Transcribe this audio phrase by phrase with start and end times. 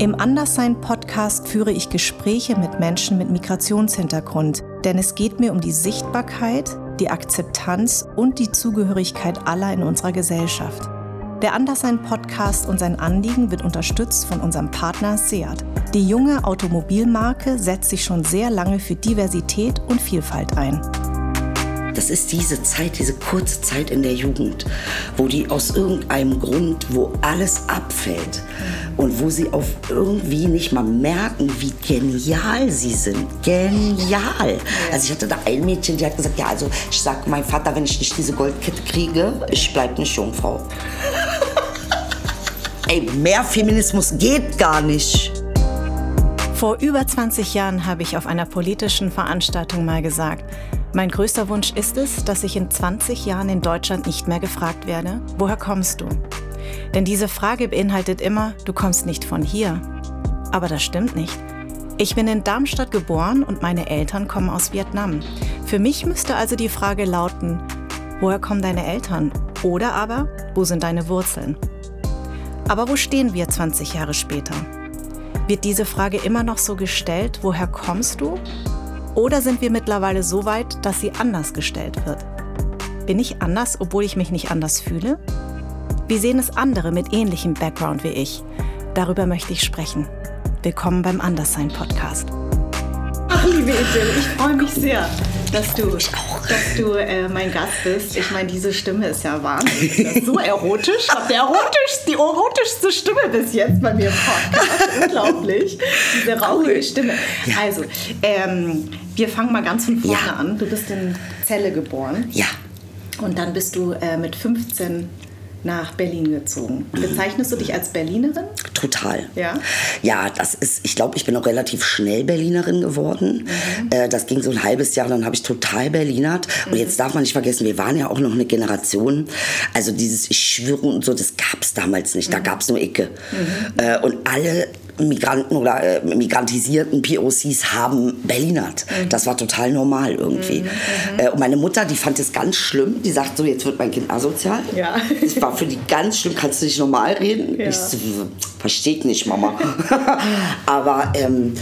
[0.00, 5.72] Im Anderssein-Podcast führe ich Gespräche mit Menschen mit Migrationshintergrund, denn es geht mir um die
[5.72, 10.88] Sichtbarkeit, die Akzeptanz und die Zugehörigkeit aller in unserer Gesellschaft.
[11.42, 15.66] Der Anderssein-Podcast und sein Anliegen wird unterstützt von unserem Partner Seat.
[15.92, 20.80] Die junge Automobilmarke setzt sich schon sehr lange für Diversität und Vielfalt ein.
[22.00, 24.64] Das ist diese Zeit, diese kurze Zeit in der Jugend,
[25.18, 28.42] wo die aus irgendeinem Grund, wo alles abfällt
[28.96, 33.26] und wo sie auf irgendwie nicht mal merken, wie genial sie sind.
[33.42, 34.56] Genial.
[34.90, 37.76] Also ich hatte da ein Mädchen, die hat gesagt, ja, also ich sag meinem Vater,
[37.76, 40.66] wenn ich nicht diese Goldkette kriege, ich bleib eine Jungfrau.
[42.88, 45.32] Ey, mehr Feminismus geht gar nicht.
[46.54, 50.44] Vor über 20 Jahren habe ich auf einer politischen Veranstaltung mal gesagt,
[50.92, 54.86] mein größter Wunsch ist es, dass ich in 20 Jahren in Deutschland nicht mehr gefragt
[54.86, 56.08] werde, woher kommst du?
[56.94, 59.80] Denn diese Frage beinhaltet immer, du kommst nicht von hier.
[60.52, 61.38] Aber das stimmt nicht.
[61.96, 65.20] Ich bin in Darmstadt geboren und meine Eltern kommen aus Vietnam.
[65.64, 67.62] Für mich müsste also die Frage lauten,
[68.20, 69.30] woher kommen deine Eltern?
[69.62, 71.56] Oder aber, wo sind deine Wurzeln?
[72.68, 74.54] Aber wo stehen wir 20 Jahre später?
[75.46, 78.38] Wird diese Frage immer noch so gestellt, woher kommst du?
[79.14, 82.24] Oder sind wir mittlerweile so weit, dass sie anders gestellt wird?
[83.06, 85.18] Bin ich anders, obwohl ich mich nicht anders fühle?
[86.06, 88.42] Wie sehen es andere mit ähnlichem Background wie ich?
[88.94, 90.08] Darüber möchte ich sprechen.
[90.62, 92.28] Willkommen beim Anderssein Podcast.
[93.32, 95.08] Ach, liebe Idyll, ich freue mich sehr,
[95.52, 98.16] dass du, dass du äh, mein Gast bist.
[98.16, 100.24] Ich meine, diese Stimme ist ja wahnsinnig.
[100.26, 101.06] So erotisch.
[101.06, 105.02] Ich erotisch, die erotischste Stimme bis jetzt bei mir im Podcast.
[105.04, 105.78] Unglaublich.
[106.16, 106.82] Diese rauchige cool.
[106.82, 107.14] Stimme.
[107.46, 107.54] Ja.
[107.62, 107.84] Also,
[108.22, 110.34] ähm, wir fangen mal ganz von vorne ja.
[110.34, 110.58] an.
[110.58, 111.14] Du bist in
[111.46, 112.28] Celle geboren.
[112.32, 112.46] Ja.
[113.20, 115.08] Und dann bist du äh, mit 15
[115.62, 116.86] nach Berlin gezogen.
[116.92, 118.44] Bezeichnest du dich als Berlinerin?
[118.74, 119.28] Total.
[119.34, 119.58] Ja.
[120.02, 123.46] Ja, das ist, ich glaube, ich bin auch relativ schnell Berlinerin geworden.
[123.82, 123.88] Mhm.
[123.90, 126.46] Äh, das ging so ein halbes Jahr, dann habe ich total Berlinert.
[126.66, 126.72] Mhm.
[126.72, 129.26] Und jetzt darf man nicht vergessen, wir waren ja auch noch eine Generation.
[129.74, 132.32] Also dieses Ich schwöre und so, das gab es damals nicht.
[132.32, 132.44] Da mhm.
[132.44, 133.10] gab es nur Icke.
[133.32, 133.78] Mhm.
[133.78, 134.68] Äh, und alle
[135.08, 138.86] Migranten oder äh, migrantisierten POCs haben Berlinert.
[138.88, 139.08] Mhm.
[139.08, 140.60] Das war total normal irgendwie.
[140.60, 141.18] Mhm, mhm.
[141.18, 143.02] Äh, und meine Mutter, die fand es ganz schlimm.
[143.02, 144.60] Die sagt so, jetzt wird mein Kind asozial.
[144.76, 144.96] Ja.
[145.20, 146.34] Das war für die ganz schlimm.
[146.34, 147.58] Kannst du nicht normal reden?
[147.58, 147.68] Ja.
[147.68, 147.96] Ich so,
[148.58, 149.58] versteht nicht, Mama.
[150.66, 151.54] Aber ähm,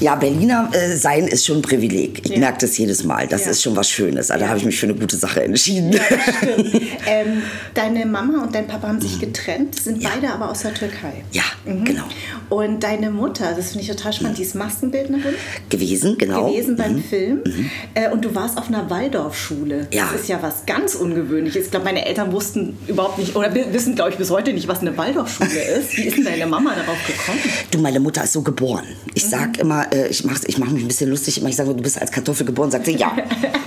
[0.00, 2.22] ja, Berliner äh, sein ist schon ein Privileg.
[2.24, 2.38] Ich ja.
[2.38, 3.26] merke das jedes Mal.
[3.26, 3.50] Das ja.
[3.50, 4.30] ist schon was Schönes.
[4.30, 5.92] Also, da habe ich mich für eine gute Sache entschieden.
[5.92, 6.00] Ja,
[7.06, 7.42] ähm,
[7.74, 11.24] deine Mama und dein Papa haben sich getrennt, sind beide aber aus der Türkei.
[11.32, 11.84] Ja, mhm.
[11.84, 12.04] genau.
[12.48, 15.34] Und deine Mutter, das finde ich total spannend, die ist Maskenbildnerin.
[15.68, 16.50] Gewesen, genau.
[16.50, 17.02] Gewesen beim mhm.
[17.02, 17.42] Film.
[17.44, 17.70] Mhm.
[17.94, 19.88] Äh, und du warst auf einer Waldorfschule.
[19.92, 20.08] Ja.
[20.12, 21.66] Das ist ja was ganz Ungewöhnliches.
[21.66, 24.80] Ich glaube, meine Eltern wussten überhaupt nicht, oder wissen, glaube ich, bis heute nicht, was
[24.80, 25.96] eine Waldorfschule ist.
[25.96, 27.38] Wie ist denn deine Mama darauf gekommen?
[27.70, 28.84] Du, meine Mutter ist so geboren.
[29.14, 29.28] Ich mhm.
[29.28, 31.82] sag immer, äh, ich mache ich mach mich ein bisschen lustig, immer ich sage, du
[31.82, 33.16] bist als Kartoffel geboren, sagt sie ja.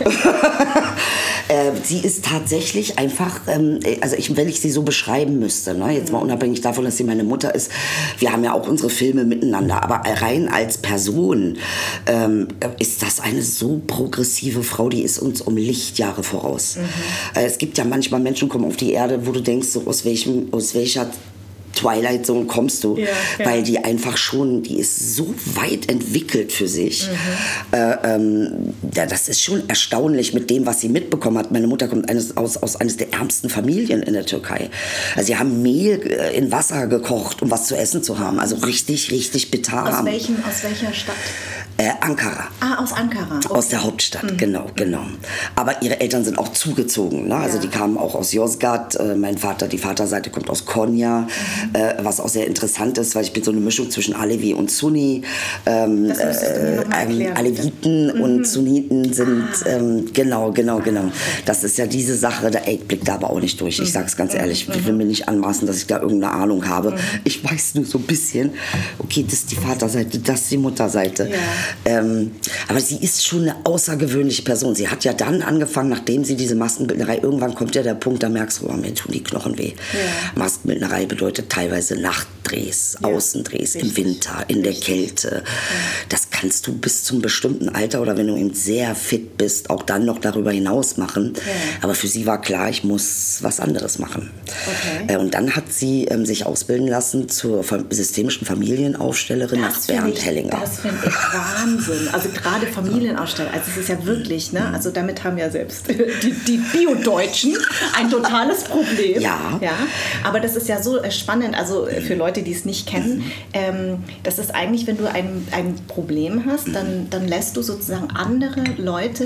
[1.47, 5.93] äh, sie ist tatsächlich einfach, ähm, also ich, wenn ich sie so beschreiben müsste, ne,
[5.93, 7.71] jetzt mal unabhängig davon, dass sie meine Mutter ist,
[8.19, 11.57] wir haben ja auch unsere Filme miteinander, aber rein als Person
[12.07, 12.47] ähm,
[12.79, 16.77] ist das eine so progressive Frau, die ist uns um Lichtjahre voraus.
[16.77, 17.39] Mhm.
[17.39, 20.03] Äh, es gibt ja manchmal Menschen kommen auf die Erde, wo du denkst, so aus
[20.03, 21.09] welchem, aus welcher
[21.77, 23.05] Twilight Zone kommst du, ja,
[23.37, 23.45] ja.
[23.45, 27.07] weil die einfach schon, die ist so weit entwickelt für sich.
[27.07, 27.77] Mhm.
[27.77, 31.51] Äh, ähm, ja, das ist schon erstaunlich mit dem, was sie mitbekommen hat.
[31.51, 34.69] Meine Mutter kommt eines, aus, aus eines der ärmsten Familien in der Türkei.
[35.15, 38.39] Also sie haben Mehl äh, in Wasser gekocht, um was zu essen zu haben.
[38.39, 39.99] Also richtig, richtig bitter.
[39.99, 41.15] Aus, welchem, aus welcher Stadt?
[41.79, 42.47] Äh, Ankara.
[42.59, 43.37] Ah, aus Ankara.
[43.37, 43.53] Okay.
[43.53, 44.37] Aus der Hauptstadt, mhm.
[44.37, 45.05] genau, genau.
[45.55, 47.27] Aber ihre Eltern sind auch zugezogen.
[47.27, 47.35] Ne?
[47.35, 47.61] Also ja.
[47.61, 48.95] die kamen auch aus Yozgat.
[48.95, 51.27] Äh, mein Vater, die Vaterseite kommt aus Konya, mhm.
[51.73, 54.71] äh, was auch sehr interessant ist, weil ich bin so eine Mischung zwischen Alevi und
[54.71, 55.21] Sunni.
[55.67, 58.21] Ähm, äh, ähm, Aleviten mhm.
[58.21, 59.69] und Sunniten sind, ah.
[59.69, 61.11] ähm, genau, genau, genau.
[61.45, 63.79] Das ist ja diese Sache, der Eid blickt da aber auch nicht durch.
[63.79, 64.39] Ich sage es ganz mhm.
[64.39, 66.91] ehrlich, ich will mir nicht anmaßen, dass ich da irgendeine Ahnung habe.
[66.91, 66.97] Mhm.
[67.23, 68.51] Ich weiß nur so ein bisschen,
[68.97, 71.29] okay, das ist die Vaterseite, das ist die Mutterseite.
[71.29, 71.37] Ja.
[71.85, 72.31] Ähm,
[72.67, 74.75] aber sie ist schon eine außergewöhnliche Person.
[74.75, 78.29] Sie hat ja dann angefangen, nachdem sie diese Maskenbildnerei, irgendwann kommt ja der Punkt, da
[78.29, 79.73] merkst du, oh, mir tun die Knochen weh.
[79.93, 79.99] Ja.
[80.35, 83.07] Maskenbildnerei bedeutet teilweise Nachtdrehs, ja.
[83.07, 83.97] Außendrehs Richtig.
[83.97, 85.43] im Winter, in der Kälte.
[85.43, 85.51] Ja.
[86.09, 89.83] Das kannst du bis zum bestimmten Alter oder wenn du eben sehr fit bist, auch
[89.83, 91.33] dann noch darüber hinaus machen.
[91.81, 94.31] Aber für sie war klar, ich muss was anderes machen.
[94.43, 95.13] Okay.
[95.13, 100.17] Äh, und dann hat sie ähm, sich ausbilden lassen zur systemischen Familienaufstellerin das nach Bernd
[100.17, 100.59] ich, Hellinger.
[100.61, 102.09] Das finde ich wahr Wahnsinn.
[102.11, 104.71] Also gerade Familienausstellungen, also es ist ja wirklich, ne?
[104.73, 105.87] Also damit haben ja selbst
[106.23, 107.57] die, die Bio-Deutschen
[107.97, 109.21] ein totales Problem.
[109.21, 109.59] Ja.
[109.61, 109.73] ja.
[110.23, 114.39] Aber das ist ja so spannend, also für Leute, die es nicht kennen, ähm, das
[114.39, 119.25] ist eigentlich, wenn du ein, ein Problem hast, dann, dann lässt du sozusagen andere Leute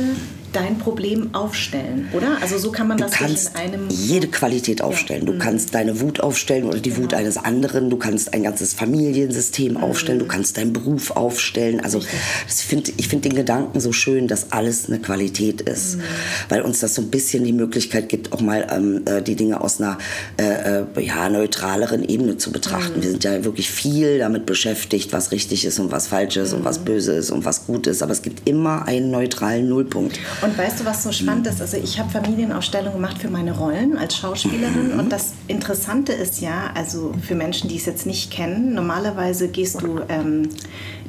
[0.53, 2.37] dein Problem aufstellen, oder?
[2.41, 5.25] Also so kann man du das kannst in einem jede Qualität aufstellen.
[5.25, 5.39] Du Mhm.
[5.39, 7.21] kannst deine Wut aufstellen oder die Wut Genau.
[7.21, 7.89] eines anderen.
[7.89, 9.77] Du kannst ein ganzes Familiensystem Mhm.
[9.83, 10.19] aufstellen.
[10.19, 11.79] Du kannst deinen Beruf aufstellen.
[11.79, 12.01] Also
[12.47, 16.01] find, ich finde den Gedanken so schön, dass alles eine Qualität ist, Mhm.
[16.49, 19.61] weil uns das so ein bisschen die Möglichkeit gibt, auch mal ähm, äh, die Dinge
[19.61, 19.97] aus einer
[20.37, 22.99] äh, äh, ja, neutraleren Ebene zu betrachten.
[22.99, 23.03] Mhm.
[23.03, 26.63] Wir sind ja wirklich viel damit beschäftigt, was richtig ist und was falsch ist und
[26.65, 26.85] was Mhm.
[26.85, 28.01] böse ist und was gut ist.
[28.03, 30.19] Aber es gibt immer einen neutralen Nullpunkt.
[30.41, 31.61] Und weißt du, was so spannend ist?
[31.61, 36.71] Also ich habe Familienausstellungen gemacht für meine Rollen als Schauspielerin und das Interessante ist ja,
[36.73, 40.49] also für Menschen, die es jetzt nicht kennen, normalerweise gehst du, ähm,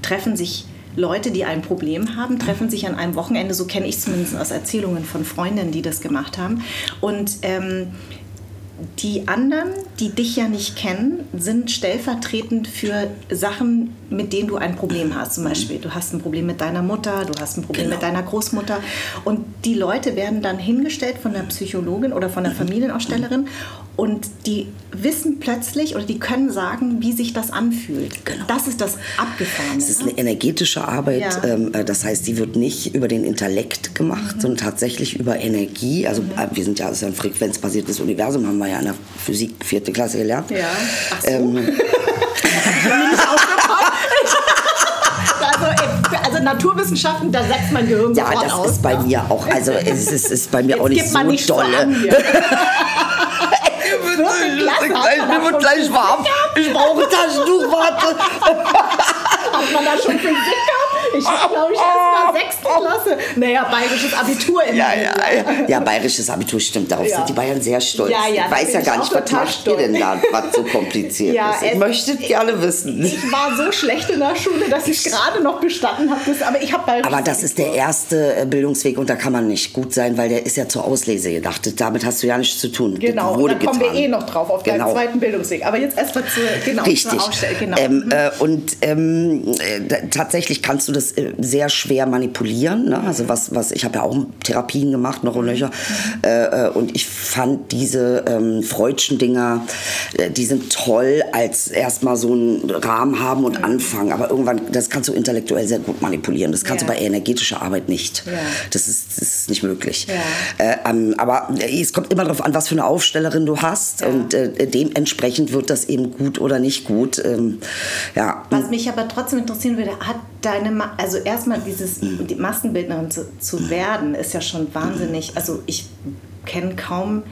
[0.03, 3.97] treffen sich Leute, die ein Problem haben, treffen sich an einem Wochenende, so kenne ich
[3.97, 6.63] es zumindest aus Erzählungen von Freundinnen, die das gemacht haben.
[7.01, 7.89] Und ähm,
[8.99, 9.69] die anderen,
[10.01, 15.35] die dich ja nicht kennen, sind stellvertretend für Sachen, mit denen du ein Problem hast.
[15.35, 17.97] Zum Beispiel, du hast ein Problem mit deiner Mutter, du hast ein Problem Genau.
[17.97, 18.81] mit deiner Großmutter.
[19.25, 23.47] Und die Leute werden dann hingestellt von der Psychologin oder von der Familienausstellerin
[23.97, 28.25] und die wissen plötzlich oder die können sagen, wie sich das anfühlt.
[28.25, 28.45] Genau.
[28.49, 29.79] Das ist das Abgefahrene.
[29.79, 30.11] Es ist ne?
[30.11, 31.21] eine energetische Arbeit.
[31.21, 31.45] Ja.
[31.45, 36.07] Ähm, äh, das heißt, die wird nicht über den Intellekt gemacht, sondern tatsächlich über Energie.
[36.07, 38.87] Also äh, wir sind ja, es ist ja ein frequenzbasiertes Universum, haben wir ja in
[38.87, 38.95] der
[39.25, 40.51] Physik vierte Klasse gelernt.
[40.51, 40.69] Ja.
[41.11, 41.29] Ach so.
[41.29, 43.23] Ähm, Ich bin nicht.
[45.43, 48.71] Also, äh, also Naturwissenschaften, da setzt mein Gehirn ja, sofort das aus.
[48.71, 49.05] ist bei ne?
[49.05, 51.47] mir auch, also es ist, ist bei mir Jetzt auch nicht gibt so man nicht
[51.47, 51.89] so dolle.
[54.25, 56.25] Klasse, Mir wird schon gleich warm.
[56.57, 58.17] Ich brauche ein Taschentuch, warte.
[59.53, 61.17] Hat man da schon Physik gehabt?
[61.19, 63.19] Ich habe, glaube ich, erst mal sechste Klasse.
[63.37, 65.69] Naja, bayerisches Abitur Ja, ja, ja.
[65.69, 66.91] ja, bayerisches Abitur stimmt.
[66.91, 67.17] Darauf Ja.
[67.17, 68.11] sind die Bayern sehr stolz.
[68.11, 71.35] Ja, ja, ich weiß ja gar nicht, was macht ihr denn da, was so kompliziert
[71.35, 71.63] Ja, ist?
[71.63, 73.05] Ich möchte gerne wissen.
[73.05, 76.21] Ich war so schlecht in der Schule, dass ich gerade noch bestanden habe.
[76.47, 79.47] Aber ich habe bayerisches Aber das ist der erste äh, Bildungsweg und da kann man
[79.49, 81.61] nicht gut sein, weil der ist ja zur Auslese gedacht.
[81.81, 82.99] Damit hast du ja nichts zu tun.
[82.99, 84.93] Genau, da kommen wir eh noch drauf, auf Genau.
[84.93, 85.65] zweiten Bildungsweg.
[85.67, 87.21] Aber jetzt erstmal zur, genau, Richtig.
[87.59, 87.77] Genau.
[87.79, 92.89] Ähm, äh, und ähm, äh, tatsächlich kannst du das äh, sehr schwer manipulieren.
[92.89, 93.01] Ne?
[93.01, 95.71] Also was, was ich habe ja auch Therapien gemacht, noch und nöcher.
[96.25, 99.67] Äh, äh, und ich fand diese ähm, Freudschen Dinger,
[100.19, 104.13] äh, die sind toll, als erstmal so einen Rahmen haben und anfangen.
[104.13, 106.53] Aber irgendwann, das kannst du intellektuell sehr gut manipulieren.
[106.53, 106.89] Das kannst Ja.
[106.89, 108.25] du bei energetischer Arbeit nicht.
[108.27, 108.33] Ja.
[108.71, 110.07] Das, ist, das ist nicht möglich.
[110.09, 110.65] Ja.
[110.65, 114.05] Äh, ähm, aber es kommt immer darauf an, was für eine Aufstellerin du hast.
[114.05, 117.23] Und dementsprechend wird das eben gut oder nicht gut.
[117.25, 117.59] Ähm,
[118.15, 118.45] ja.
[118.51, 120.17] Was mich aber trotzdem interessieren würde, hat
[120.53, 125.63] deine, Ma also erstmal dieses, die Maskenbildnerin zu, zu werden, ist ja schon wahnsinnig, also
[125.67, 125.89] ich
[126.45, 127.23] kenne kaum,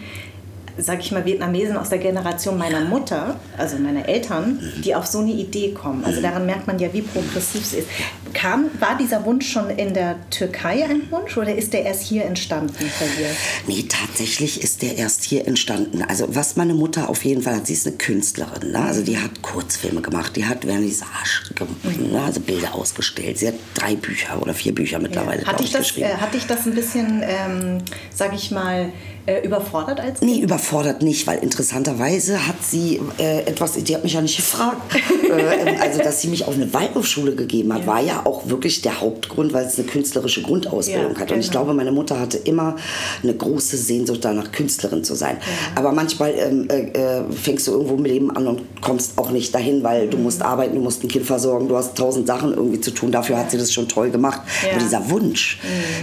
[0.78, 5.18] sag ich mal, Vietnamesen aus der Generation meiner Mutter, also meiner Eltern, die auf so
[5.18, 6.04] eine Idee kommen.
[6.04, 7.88] Also daran merkt man ja, wie progressiv es ist.
[8.32, 12.24] Kam, war dieser Wunsch schon in der Türkei ein Wunsch oder ist der erst hier
[12.24, 13.28] entstanden bei dir?
[13.66, 16.02] Nee, tatsächlich ist der erst hier entstanden.
[16.02, 18.70] Also was meine Mutter auf jeden Fall hat, sie ist eine Künstlerin.
[18.72, 18.80] Ne?
[18.80, 22.22] Also die hat Kurzfilme gemacht, die hat Vernissage gemacht, ne?
[22.22, 23.38] also Bilder ausgestellt.
[23.38, 26.10] Sie hat drei Bücher oder vier Bücher mittlerweile Hat glaub dich, das, geschrieben.
[26.10, 27.78] äh, hat dich das ein bisschen, ähm,
[28.14, 28.92] sag ich mal,
[29.30, 34.14] äh, überfordert als Nee, überfordert nicht, weil interessanterweise hat sie äh, etwas, die hat mich
[34.14, 34.80] ja nicht gefragt.
[35.30, 39.00] äh, also, dass sie mich auf eine Waldorfschule gegeben hat, war ja auch wirklich der
[39.00, 41.30] Hauptgrund, weil es eine künstlerische Grundausbildung Ja, hat.
[41.32, 41.64] Und ich genau.
[41.64, 42.76] glaube, meine Mutter hatte immer
[43.22, 45.36] eine große Sehnsucht danach, Künstlerin zu sein.
[45.74, 49.54] Aber manchmal ähm, äh, äh, fängst du irgendwo im Leben an und kommst auch nicht
[49.54, 50.10] dahin, weil Mhm.
[50.10, 53.12] du musst arbeiten, du musst ein Kind versorgen, du hast tausend Sachen irgendwie zu tun.
[53.12, 54.40] Dafür hat sie das schon toll gemacht.
[54.64, 54.70] Ja.
[54.72, 55.58] Aber dieser Wunsch,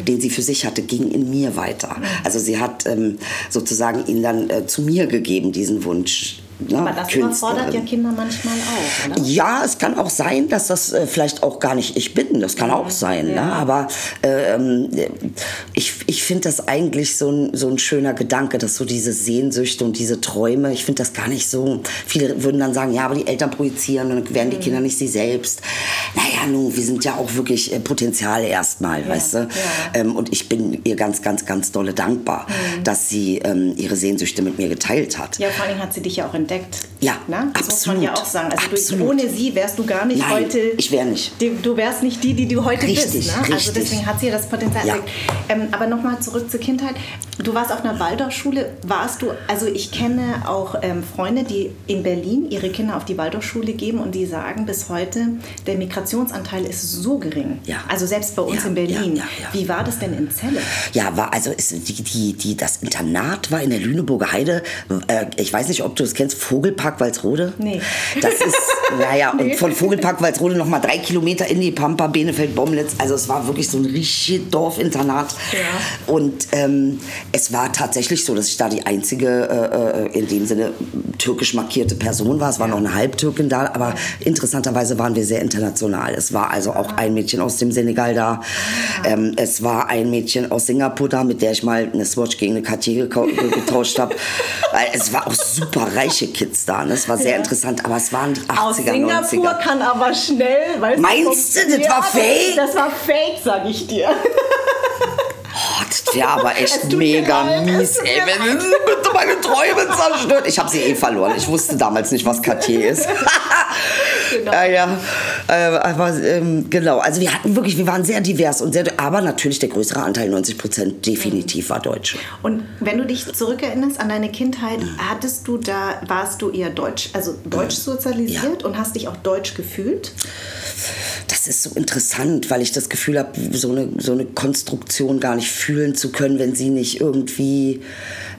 [0.08, 1.96] den sie für sich hatte, ging in mir weiter.
[2.24, 3.17] Also sie hat ähm,
[3.50, 6.40] sozusagen ihn dann äh, zu mir gegeben, diesen Wunsch.
[6.60, 6.80] Ne?
[6.80, 7.86] Aber das überfordert ja Künstlerin.
[7.86, 9.28] Kinder manchmal auch, oder?
[9.28, 12.40] Ja, es kann auch sein, dass das äh, vielleicht auch gar nicht ich bin.
[12.42, 13.36] Das kann auch sein.
[13.36, 13.42] Ne?
[13.42, 13.88] Aber
[14.24, 14.90] ähm,
[15.74, 19.86] ich, ich finde das eigentlich so ein, so ein schöner Gedanke, dass so diese Sehnsüchte
[19.86, 21.82] und diese Träume, ich finde das gar nicht so.
[22.08, 24.98] Viele würden dann sagen, ja, aber die Eltern projizieren und dann werden die Kinder nicht
[24.98, 25.62] sie selbst.
[26.16, 29.48] Naja, nun, wir sind ja auch wirklich äh, Potenziale erstmal, weißt du?
[29.94, 32.48] Ähm, und ich bin ihr ganz, ganz, ganz dolle dankbar,
[32.84, 35.38] dass sie ähm, ihre Sehnsüchte mit mir geteilt hat.
[35.38, 36.47] Ja, vor Dingen hat sie dich ja auch entdeckt.
[36.48, 36.88] Entdeckt.
[37.00, 37.52] Ja, ne?
[37.54, 37.70] Das absolut.
[37.70, 38.52] muss man ja auch sagen.
[38.52, 39.02] Also absolut.
[39.02, 40.60] Du, ohne sie wärst du gar nicht Nein, heute.
[40.78, 41.34] ich wäre nicht.
[41.62, 43.28] Du wärst nicht die, die du heute Richtig, bist.
[43.28, 43.34] Ne?
[43.42, 43.74] Also richtig.
[43.76, 44.96] deswegen hat sie ja das Potenzial Ja.
[45.50, 46.96] Ähm, aber nochmal zurück zur Kindheit.
[47.44, 48.74] Du warst auf einer Waldorfschule.
[48.84, 53.18] Warst du, also ich kenne auch ähm, Freunde, die in Berlin ihre Kinder auf die
[53.18, 55.28] Waldorfschule geben und die sagen bis heute,
[55.68, 57.60] der Migrationsanteil ist so gering.
[57.66, 57.84] Ja.
[57.88, 59.22] Also selbst bei uns Ja, in Berlin.
[59.54, 60.62] Wie war das denn in Celle?
[60.94, 64.64] Ja, war also ist die, die, die, das Internat war in der Lüneburger Heide.
[65.08, 67.54] Äh, ich weiß nicht, ob du es kennst, Vogelpark Walsrode.
[67.58, 67.82] Nee.
[68.22, 68.56] Das ist,
[69.00, 69.52] naja, Nee.
[69.52, 72.94] und von Vogelpark Walsrode noch mal drei Kilometer in die Pampa, Benefeld, Bomlitz.
[72.98, 75.36] Also es war wirklich so ein richtiges Dorfinternat.
[75.54, 76.14] Ja.
[76.14, 77.00] Und ähm,
[77.32, 80.72] es war tatsächlich so, dass ich da die einzige, äh, äh, in dem Sinne
[81.18, 82.50] türkisch markierte Person war.
[82.50, 86.14] Es war noch eine Halbtürkin da, aber interessanterweise waren wir sehr international.
[86.14, 88.42] Es war also auch ein Mädchen aus dem Senegal da.
[89.04, 92.54] Ähm, es war ein Mädchen aus Singapur da, mit der ich mal eine Swatch gegen
[92.54, 93.08] eine Cartier
[93.56, 94.16] getauscht habe.
[94.72, 96.84] Weil es war auch super reiche Kids da.
[96.86, 96.94] Ne?
[96.94, 97.38] Es war sehr Ja.
[97.38, 99.12] interessant, aber es waren die 80er, Aus Singapur
[99.52, 99.60] 90er.
[99.64, 100.80] kann aber schnell.
[100.80, 102.56] Weißt Meinst du, das war fake?
[102.56, 104.10] Das war fake, sag ich dir.
[105.60, 108.22] Oh, das wäre aber echt mega leid, mies, ey.
[108.26, 110.48] Wenn bitte meine Träume zerstört.
[110.48, 111.34] Ich habe sie eh verloren.
[111.36, 113.08] Ich wusste damals nicht, was Cartier ist.
[114.32, 114.52] Genau.
[114.52, 115.00] Ja, ja.
[115.48, 117.00] Äh, aber ähm, genau.
[117.00, 120.30] Also wir hatten wirklich, wir waren sehr divers und sehr, aber natürlich der größere Anteil,
[120.30, 122.18] 90 Prozent, definitiv war Deutsch.
[122.44, 127.10] Und wenn du dich zurückerinnerst an deine Kindheit, hattest du da, warst du eher deutsch,
[127.14, 130.12] also deutsch sozialisiert und hast dich auch deutsch gefühlt?
[131.28, 135.36] Das ist so interessant, weil ich das Gefühl habe, so eine, so eine Konstruktion gar
[135.36, 137.82] nicht fühlen zu können, wenn sie nicht irgendwie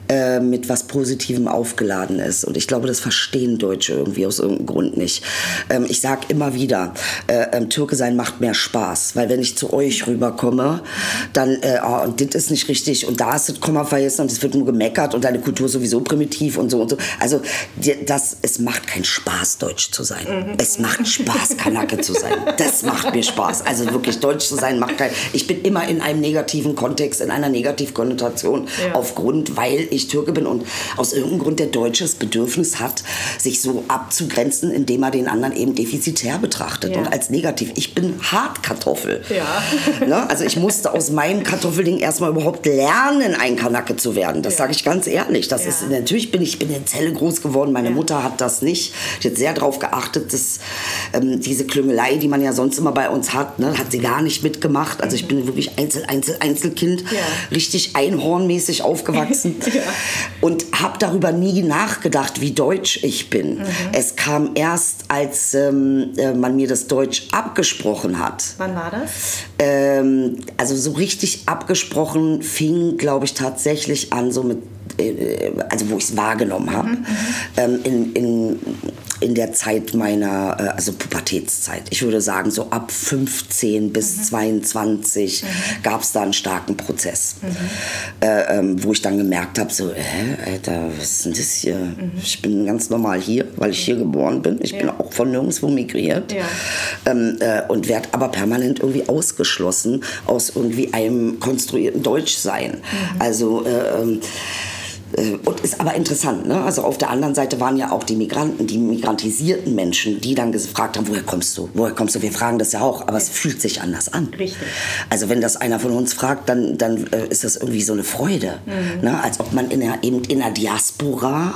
[0.09, 2.43] äh, mit was Positivem aufgeladen ist.
[2.43, 5.23] Und ich glaube, das verstehen Deutsche irgendwie aus irgendeinem Grund nicht.
[5.69, 6.93] Ähm, ich sage immer wieder,
[7.27, 10.81] äh, ähm, Türke sein macht mehr Spaß, weil wenn ich zu euch rüberkomme,
[11.33, 14.31] dann, äh, oh, und das ist nicht richtig und da ist das Komma vergessen und
[14.31, 16.97] es wird nur gemeckert und deine Kultur ist sowieso primitiv und so und so.
[17.19, 17.41] Also
[18.05, 20.55] das, es macht keinen Spaß, Deutsch zu sein.
[20.57, 22.33] Es macht Spaß, Kanake zu sein.
[22.57, 23.65] Das macht mir Spaß.
[23.65, 25.11] Also wirklich, Deutsch zu sein macht kein...
[25.33, 28.95] Ich bin immer in einem negativen Kontext, in einer Negativkonnotation Ja.
[28.95, 30.63] aufgrund, weil ich Türke bin und
[30.97, 33.03] aus irgendeinem Grund der Deutsche das Bedürfnis hat,
[33.37, 36.99] sich so abzugrenzen, indem er den anderen eben defizitär betrachtet Ja.
[36.99, 37.71] und als negativ.
[37.75, 39.23] Ich bin Hartkartoffel.
[39.29, 39.45] Ja.
[40.07, 40.29] Ne?
[40.29, 44.41] Also ich musste aus meinem Kartoffelding erstmal überhaupt lernen, ein Kanake zu werden.
[44.41, 44.59] Das Ja.
[44.59, 45.47] sage ich ganz ehrlich.
[45.49, 45.69] Das Ja.
[45.69, 47.71] ist natürlich bin ich bin in Zelle groß geworden.
[47.73, 47.89] Meine.
[47.89, 48.93] Mutter hat das nicht.
[49.23, 50.59] Die hat sehr darauf geachtet, dass
[51.13, 54.21] ähm, diese Klüngelei, die man ja sonst immer bei uns hat, ne, hat sie gar
[54.21, 55.01] nicht mitgemacht.
[55.01, 57.07] Also ich bin wirklich Einzel, Einzel, Einzelkind, Mhm.
[57.55, 59.55] Richtig einhornmäßig aufgewachsen.
[60.41, 63.59] und habe darüber nie nachgedacht, wie deutsch ich bin.
[63.59, 63.65] Mhm.
[63.93, 68.43] Es kam erst, als ähm, äh, man mir das Deutsch abgesprochen hat.
[68.57, 69.39] Wann war das?
[69.59, 74.59] Ähm, also so richtig abgesprochen fing, glaube ich, tatsächlich an, so mit,
[75.69, 76.89] also wo ich es wahrgenommen habe,
[77.57, 78.59] ähm, in, in,
[79.21, 81.83] in der Zeit meiner, äh, also Pubertätszeit.
[81.89, 85.43] Ich würde sagen, so ab 15 bis 22
[85.83, 87.35] gab es da einen starken Prozess,
[88.21, 91.93] äh, ähm, wo ich dann gemerkt habe, so, hä, Alter, was ist denn das hier?
[92.21, 94.59] Ich bin ganz normal hier, weil ich hier geboren bin.
[94.61, 94.95] Ich bin Ja.
[94.99, 96.45] auch von nirgendwo migriert Ja.
[97.05, 102.77] ähm, äh, und werde aber permanent irgendwie ausgeschlossen aus irgendwie einem konstruierten Deutschsein.
[103.19, 104.25] Also äh, ähm, äh,
[105.45, 106.61] und ist aber interessant, ne?
[106.63, 110.51] Also auf der anderen Seite waren ja auch die Migranten, die migrantisierten Menschen, die dann
[110.51, 111.69] gefragt haben, woher kommst du?
[111.73, 112.21] Woher kommst du?
[112.21, 114.27] Wir fragen das ja auch, aber es fühlt sich anders an.
[114.37, 114.67] Richtig.
[115.09, 118.03] Also wenn das einer von uns fragt, dann, dann äh, ist das irgendwie so eine
[118.03, 118.59] Freude.
[119.01, 119.21] Ne?
[119.21, 121.53] Als ob man in der, eben in der Diaspora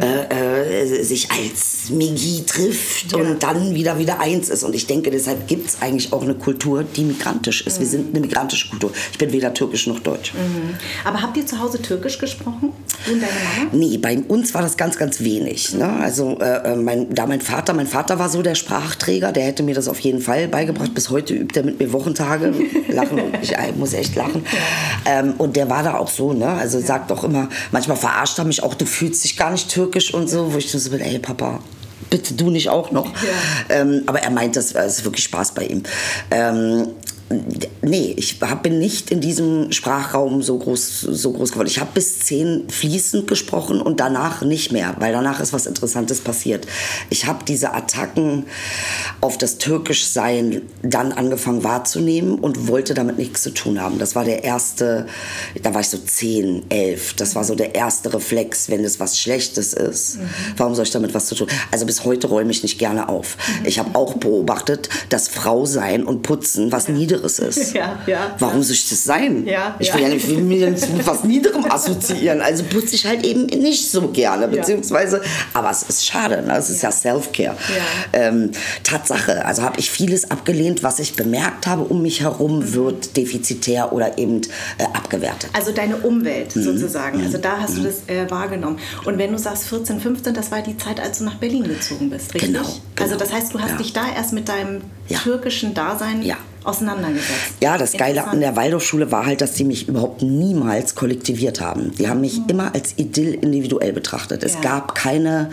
[0.00, 4.62] äh, äh, sich als Migi trifft und dann wieder wieder eins ist.
[4.62, 7.80] Und ich denke, deshalb gibt es eigentlich auch eine Kultur, die migrantisch ist.
[7.80, 8.92] Wir sind eine migrantische Kultur.
[9.12, 10.32] Ich bin weder türkisch noch deutsch.
[11.04, 12.72] Aber habt ihr zu Hause Türkisch gesprochen?
[13.06, 13.70] Du und deine Mama?
[13.72, 15.74] Nee, bei uns war das ganz, ganz wenig.
[15.74, 15.88] Ne?
[16.00, 19.62] Also äh, äh, mein, da mein Vater, mein Vater war so der Sprachträger, der hätte
[19.62, 20.94] mir das auf jeden Fall beigebracht.
[20.94, 22.52] Bis heute übt er mit mir Wochentage.
[22.88, 24.44] Lachen, ich äh, muss echt lachen.
[25.06, 26.48] Ähm, und der war da auch so, ne?
[26.48, 30.12] Also sagt doch immer, manchmal verarscht er mich auch, du fühlst dich gar nicht türkisch
[30.12, 31.60] und so, wo ich so bin, ey Papa,
[32.10, 33.10] bitte du nicht auch noch.
[33.68, 35.82] Ähm, aber er meint, das es ist wirklich Spaß bei ihm.
[36.30, 36.88] Ähm,
[37.82, 41.68] Nee, ich hab, bin nicht in diesem Sprachraum so groß, so groß geworden.
[41.68, 46.20] Ich habe bis zehn fließend gesprochen und danach nicht mehr, weil danach ist was Interessantes
[46.20, 46.66] passiert.
[47.10, 48.46] Ich habe diese Attacken
[49.20, 53.98] auf das Türkischsein dann angefangen wahrzunehmen und wollte damit nichts zu tun haben.
[53.98, 55.06] Das war der erste,
[55.62, 59.18] da war ich so 10, 11, das war so der erste Reflex, wenn es was
[59.18, 60.16] Schlechtes ist.
[60.16, 60.28] Mhm.
[60.56, 61.48] Warum soll ich damit was zu tun?
[61.70, 63.36] Also bis heute räume ich nicht gerne auf.
[63.60, 63.66] Mhm.
[63.66, 67.74] Ich habe auch beobachtet, dass Frau sein und putzen was Niederes ist.
[67.74, 69.46] Ja, ja, Warum soll ich das sein?
[69.46, 72.40] Ja, ich will ja nicht will mir mit was Niederem assoziieren.
[72.40, 75.20] Also putze ich halt eben nicht so gerne, beziehungsweise,
[75.54, 76.56] aber es ist schade, ne?
[76.56, 77.56] es ist ja, Self-Care.
[78.12, 78.50] Ähm,
[78.82, 82.74] Tatsache, also habe ich vieles abgelehnt, was ich bemerkt habe um mich herum, mhm.
[82.74, 84.40] wird defizitär oder eben
[84.78, 85.50] äh, abgewertet.
[85.52, 86.62] Also deine Umwelt mhm.
[86.62, 87.82] sozusagen, also da hast mhm.
[87.82, 88.78] du das äh, wahrgenommen.
[89.04, 92.10] Und wenn du sagst 14, 15, das war die Zeit, als du nach Berlin gezogen
[92.10, 92.52] bist, richtig?
[92.52, 92.62] Genau.
[92.62, 92.80] genau.
[93.00, 95.18] Also das heißt, du hast dich da erst mit deinem ja.
[95.18, 96.36] türkischen Dasein ja
[96.68, 97.54] auseinandergesetzt.
[97.60, 101.92] Ja, das Geile an der Waldorfschule war halt, dass die mich überhaupt niemals kollektiviert haben.
[101.98, 102.44] Die haben mich mhm.
[102.48, 104.42] immer als Idyll individuell betrachtet.
[104.42, 104.60] Es ja.
[104.60, 105.50] gab keine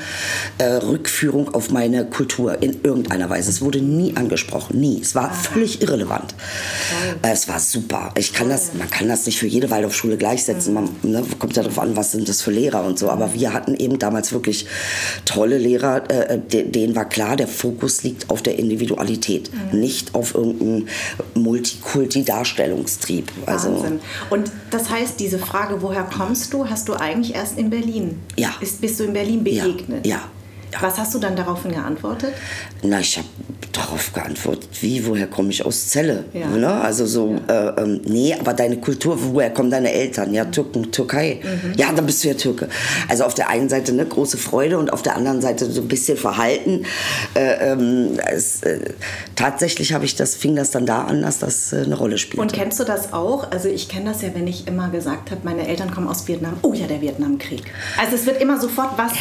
[0.58, 3.50] äh, Rückführung auf meine Kultur in irgendeiner Weise.
[3.50, 5.00] Es wurde nie angesprochen, nie.
[5.02, 5.34] Es war Aha.
[5.34, 6.36] völlig irrelevant.
[7.22, 8.12] Äh, es war super.
[8.18, 10.74] Ich kann das, man kann das nicht für jede Waldorfschule gleichsetzen.
[10.74, 10.76] Mhm.
[10.76, 13.10] Man ne, kommt ja darauf an, was sind das für Lehrer und so.
[13.10, 14.68] Aber wir hatten eben damals wirklich
[15.26, 16.10] tolle Lehrer.
[16.10, 19.80] Äh, denen war klar, der Fokus liegt auf der Individualität, mhm.
[19.80, 20.88] nicht auf irgendein
[21.36, 23.32] Multikulti-Darstellungstrieb.
[23.46, 24.00] Also Wahnsinn.
[24.30, 28.22] Und das heißt, diese Frage, woher kommst du, hast du eigentlich erst in Berlin?
[28.36, 28.54] Ja.
[28.60, 30.06] Bist, bist du in Berlin begegnet?
[30.06, 30.16] Ja.
[30.16, 30.22] ja.
[30.76, 30.88] Ja.
[30.88, 32.34] Was hast du dann daraufhin geantwortet?
[32.84, 33.28] Na, ich habe
[33.72, 36.26] darauf geantwortet, wie, woher komme ich aus Celle?
[36.34, 36.48] Ja.
[36.48, 36.70] Ne?
[36.70, 37.70] Also so, ja.
[37.70, 40.34] äh, ähm, nee, aber deine Kultur, woher kommen deine Eltern?
[40.34, 41.40] Ja, Türken, Türkei.
[41.44, 41.74] Mhm.
[41.76, 42.70] Ja, dann bist du ja Türke.
[43.08, 45.88] Also auf der einen Seite eine große Freude und auf der anderen Seite so ein
[45.88, 46.86] bisschen Verhalten.
[47.34, 48.80] Äh, ähm, es, äh,
[49.36, 52.40] tatsächlich habe ich das, fing das dann da an, dass das äh, eine Rolle spielt.
[52.40, 53.52] Und kennst du das auch?
[53.52, 56.58] Also ich kenne das ja, wenn ich immer gesagt habe, meine Eltern kommen aus Vietnam.
[56.62, 57.64] Oh ja, der Vietnamkrieg.
[58.00, 59.12] Also es wird immer sofort was,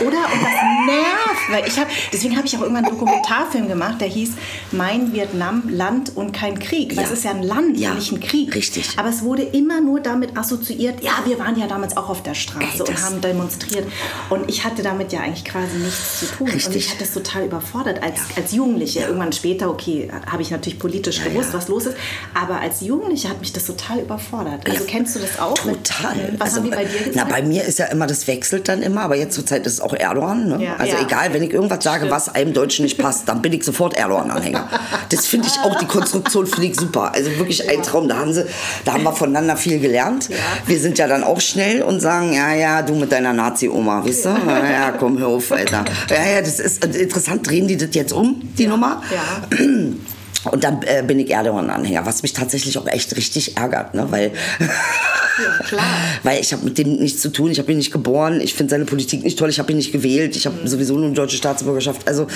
[0.00, 0.08] oder?
[0.08, 0.50] Und das
[1.02, 1.50] nervt.
[1.50, 4.32] Weil ich hab, deswegen habe ich auch irgendwann einen Dokumentarfilm gemacht, der hieß
[4.72, 6.96] Mein Vietnam, Land und kein Krieg.
[6.96, 7.10] Weil ja.
[7.10, 7.94] ist ja ein Land, ja.
[7.94, 8.54] nicht ein Krieg.
[8.54, 8.90] Richtig.
[8.96, 12.34] Aber es wurde immer nur damit assoziiert, ja, wir waren ja damals auch auf der
[12.34, 13.86] Straße Ey, und haben demonstriert.
[14.28, 16.48] Und ich hatte damit ja eigentlich quasi nichts zu tun.
[16.48, 16.66] Richtig.
[16.66, 18.42] Und ich hatte das total überfordert als, ja.
[18.42, 19.00] als Jugendliche.
[19.00, 21.96] Irgendwann später, okay, habe ich natürlich politisch gewusst, was los ist.
[22.34, 24.68] Aber als Jugendliche hat mich das total überfordert.
[24.68, 25.54] Also kennst du das auch?
[25.54, 26.34] Total.
[26.38, 27.14] Was also, haben die bei dir gesagt?
[27.14, 29.74] Na, bei mir ist ja immer, das wechselt dann immer, aber jetzt zur Zeit ist
[29.74, 30.48] es auch Erdogan.
[30.48, 30.74] Ne?
[30.78, 32.12] Also egal, wenn ich irgendwas sage, Stimmt.
[32.12, 34.68] was einem Deutschen nicht passt, dann bin ich sofort Erdogan-Anhänger.
[35.08, 37.12] Das finde ich auch, die Konstruktion finde ich super.
[37.12, 38.08] Also wirklich ein Traum.
[38.08, 38.44] Da haben, sie,
[38.84, 40.28] da haben wir voneinander viel gelernt.
[40.28, 40.36] Ja.
[40.66, 44.24] Wir sind ja dann auch schnell und sagen, ja, ja, du mit deiner Nazi-Oma, weißt
[44.26, 44.28] du?
[44.28, 45.84] Ja, ja, komm, hör auf, Alter.
[46.08, 47.48] Ja, ja, das ist interessant.
[47.48, 48.70] Drehen die das jetzt um, die ja.
[48.70, 49.02] Nummer?
[49.10, 49.56] Ja.
[50.44, 54.06] Und dann äh, bin ich Erdogan-Anhänger, was mich tatsächlich auch echt richtig ärgert, ne?
[54.10, 55.78] weil, ja,
[56.22, 58.70] weil ich habe mit dem nichts zu tun, ich habe ihn nicht geboren, ich finde
[58.70, 60.66] seine Politik nicht toll, ich habe ihn nicht gewählt, ich habe mhm.
[60.66, 62.08] sowieso nur eine deutsche Staatsbürgerschaft.
[62.08, 62.26] Also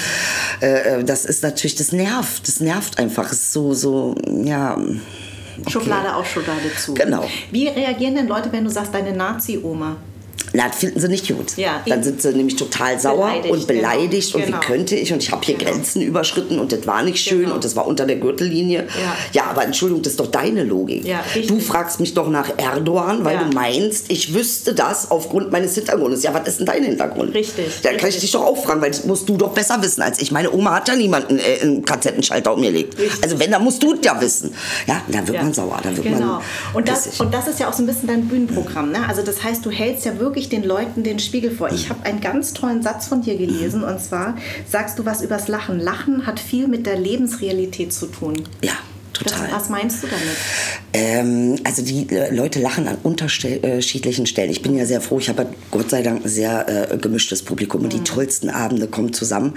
[0.60, 3.26] äh, äh, das ist natürlich, das nervt, das nervt einfach.
[3.26, 4.76] Es ist so, so, ja...
[5.56, 5.70] Okay.
[5.70, 6.94] Schublade auf, Schublade zu.
[6.94, 7.30] Genau.
[7.52, 9.96] Wie reagieren denn Leute, wenn du sagst, deine Nazi-Oma?
[10.56, 11.56] Na, das finden sie nicht gut.
[11.56, 14.44] Ja, dann sind sie nämlich total sauer beleidigt, und beleidigt genau.
[14.44, 14.62] und genau.
[14.62, 15.72] wie könnte ich und ich habe hier genau.
[15.72, 17.54] Grenzen überschritten und das war nicht schön genau.
[17.56, 18.86] und das war unter der Gürtellinie.
[18.86, 19.16] Ja.
[19.32, 21.04] ja, aber Entschuldigung, das ist doch deine Logik.
[21.04, 23.44] Ja, du fragst mich doch nach Erdogan, weil ja.
[23.44, 26.22] du meinst, ich wüsste das aufgrund meines Hintergrundes.
[26.22, 27.34] Ja, was ist denn dein Hintergrund?
[27.34, 27.66] Richtig.
[27.82, 30.22] Da kann ich dich doch auch fragen, weil das musst du doch besser wissen als
[30.22, 30.30] ich.
[30.30, 32.96] Meine Oma hat ja niemanden äh, einen Kassettenschalter umgelegt.
[33.22, 34.54] Also wenn, dann musst du ja wissen.
[34.86, 36.26] Ja, da wird man sauer, da wird genau.
[36.26, 36.42] man
[36.74, 38.92] und das, und das ist ja auch so ein bisschen dein Bühnenprogramm.
[38.92, 38.98] Ne?
[39.08, 41.70] Also das heißt, du hältst ja wirklich den Leuten den Spiegel vor.
[41.72, 44.36] Ich habe einen ganz tollen Satz von dir gelesen und zwar
[44.68, 45.80] sagst du was übers Lachen.
[45.80, 48.42] Lachen hat viel mit der Lebensrealität zu tun.
[48.62, 48.72] Ja.
[49.14, 49.48] Total.
[49.48, 50.36] Das, was meinst du damit?
[50.92, 54.50] Ähm, also die äh, Leute lachen an unterschiedlichen Stellen.
[54.50, 57.80] Ich bin ja sehr froh, ich habe Gott sei Dank ein sehr äh, gemischtes Publikum
[57.80, 57.84] mhm.
[57.84, 59.54] und die tollsten Abende kommen zusammen,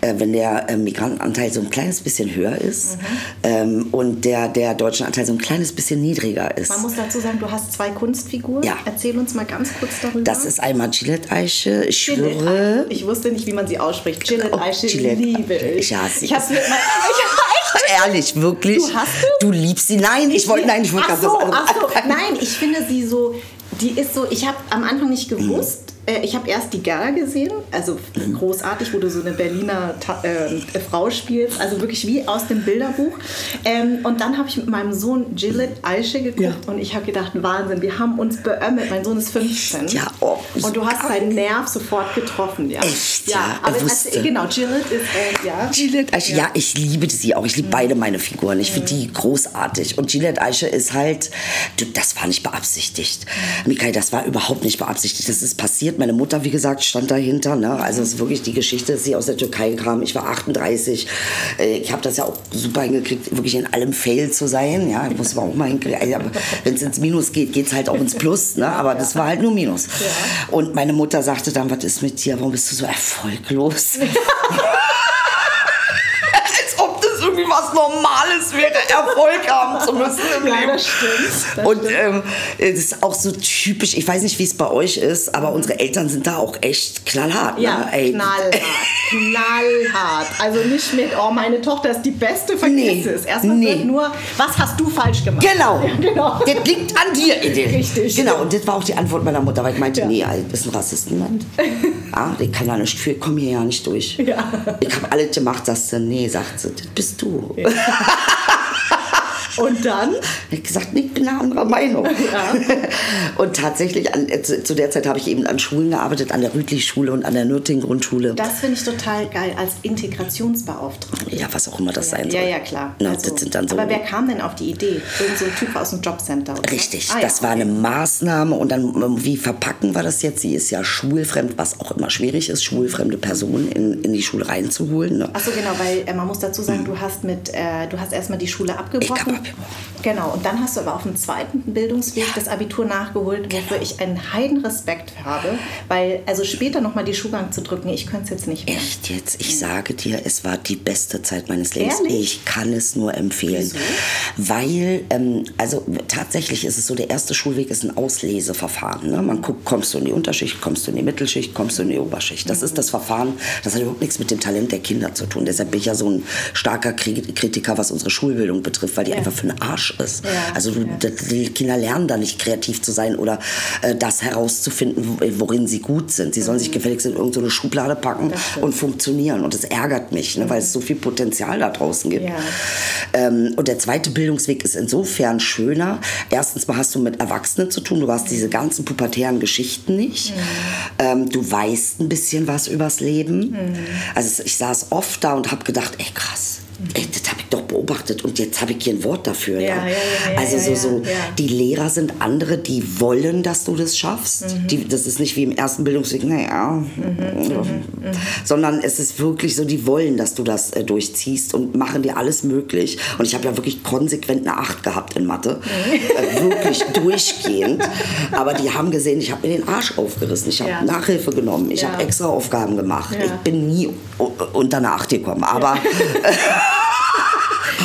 [0.00, 3.00] äh, wenn der äh, Migrantenanteil so ein kleines bisschen höher ist mhm.
[3.44, 6.70] ähm, und der, der deutsche Anteil so ein kleines bisschen niedriger ist.
[6.70, 8.64] Man muss dazu sagen, du hast zwei Kunstfiguren.
[8.64, 8.76] Ja.
[8.84, 10.22] Erzähl uns mal ganz kurz darüber.
[10.22, 11.84] Das ist einmal Gillette Eiche.
[11.84, 12.86] Ich schwöre.
[12.88, 14.24] Ich wusste nicht, wie man sie ausspricht.
[14.24, 15.22] Gillette oh, Eiche, Gillette.
[15.22, 15.90] liebe ich.
[15.90, 16.32] Ja, sie ich
[18.04, 18.78] Ehrlich, wirklich.
[18.78, 19.46] Du hast du?
[19.46, 19.96] Du liebst sie?
[19.96, 21.88] Nein, ich, ich wollte, nein, ich wollte ach so, ach so.
[22.08, 23.34] Nein, ich finde sie so,
[23.80, 27.10] die ist so, ich habe am Anfang nicht gewusst, äh, ich habe erst die Gala
[27.10, 27.98] gesehen, also
[28.38, 33.12] großartig, wo du so eine Berliner äh, Frau spielst, also wirklich wie aus dem Bilderbuch.
[33.64, 36.72] Ähm, und dann habe ich mit meinem Sohn Gillette Aische geguckt ja.
[36.72, 38.88] und ich habe gedacht, Wahnsinn, wir haben uns beömmelt.
[38.90, 39.88] Mein Sohn ist 15.
[39.88, 42.70] Ja, oh, und du hast seinen Nerv sofort getroffen.
[42.70, 43.28] Ja, Echt?
[43.28, 45.04] Ja, aber es, genau, Gillette ist,
[45.42, 45.70] äh, ja.
[45.72, 46.38] Gillette Aische, ja.
[46.38, 46.50] ja.
[46.54, 47.44] ich liebe sie auch.
[47.44, 47.72] Ich liebe mhm.
[47.72, 48.60] beide meine Figuren.
[48.60, 49.98] Ich finde die großartig.
[49.98, 51.30] Und Gillette Aische ist halt,
[51.94, 53.26] das war nicht beabsichtigt.
[53.64, 53.72] Mhm.
[53.72, 55.28] Mikael, das war überhaupt nicht beabsichtigt.
[55.28, 55.98] Das ist passiert passiert.
[55.98, 57.56] Meine Mutter, wie gesagt, stand dahinter.
[57.56, 57.70] Ne?
[57.80, 60.02] Also es ist wirklich die Geschichte, dass sie aus der Türkei kam.
[60.02, 61.08] Ich war 38.
[61.58, 64.88] Äh, ich habe das ja auch super hingekriegt, wirklich in allem Fail zu sein.
[64.90, 66.00] Ja, muss man auch mal hinkriegen.
[66.00, 66.30] Also,
[66.64, 68.56] Wenn es ins Minus geht, geht es halt auch ins Plus.
[68.56, 68.68] Ne?
[68.68, 69.88] Aber das war halt nur Minus.
[70.50, 72.38] Und meine Mutter sagte dann, was ist mit dir?
[72.38, 73.98] Warum bist du so erfolglos?
[76.32, 80.72] Als ob das irgendwie was Normales wäre, Erfolg haben zu müssen im Ja, Leben.
[80.72, 82.22] das stimmt, das und ähm,
[82.58, 85.78] das ist auch so typisch, ich weiß nicht, wie es bei euch ist, aber unsere
[85.78, 87.58] Eltern sind da auch echt knallhart.
[87.58, 87.88] Ja, ne?
[87.92, 88.56] Ey, knallhart.
[89.10, 90.26] knallhart.
[90.40, 93.24] Also nicht mit, oh, meine Tochter ist die Beste, vergiss Nee, es.
[93.24, 93.76] Erstmal nee.
[93.84, 95.46] nur, was hast du falsch gemacht?
[95.52, 95.80] Genau.
[95.84, 96.40] Ja, genau.
[96.44, 97.72] Das liegt an dir, Edith.
[97.74, 98.16] Richtig.
[98.16, 100.06] Genau, und das war auch die Antwort meiner Mutter, weil ich meinte, Ja.
[100.06, 101.44] nee, Alter, das ist ein Rassistenland.
[102.12, 104.16] ja, ich kann da nicht für, ich komme hier ja nicht durch.
[104.18, 104.44] Ja.
[104.80, 107.45] Ich habe alles gemacht, sagst du, nee, sagt sie, das bist du.
[107.54, 108.46] Yeah.
[109.58, 110.14] Und dann?
[110.50, 112.04] Ich gesagt, ich bin eine anderer Meinung.
[112.04, 112.54] Ja.
[113.42, 116.54] Und tatsächlich, an, äh, zu, der Zeit habe ich eben an Schulen gearbeitet, an der
[116.54, 118.34] Rüdlich-Schule und an der Nürting-Grundschule.
[118.34, 121.36] Das finde ich total geil als Integrationsbeauftragte.
[121.36, 122.40] Ja, was auch immer das sein soll.
[122.40, 122.94] Ja, ja, klar.
[123.00, 125.00] Na, Also, das sind dann so aber wer kam denn auf die Idee?
[125.20, 126.58] Irgend so ein Typ aus dem Jobcenter?
[126.58, 126.70] Oder?
[126.70, 130.40] Richtig, Ah, das ja, war eine Maßnahme und dann, ähm, wie verpacken wir das jetzt?
[130.40, 134.48] Sie ist ja schulfremd, was auch immer schwierig ist, schulfremde Personen in, in die Schule
[134.48, 135.18] reinzuholen.
[135.18, 135.28] Ne?
[135.32, 138.12] Ach so, genau, weil äh, man muss dazu sagen, du hast mit, äh, du hast
[138.12, 139.38] erstmal die Schule abgebrochen.
[140.02, 143.98] Genau, und dann hast du aber auf dem zweiten Bildungsweg das Abitur nachgeholt, wofür ich
[143.98, 148.46] einen Heidenrespekt habe, weil also später nochmal die Schuhbank zu drücken, ich könnte es jetzt
[148.46, 148.76] nicht mehr.
[148.76, 149.40] Echt jetzt?
[149.40, 151.98] Ich sage dir, es war die beste Zeit meines Lebens.
[152.00, 152.20] Ehrlich?
[152.20, 153.62] Ich kann es nur empfehlen.
[153.72, 153.78] Wieso?
[154.36, 159.10] Weil, ähm, also tatsächlich ist es so, der erste Schulweg ist ein Ausleseverfahren.
[159.10, 159.22] Ne?
[159.22, 161.88] Man guckt, kommst du in die Unterschicht, kommst du in die Mittelschicht, kommst du in
[161.88, 162.48] die Oberschicht.
[162.48, 163.32] Das ist das Verfahren,
[163.64, 165.44] das hat überhaupt nichts mit dem Talent der Kinder zu tun.
[165.46, 169.10] Deshalb bin ich ja so ein starker Kri- Kritiker, was unsere Schulbildung betrifft, weil die
[169.12, 169.16] Ja.
[169.16, 170.24] einfach für den Arsch ist.
[170.24, 170.84] Ja, Also ja.
[171.30, 173.38] die Kinder lernen da nicht kreativ zu sein oder
[173.82, 176.34] äh, das herauszufinden, wo- worin sie gut sind.
[176.34, 178.62] Sie sollen sich gefälligst in irgendeine so Schublade packen Mhm.
[178.62, 179.44] Und funktionieren.
[179.44, 182.24] Und das ärgert mich, ne, weil es so viel Potenzial da draußen gibt.
[182.28, 182.34] Ja.
[183.12, 186.00] Ähm, und der zweite Bildungsweg ist insofern schöner.
[186.30, 188.00] Erstens mal hast du mit Erwachsenen zu tun.
[188.00, 190.34] Du hast diese ganzen pubertären Geschichten nicht.
[190.34, 190.40] Mhm.
[190.98, 193.50] Ähm, du weißt ein bisschen was übers Leben.
[193.50, 193.76] Mhm.
[194.14, 196.58] Also ich saß oft da und habe gedacht, ey krass.
[196.94, 199.60] Ey, das habe ich doch beobachtet und jetzt habe ich hier ein Wort dafür.
[199.60, 201.02] Ja, Ja, ja, also so, so
[201.38, 204.54] die Lehrer sind andere, die wollen, dass du das schaffst.
[204.54, 204.66] Mhm.
[204.68, 207.66] Die, das ist nicht wie im ersten Bildungsweg, naja, Mhm,
[208.44, 212.16] sondern es ist wirklich so, die wollen, dass du das äh, durchziehst und machen dir
[212.16, 212.98] alles möglich.
[213.18, 215.60] Und ich habe ja wirklich konsequent eine Acht gehabt in Mathe,
[216.16, 217.82] äh, wirklich durchgehend.
[218.32, 220.84] Aber die haben gesehen, ich habe mir den Arsch aufgerissen, ich habe.
[220.84, 223.16] Nachhilfe genommen, ich habe extra Aufgaben gemacht.
[223.22, 223.88] Ich bin nie
[224.52, 225.78] unter eine Acht gekommen, aber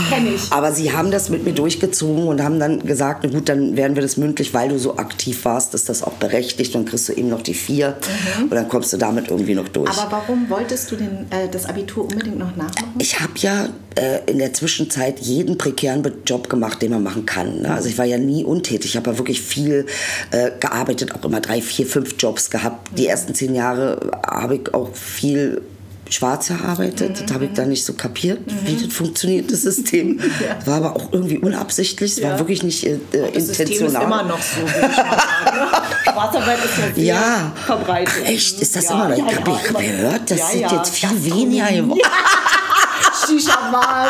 [0.10, 0.52] Kenn ich.
[0.52, 3.96] aber sie haben das mit mir durchgezogen und haben dann gesagt, na gut, dann werden
[3.96, 6.74] wir das mündlich, weil du so aktiv warst, ist das auch berechtigt.
[6.76, 7.98] Dann kriegst du eben noch die vier
[8.42, 9.92] und dann kommst du damit irgendwie noch durch.
[9.92, 10.00] Mhm.
[10.00, 12.94] Aber warum wolltest du den, äh, das Abitur unbedingt noch nachmachen?
[13.00, 17.62] ich habe ja äh, in der Zwischenzeit jeden prekären Job gemacht, den man machen kann.
[17.62, 17.74] Ne?
[17.74, 18.92] Also ich war ja nie untätig.
[18.92, 19.86] Ich habe ja wirklich viel
[20.32, 22.98] äh, gearbeitet, auch immer drei, vier, fünf Jobs gehabt.
[22.98, 25.62] Die ersten zehn Jahre habe ich auch viel
[26.14, 27.24] schwarz gearbeitet.
[27.26, 30.20] Das habe ich dann nicht so kapiert, wie das funktioniert, das System.
[30.66, 32.18] War aber auch irgendwie unabsichtlich.
[32.18, 34.04] Es war wirklich nicht äh, Das System ist intentional.
[34.04, 34.90] immer noch so, ich ne?
[36.12, 37.52] Schwarzarbeit ist ja Ja.
[37.66, 38.14] verbreitet.
[38.24, 38.60] Ach, echt?
[38.62, 39.18] Ist das Ja, immer noch?
[39.18, 40.76] ja, ich habe ja, ich gehört, das Ja, sind ja.
[40.78, 42.02] jetzt viel weniger geworden.
[43.28, 44.08] Shisha-Bar,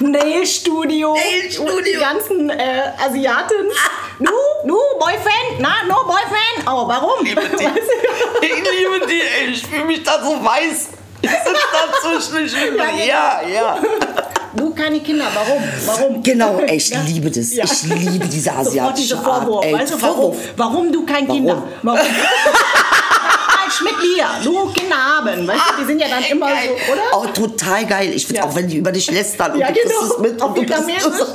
[0.00, 1.80] Nailstudio, Nailstudio.
[1.84, 3.66] die ganzen äh, Asiaten.
[4.18, 4.30] Nu,
[4.64, 6.66] nu, Boyfriend, na, no Boyfriend.
[6.66, 7.24] Oh, warum?
[7.24, 8.46] liebe die.
[8.46, 10.88] Ich liebe die, ich fühle mich da so weiß.
[11.22, 13.40] Ich sitze da zwischen den Ja.
[13.42, 13.78] Ja, ja.
[14.54, 15.62] Du keine Kinder, warum?
[15.86, 16.22] Warum?
[16.22, 17.00] Genau, ey, ich Ja.
[17.06, 17.54] liebe das.
[17.54, 17.64] Ja.
[17.64, 19.56] Ich liebe diese Sofort asiatische diese Vorwurf.
[19.64, 19.64] Art.
[19.66, 20.16] Ey, weißt du, warum?
[20.16, 20.36] Vorwurf.
[20.56, 21.38] Warum du kein Warum?
[21.38, 21.62] Kinder?
[21.82, 21.98] Warum?
[22.00, 24.26] Falsch mit mir.
[24.44, 25.46] Du Kinder haben.
[25.48, 26.70] Weißt du, die sind ja dann immer Geil.
[26.86, 27.02] so, oder?
[27.14, 28.12] Oh, total geil.
[28.14, 28.48] Ich finde Ja.
[28.48, 30.12] auch, wenn die über dich lästern und Ja, du kriegst genau.
[30.12, 30.42] es mit.
[30.42, 31.26] Auf und du bist genau.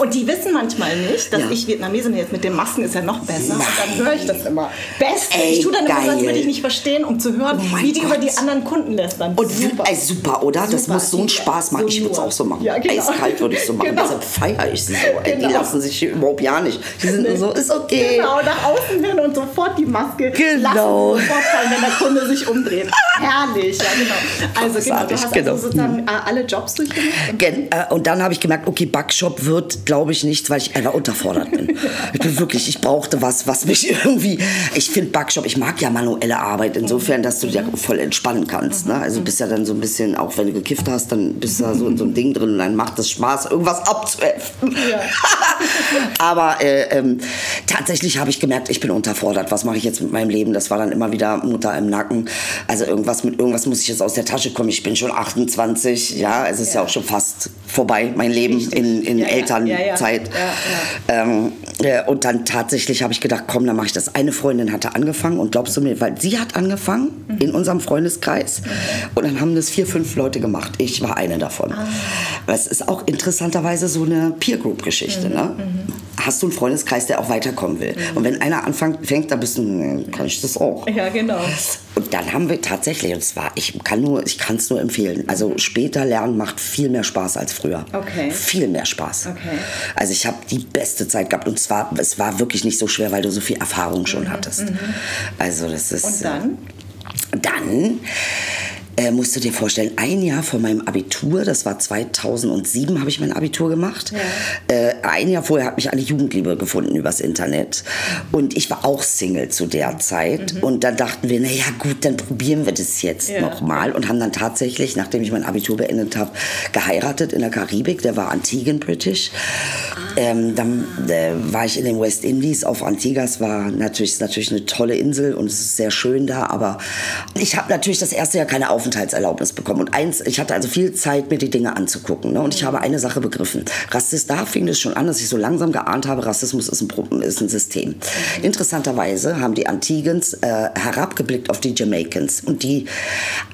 [0.00, 1.50] Und die wissen manchmal nicht, dass Ja.
[1.50, 3.54] ich Vietnamesin jetzt mit den Masken ist ja noch besser.
[3.54, 3.62] Und
[3.98, 4.70] dann höre ich das immer.
[4.98, 5.34] Best.
[5.36, 6.26] Ey, ich tue dann immer so, als geil.
[6.26, 8.24] würde ich nicht verstehen, um zu hören, Oh wie die über Gott.
[8.24, 9.34] die anderen Kunden lästern.
[9.36, 9.84] Und super.
[9.86, 10.66] Ey, super, oder?
[10.70, 11.28] das Super, muss so einen.
[11.28, 11.82] Spaß machen.
[11.82, 12.62] So ich würde es auch so machen.
[12.64, 13.02] Ja, genau.
[13.02, 13.88] Eiskalt würde ich so machen.
[13.90, 14.02] Genau.
[14.02, 14.98] Deshalb feiere ich sie so.
[15.22, 15.58] Ey, Die Genau.
[15.58, 16.80] lassen sich hier überhaupt ja nicht.
[17.02, 18.16] Die sind nur so, ist okay.
[18.16, 20.30] Genau, nach außen hin und sofort die Maske.
[20.30, 21.14] Genau.
[21.14, 22.90] Lassen sofort fallen, wenn der Kunde sich umdreht.
[23.20, 24.64] Herrlich, ja genau.
[24.66, 25.50] Also genau, du hast genau.
[25.52, 27.08] also sozusagen äh, alle Jobs durchgemacht.
[27.30, 30.58] Und Gen- äh, Und dann habe ich gemerkt, okay, Backshop wird glaube ich nicht, weil
[30.58, 31.76] ich einfach unterfordert bin.
[32.12, 34.38] ich bin wirklich, ich brauchte was, was mich irgendwie.
[34.74, 38.46] Ich finde Backshop, ich mag ja manuelle Arbeit, insofern, dass du dich ja voll entspannen
[38.46, 38.86] kannst.
[38.86, 38.94] Ne?
[38.94, 41.64] Also bist ja dann so ein bisschen, auch wenn du gekifft hast, dann bist du
[41.64, 44.76] da so in so einem Ding drin und dann macht es Spaß, irgendwas abzuheften.
[44.90, 45.00] Ja.
[46.18, 47.18] Aber äh, ähm,
[47.66, 49.50] tatsächlich habe ich gemerkt, ich bin unterfordert.
[49.50, 50.52] Was mache ich jetzt mit meinem Leben?
[50.52, 52.28] Das war dann immer wieder Mutter im Nacken.
[52.68, 54.68] Also irgendwas mit irgendwas muss ich jetzt aus der Tasche kommen.
[54.68, 58.56] Ich bin schon 28, ja, es ist ja, ja auch schon fast vorbei, mein Leben
[58.56, 58.78] Richtig.
[58.78, 60.30] in, in ja, Elternzeit.
[61.08, 61.61] Ja, ähm, äh,
[62.06, 64.14] und dann tatsächlich habe ich gedacht, komm, dann mache ich das.
[64.14, 67.38] Eine Freundin hatte angefangen und glaubst du mir, weil sie hat angefangen mhm.
[67.38, 68.70] in unserem Freundeskreis mhm.
[69.14, 70.72] und dann haben das vier, fünf Leute gemacht.
[70.78, 71.72] Ich war eine davon.
[71.72, 71.86] Ah.
[72.46, 75.28] Das ist auch interessanterweise so eine Peer Group Geschichte.
[75.28, 75.34] Mhm.
[75.34, 75.42] Ne?
[75.42, 75.92] Mhm.
[76.20, 77.94] Hast du einen Freundeskreis, der auch weiterkommen will?
[77.94, 78.16] Mhm.
[78.16, 80.86] Und wenn einer anfängt, fängt, dann bist du, kann ich das auch.
[80.88, 81.40] Ja, genau.
[81.94, 85.24] Und dann haben wir tatsächlich, und zwar, ich kann nur, ich kann es nur empfehlen.
[85.28, 87.84] Also später lernen macht viel mehr Spaß als früher.
[87.92, 88.30] Okay.
[88.30, 89.28] Viel mehr Spaß.
[89.28, 89.58] Okay.
[89.94, 93.12] Also ich habe die beste Zeit gehabt und zwar, es war wirklich nicht so schwer,
[93.12, 94.30] weil du so viel Erfahrung schon mhm.
[94.30, 94.70] hattest.
[94.70, 94.78] Mhm.
[95.38, 96.04] Also das ist.
[96.04, 96.50] Und dann?
[96.50, 98.00] Äh, dann
[98.96, 103.20] äh, musst du dir vorstellen, ein Jahr vor meinem Abitur, das war 2007, habe ich
[103.20, 104.12] mein Abitur gemacht.
[104.12, 104.74] Ja.
[104.74, 107.84] Äh, ein Jahr vorher hat mich eine Jugendliebe gefunden übers Internet.
[108.32, 110.54] Und ich war auch Single zu der Zeit.
[110.54, 110.62] Mhm.
[110.62, 113.40] Und dann dachten wir, naja gut, dann probieren wir das jetzt ja.
[113.40, 113.92] nochmal.
[113.92, 116.30] Und haben dann tatsächlich, nachdem ich mein Abitur beendet habe,
[116.72, 118.02] geheiratet in der Karibik.
[118.02, 119.30] Der war Antiguan British.
[119.94, 120.00] Ah.
[120.16, 123.40] Ähm, dann äh, war ich in den West Indies auf Antiguas.
[123.40, 126.46] War natürlich, ist natürlich eine tolle Insel und es ist sehr schön da.
[126.46, 126.76] Aber
[127.38, 129.80] ich habe natürlich das erste Jahr keine Aufmerksamkeit Aufenthaltserlaubnis bekommen.
[129.80, 132.32] Und eins, ich hatte also viel Zeit, mir die Dinge anzugucken.
[132.32, 132.40] Ne?
[132.40, 133.64] Und ich habe eine Sache begriffen.
[133.92, 137.22] Rassist, da fing es schon an, dass ich so langsam geahnt habe, Rassismus ist ein,
[137.22, 137.94] ist ein System.
[138.42, 142.40] Interessanterweise haben die Antigans äh, herabgeblickt auf die Jamaicans.
[142.40, 142.86] Und die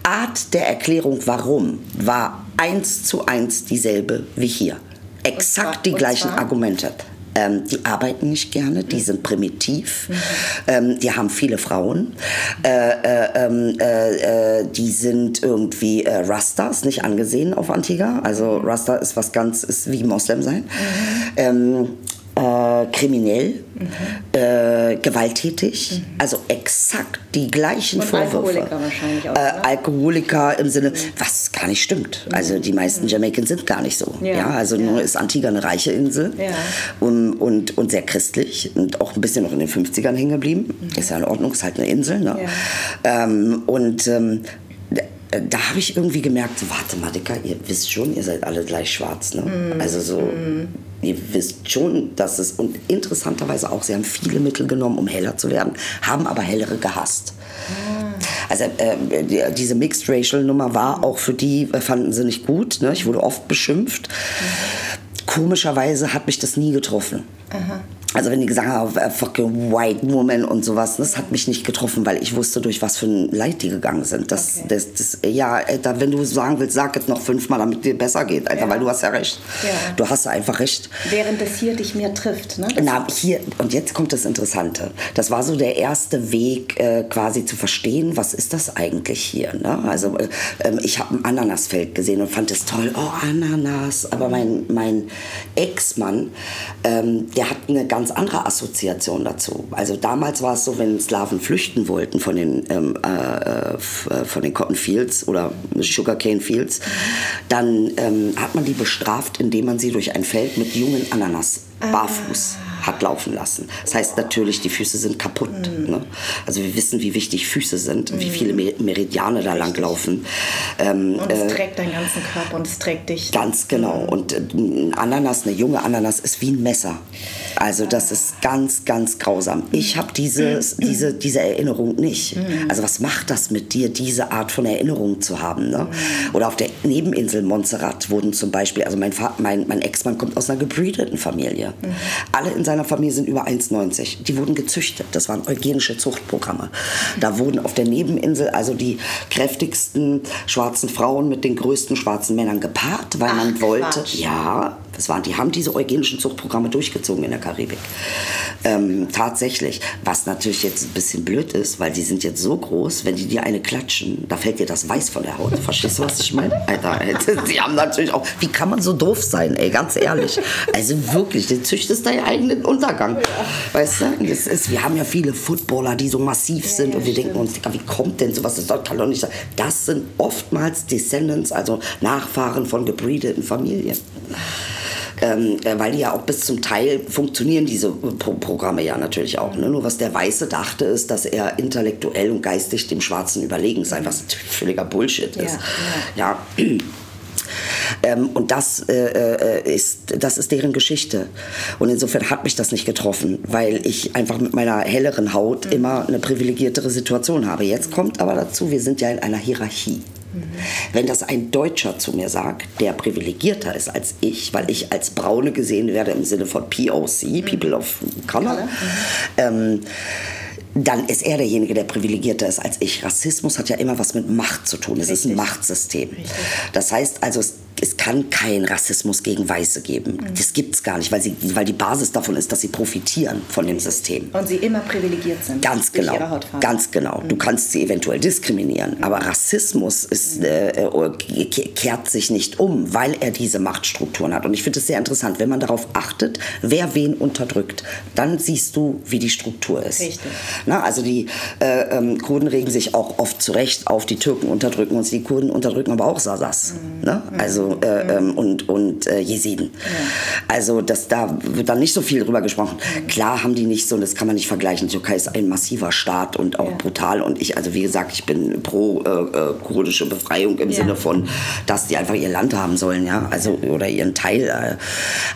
[0.03, 4.77] Art der Erklärung, warum, war eins zu eins dieselbe wie hier.
[5.25, 6.91] Exakt die gleichen Argumente.
[7.39, 10.15] Ähm, die arbeiten nicht gerne, die sind primitiv, mhm.
[10.67, 12.15] ähm, die haben viele Frauen,
[12.65, 18.21] äh, äh, ähm, äh, äh, die sind irgendwie äh, Rastas, nicht angesehen auf Antigua.
[18.25, 18.59] Also.
[18.59, 20.65] Rasta ist was ganz, ist wie Moslem sein.
[20.65, 21.33] Mhm.
[21.37, 21.89] Ähm,
[22.83, 23.89] äh, kriminell, mhm.
[24.33, 26.15] äh, gewalttätig, mhm.
[26.19, 28.37] also exakt die gleichen Und Vorwürfe.
[28.37, 29.35] Alkoholiker wahrscheinlich auch.
[29.35, 30.95] Äh, Alkoholiker im Sinne, mhm.
[31.19, 32.27] was gar nicht stimmt.
[32.27, 32.35] Mhm.
[32.35, 33.09] Also die meisten mhm.
[33.09, 34.15] Jamaicans sind gar nicht so.
[34.21, 34.83] Ja, ja also ja.
[34.83, 36.51] nur ist Antigua eine reiche Insel ja.
[37.01, 40.75] und, und, und sehr christlich und auch ein bisschen noch in den 50ern hängen geblieben.
[40.81, 40.99] Mhm.
[40.99, 42.21] Ist ja in Ordnung, ist halt eine Insel.
[42.21, 42.37] Ne?
[43.05, 44.43] Ähm, und ähm,
[45.31, 48.93] da habe ich irgendwie gemerkt, warte mal, Dicker, ihr wisst schon, ihr seid alle gleich
[48.93, 49.35] schwarz.
[49.35, 49.43] Ne?
[49.43, 49.81] Mm.
[49.81, 50.69] Also so, mm.
[51.03, 55.37] Ihr wisst schon, dass es, und interessanterweise auch, sie haben viele Mittel genommen, um heller
[55.37, 57.35] zu werden, haben aber hellere gehasst.
[57.69, 58.09] Mm.
[58.49, 62.47] Also äh, die, diese Mixed Racial Nummer war auch für die, äh, fanden sie nicht
[62.47, 62.79] gut.
[62.81, 62.93] Ne?
[62.93, 64.09] Ich wurde oft beschimpft.
[64.09, 65.27] Mhm.
[65.27, 67.25] Komischerweise hat mich das nie getroffen.
[67.51, 67.81] Aha.
[68.15, 71.67] Also wenn die gesagt haben, uh, fucking white woman und sowas, das hat mich nicht
[71.67, 74.33] getroffen, weil ich wusste, durch was für ein Leid die gegangen sind.
[74.33, 74.69] Das, okay.
[74.69, 78.25] das, das, ja, Alter, wenn du sagen willst, sag es noch fünfmal, damit dir besser
[78.25, 78.69] geht, Alter, ja.
[78.71, 79.39] weil du hast ja recht.
[79.63, 79.93] Ja.
[79.97, 80.89] Du hast einfach recht.
[81.11, 82.69] Während es hier dich mehr trifft, ne?
[82.83, 84.91] Na, hier, und jetzt kommt das Interessante.
[85.13, 89.53] Das war so der erste Weg, äh, quasi zu verstehen, was ist das eigentlich hier,
[89.53, 89.85] ne?
[89.87, 90.29] Also äh,
[90.65, 94.11] ähm, ich habe ein Ananasfeld gesehen und fand es toll, oh, Ananas.
[94.11, 95.11] Aber mein, mein
[95.57, 96.31] Ex-Mann,
[96.85, 99.69] ähm, der hat eine ganz andere Assoziation dazu.
[99.71, 103.79] Also damals war es so, wenn Slawen flüchten wollten von den, ähm, äh, äh
[104.25, 106.81] von den Cotton Fields oder Sugarcane Fields,
[107.49, 111.61] dann ähm, hat man die bestraft, indem man sie durch ein Feld mit jungen Ananas
[111.93, 113.69] barfuß hat laufen lassen.
[113.85, 115.51] Das heißt natürlich, die Füße sind kaputt.
[115.51, 115.91] Mhm.
[115.91, 116.01] Ne?
[116.47, 118.21] Also wir wissen, wie wichtig Füße sind, mhm.
[118.21, 120.25] wie viele Meridiane da lang laufen.
[120.79, 123.33] Ähm, und es äh, trägt deinen ganzen Körper und es trägt dich.
[123.33, 124.03] Ganz genau.
[124.03, 124.09] Mhm.
[124.09, 126.99] Und äh, ein Ananas, eine junge Ananas, ist wie ein Messer.
[127.57, 129.65] Also das ist ganz, ganz grausam.
[129.73, 132.37] Ich habe diese, diese, diese Erinnerung nicht.
[132.37, 132.69] Mhm.
[132.69, 135.71] Also was macht das mit dir, diese Art von Erinnerung zu haben?
[135.71, 135.89] Ne?
[135.91, 136.35] Mhm.
[136.35, 140.49] Oder auf der Nebeninsel Montserrat wurden zum Beispiel, also mein, mein, mein Ex-Mann kommt aus
[140.49, 141.75] einer gebreedeten Familie.
[141.83, 141.95] Mhm.
[142.33, 144.25] Alle in seiner Familie sind über 1,90.
[144.25, 145.07] Die wurden gezüchtet.
[145.13, 146.69] Das waren eugenische Zuchtprogramme.
[147.19, 148.99] Da wurden auf der Nebeninsel also die
[149.31, 154.17] kräftigsten schwarzen Frauen mit den größten schwarzen Männern gepaart, weil Ach, man wollte, Quatsch.
[154.17, 157.79] ja, das waren, die haben diese eugenischen Zuchtprogramme durchgezogen in der Karibik.
[158.65, 159.81] Ähm, tatsächlich.
[160.05, 163.27] Was natürlich jetzt ein bisschen blöd ist, weil die sind jetzt so groß, wenn die
[163.27, 165.57] dir eine klatschen, da fällt dir das Weiß von der Haut.
[165.57, 166.53] Verstehst du, was ich meine?
[166.67, 166.99] Alter,
[167.49, 168.27] die haben natürlich auch.
[168.41, 170.41] Wie kann man so doof sein, ey, ganz ehrlich?
[170.75, 173.19] Also wirklich, du züchtest deinen eigenen Untergang.
[173.73, 174.25] Weißt du?
[174.27, 177.37] Das ist, wir haben ja viele Footballer, die so massiv sind ja, und wir stimmt.
[177.37, 178.57] denken uns, wie kommt denn sowas?
[178.57, 179.31] Das kann doch nicht sein.
[179.55, 183.97] Das sind oftmals Descendants, also Nachfahren von gebreedeten Familien.
[185.21, 189.39] Ähm, äh, weil die ja auch bis zum Teil funktionieren, diese Pro Programme ja natürlich
[189.39, 189.55] auch.
[189.57, 189.69] Ne?
[189.69, 194.01] Nur was der Weiße dachte, ist, dass er intellektuell und geistig dem Schwarzen überlegen sei,
[194.05, 195.59] was völliger Bullshit ist.
[196.17, 196.39] ja.
[196.57, 196.79] ja.
[198.03, 201.29] Ähm, und das, äh, äh, ist, das ist deren Geschichte.
[201.79, 205.73] Und insofern hat mich das nicht getroffen, weil ich einfach mit meiner helleren Haut mhm.
[205.73, 207.65] immer eine privilegiertere Situation habe.
[207.65, 210.03] Jetzt kommt aber dazu, wir sind ja in einer Hierarchie.
[210.33, 210.43] Mhm.
[210.93, 215.11] Wenn das ein Deutscher zu mir sagt, der privilegierter ist als ich, weil ich als
[215.11, 217.45] Braune gesehen werde im Sinne von POC, mhm.
[217.45, 218.69] People of Color, mhm.
[219.37, 219.81] ähm,
[220.75, 223.03] dann ist er derjenige, der privilegierter ist als ich.
[223.05, 225.01] Rassismus hat ja immer was mit Macht zu tun.
[225.01, 226.11] Es ist ein Machtsystem.
[226.11, 226.31] Richtig.
[226.73, 227.43] Das heißt also,
[227.81, 230.19] es kann keinen Rassismus gegen Weiße geben.
[230.21, 230.35] Mhm.
[230.37, 233.43] Das gibt es gar nicht, weil, sie, weil die Basis davon ist, dass sie profitieren
[233.49, 234.31] von dem System.
[234.33, 235.63] Und sie immer privilegiert sind.
[235.63, 236.41] Ganz genau.
[236.61, 237.21] Ganz genau.
[237.23, 237.29] Mhm.
[237.29, 239.05] Du kannst sie eventuell diskriminieren, mhm.
[239.05, 244.45] aber Rassismus ist, äh, äh kehrt sich nicht um, weil er diese Machtstrukturen hat.
[244.45, 248.77] Und ich finde es sehr interessant, wenn man darauf achtet, wer wen unterdrückt, dann siehst
[248.77, 250.01] du, wie die Struktur ist.
[250.01, 250.31] Richtig.
[250.67, 251.27] Na, also die
[251.61, 255.51] äh, ähm, Kurden regen sich auch oft zurecht auf, die Türken unterdrücken uns, die Kurden
[255.51, 256.75] unterdrücken aber auch Sasas.
[256.75, 257.05] Mhm.
[257.05, 257.23] Ne?
[257.39, 259.71] Also äh, ähm, und, und äh, Jesiden.
[259.75, 259.91] Ja.
[260.49, 262.79] Also das, da wird dann nicht so viel drüber gesprochen.
[262.79, 263.07] Mhm.
[263.07, 264.89] Klar haben die nicht so, das kann man nicht vergleichen.
[264.89, 266.77] Die Türkei ist ein massiver Staat und auch ja.
[266.77, 267.23] brutal.
[267.23, 270.77] Und ich, also wie gesagt, ich bin pro äh, äh kurdische Befreiung im ja.
[270.77, 271.29] Sinne von,
[271.67, 274.43] dass die einfach ihr Land haben sollen, ja, also oder ihren Teil.
[274.43, 274.77] Äh.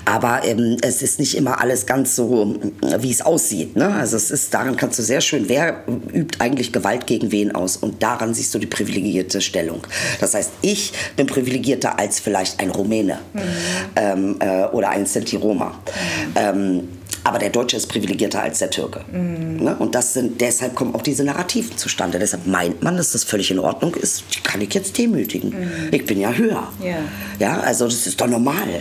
[0.04, 2.56] Aber ähm, es ist nicht immer alles ganz so,
[2.98, 3.76] wie es aussieht.
[3.76, 3.88] Ne?
[3.94, 7.76] Also es ist, daran kannst du sehr schön, wer übt eigentlich Gewalt gegen wen aus?
[7.76, 9.86] Und daran siehst du die privilegierte Stellung.
[10.20, 13.40] Das heißt, ich bin privilegierter als vielleicht ein Rumäne mhm.
[13.96, 15.68] ähm, äh, oder ein Sinti Roma.
[15.68, 16.32] Mhm.
[16.37, 16.88] Ähm,
[17.24, 19.04] aber der Deutsche ist privilegierter als der Türke.
[19.12, 19.62] Mhm.
[19.62, 19.76] Ne?
[19.78, 22.18] Und das sind, deshalb kommen auch diese Narrativen zustande.
[22.18, 24.24] Deshalb meint man, dass das völlig in Ordnung ist.
[24.35, 25.50] Die kann ich jetzt demütigen.
[25.50, 25.88] Mhm.
[25.92, 26.68] Ich bin ja höher.
[26.82, 26.96] Ja.
[27.38, 28.68] ja, also das ist doch normal.
[28.68, 28.78] Ja.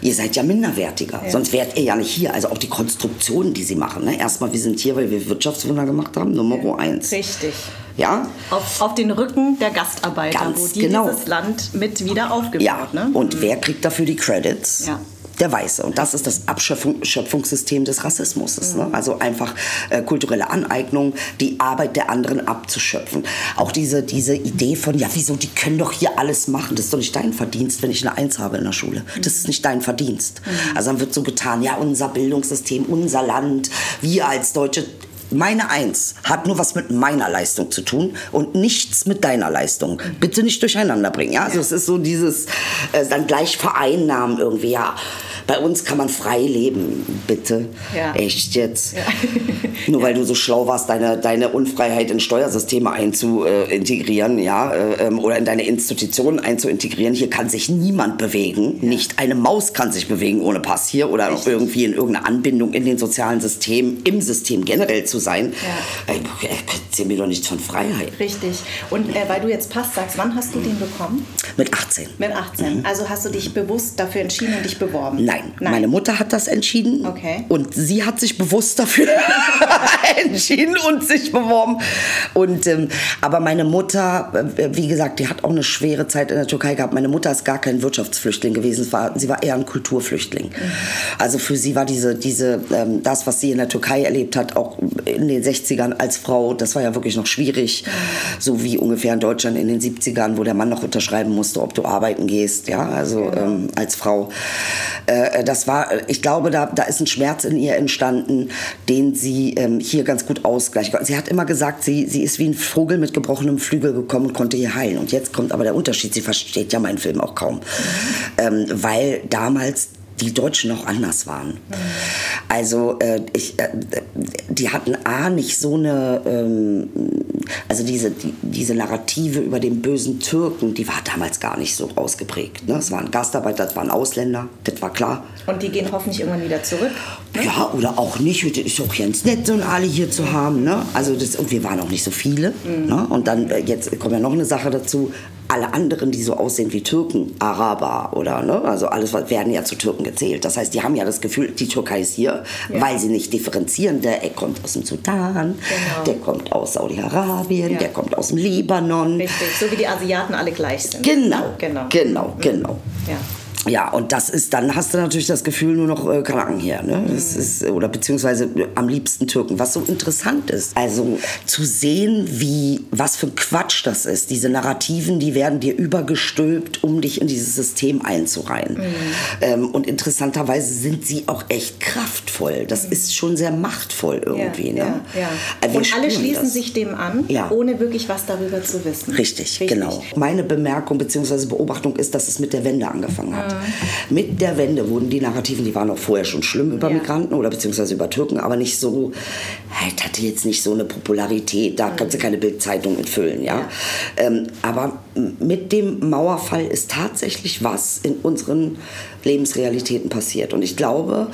[0.00, 1.20] Ihr seid ja minderwertiger.
[1.24, 1.30] Ja.
[1.30, 2.32] Sonst wärt ihr ja nicht hier.
[2.32, 4.04] Also auch die Konstruktionen, die sie machen.
[4.04, 4.18] Ne?
[4.18, 6.32] Erstmal, wir sind hier, weil wir Wirtschaftswunder gemacht haben.
[6.32, 6.76] Nummer ja.
[6.76, 7.12] eins.
[7.12, 7.52] Richtig.
[7.96, 8.26] Ja?
[8.50, 11.08] Auf, auf den Rücken der Gastarbeiter, Ganz wo die genau.
[11.08, 12.62] dieses Land mit wieder aufgebaut.
[12.62, 12.88] Ja.
[12.92, 13.10] Ne?
[13.12, 13.40] Und mhm.
[13.40, 14.86] wer kriegt dafür die Credits?
[14.86, 14.98] Ja
[15.42, 15.82] der Weiße.
[15.82, 18.74] Und das ist das Abschöpfungssystem des Rassismus.
[18.74, 18.86] Ne?
[18.86, 18.94] Mhm.
[18.94, 19.54] Also einfach
[19.90, 23.24] äh, kulturelle Aneignung, die Arbeit der anderen abzuschöpfen.
[23.56, 26.76] Auch diese, diese Idee von, ja, wieso, die können doch hier alles machen.
[26.76, 29.04] Das ist doch nicht dein Verdienst, wenn ich eine Eins habe in der Schule.
[29.16, 30.42] Das ist nicht dein Verdienst.
[30.44, 30.76] Mhm.
[30.76, 34.84] Also dann wird so getan, ja, unser Bildungssystem, unser Land, wir als Deutsche
[35.32, 40.00] meine Eins hat nur was mit meiner Leistung zu tun und nichts mit deiner Leistung.
[40.20, 41.32] Bitte nicht durcheinander bringen.
[41.32, 42.46] Ja, also es ist so dieses
[42.92, 44.70] äh, dann gleich vereinnahmen irgendwie.
[44.70, 44.94] Ja,
[45.46, 47.66] bei uns kann man frei leben, bitte.
[47.94, 48.14] Ja.
[48.14, 48.94] Echt jetzt.
[48.94, 49.02] Ja.
[49.88, 55.18] Nur weil du so schlau warst, deine, deine Unfreiheit in Steuersysteme einzuintegrieren, ja, äh, ähm,
[55.18, 57.14] oder in deine Institutionen einzuintegrieren.
[57.14, 58.78] Hier kann sich niemand bewegen.
[58.80, 58.88] Ja.
[58.88, 61.52] Nicht eine Maus kann sich bewegen ohne Pass hier oder Richtig.
[61.52, 65.52] irgendwie in irgendeiner Anbindung in den sozialen Systemen, im System generell zu sein.
[66.06, 66.14] Ja.
[66.14, 66.18] Äh,
[66.88, 68.12] erzähl mir doch nichts von Freiheit.
[68.20, 68.58] Richtig.
[68.90, 71.26] Und äh, weil du jetzt Pass sagst, wann hast du den bekommen?
[71.56, 72.08] Mit 18.
[72.18, 72.78] Mit 18.
[72.78, 72.86] Mhm.
[72.86, 75.24] Also hast du dich bewusst dafür entschieden und dich beworben?
[75.24, 75.31] Nein.
[75.60, 75.72] Nein.
[75.72, 77.06] Meine Mutter hat das entschieden.
[77.06, 77.44] Okay.
[77.48, 79.06] Und sie hat sich bewusst dafür
[80.24, 81.78] entschieden und sich beworben.
[82.34, 82.88] Und, ähm,
[83.20, 86.74] aber meine Mutter, äh, wie gesagt, die hat auch eine schwere Zeit in der Türkei
[86.74, 86.92] gehabt.
[86.92, 88.84] Meine Mutter ist gar kein Wirtschaftsflüchtling gewesen.
[89.14, 90.46] Sie war eher ein Kulturflüchtling.
[90.46, 90.72] Mhm.
[91.18, 94.56] Also für sie war diese, diese, ähm, das, was sie in der Türkei erlebt hat,
[94.56, 97.84] auch in den 60ern als Frau, das war ja wirklich noch schwierig.
[97.86, 97.90] Mhm.
[98.40, 101.74] So wie ungefähr in Deutschland in den 70ern, wo der Mann noch unterschreiben musste, ob
[101.74, 103.42] du arbeiten gehst, ja, also genau.
[103.42, 104.30] ähm, als Frau.
[105.06, 108.50] Äh, äh, das war, ich glaube, da, da ist ein Schmerz in ihr entstanden,
[108.88, 110.94] den sie ähm, hier ganz gut ausgleicht.
[111.02, 114.32] Sie hat immer gesagt, sie, sie ist wie ein Vogel mit gebrochenem Flügel gekommen und
[114.32, 114.98] konnte hier heilen.
[114.98, 117.56] Und jetzt kommt aber der Unterschied, sie versteht ja meinen Film auch kaum.
[117.56, 117.60] Mhm.
[118.38, 119.88] Ähm, weil damals
[120.20, 121.48] die Deutschen noch anders waren.
[121.48, 121.74] Mhm.
[122.48, 123.68] Also äh, ich, äh,
[124.48, 126.88] die hatten A nicht so eine, ähm,
[127.68, 131.90] also diese, die, diese Narrative über den bösen Türken, die war damals gar nicht so
[131.96, 132.68] ausgeprägt.
[132.68, 132.74] Ne?
[132.74, 135.24] Es waren Gastarbeiter, das waren Ausländer, das war klar.
[135.46, 136.90] Und die gehen hoffentlich irgendwann wieder zurück?
[137.34, 137.44] Ne?
[137.44, 138.44] Ja, oder auch nicht.
[138.44, 140.62] Es ist auch ganz nett, so alle hier zu haben.
[140.62, 140.84] Ne?
[140.94, 142.52] Also das, und wir waren auch nicht so viele.
[142.64, 142.86] Mhm.
[142.86, 143.06] Ne?
[143.08, 145.12] Und dann, äh, jetzt kommt ja noch eine Sache dazu,
[145.52, 149.76] alle anderen, die so aussehen wie Türken, Araber oder, ne, also alles werden ja zu
[149.76, 150.44] Türken gezählt.
[150.46, 152.80] Das heißt, die haben ja das Gefühl, die Türkei ist hier, ja.
[152.80, 154.00] weil sie nicht differenzieren.
[154.00, 156.04] Der kommt aus dem Sudan, genau.
[156.06, 157.78] der kommt aus Saudi-Arabien, ja.
[157.78, 159.18] der kommt aus dem Libanon.
[159.18, 161.04] Richtig, so wie die Asiaten alle gleich sind.
[161.04, 162.78] Genau, genau, genau, genau.
[163.06, 163.18] Ja.
[163.66, 166.82] Ja, und das ist, dann hast du natürlich das Gefühl nur noch äh, Kanaken hier,
[166.82, 167.04] ne?
[167.08, 170.76] Das ist, oder beziehungsweise äh, am liebsten Türken, was so interessant ist.
[170.76, 174.30] Also zu sehen, wie, was für ein Quatsch das ist.
[174.30, 178.78] Diese Narrativen, die werden dir übergestülpt, um dich in dieses System einzureihen.
[178.78, 178.94] Mhm.
[179.40, 182.66] Ähm, und interessanterweise sind sie auch echt kraftvoll.
[182.66, 182.92] Das mhm.
[182.92, 184.68] ist schon sehr machtvoll irgendwie.
[184.68, 185.00] Ja, ne?
[185.14, 185.28] ja, ja.
[185.60, 186.52] Also und alle schließen das.
[186.52, 189.12] sich dem an, ohne wirklich was darüber zu wissen.
[189.12, 190.02] Richtig, Richtig, genau.
[190.16, 191.46] Meine Bemerkung bzw.
[191.46, 193.51] Beobachtung ist, dass es mit der Wende angefangen hat.
[194.10, 196.94] Mit der Wende wurden die Narrativen, die waren auch vorher schon schlimm über ja.
[196.94, 199.12] Migranten oder beziehungsweise über Türken, aber nicht so,
[199.80, 201.96] halt hatte jetzt nicht so eine Popularität, da mhm.
[201.96, 203.58] kannst du keine Bildzeitung mitfüllen, ja.
[203.58, 203.68] ja.
[204.16, 208.78] Ähm, aber mit dem Mauerfall ist tatsächlich was in unseren
[209.24, 210.52] Lebensrealitäten passiert.
[210.52, 211.28] Und ich glaube,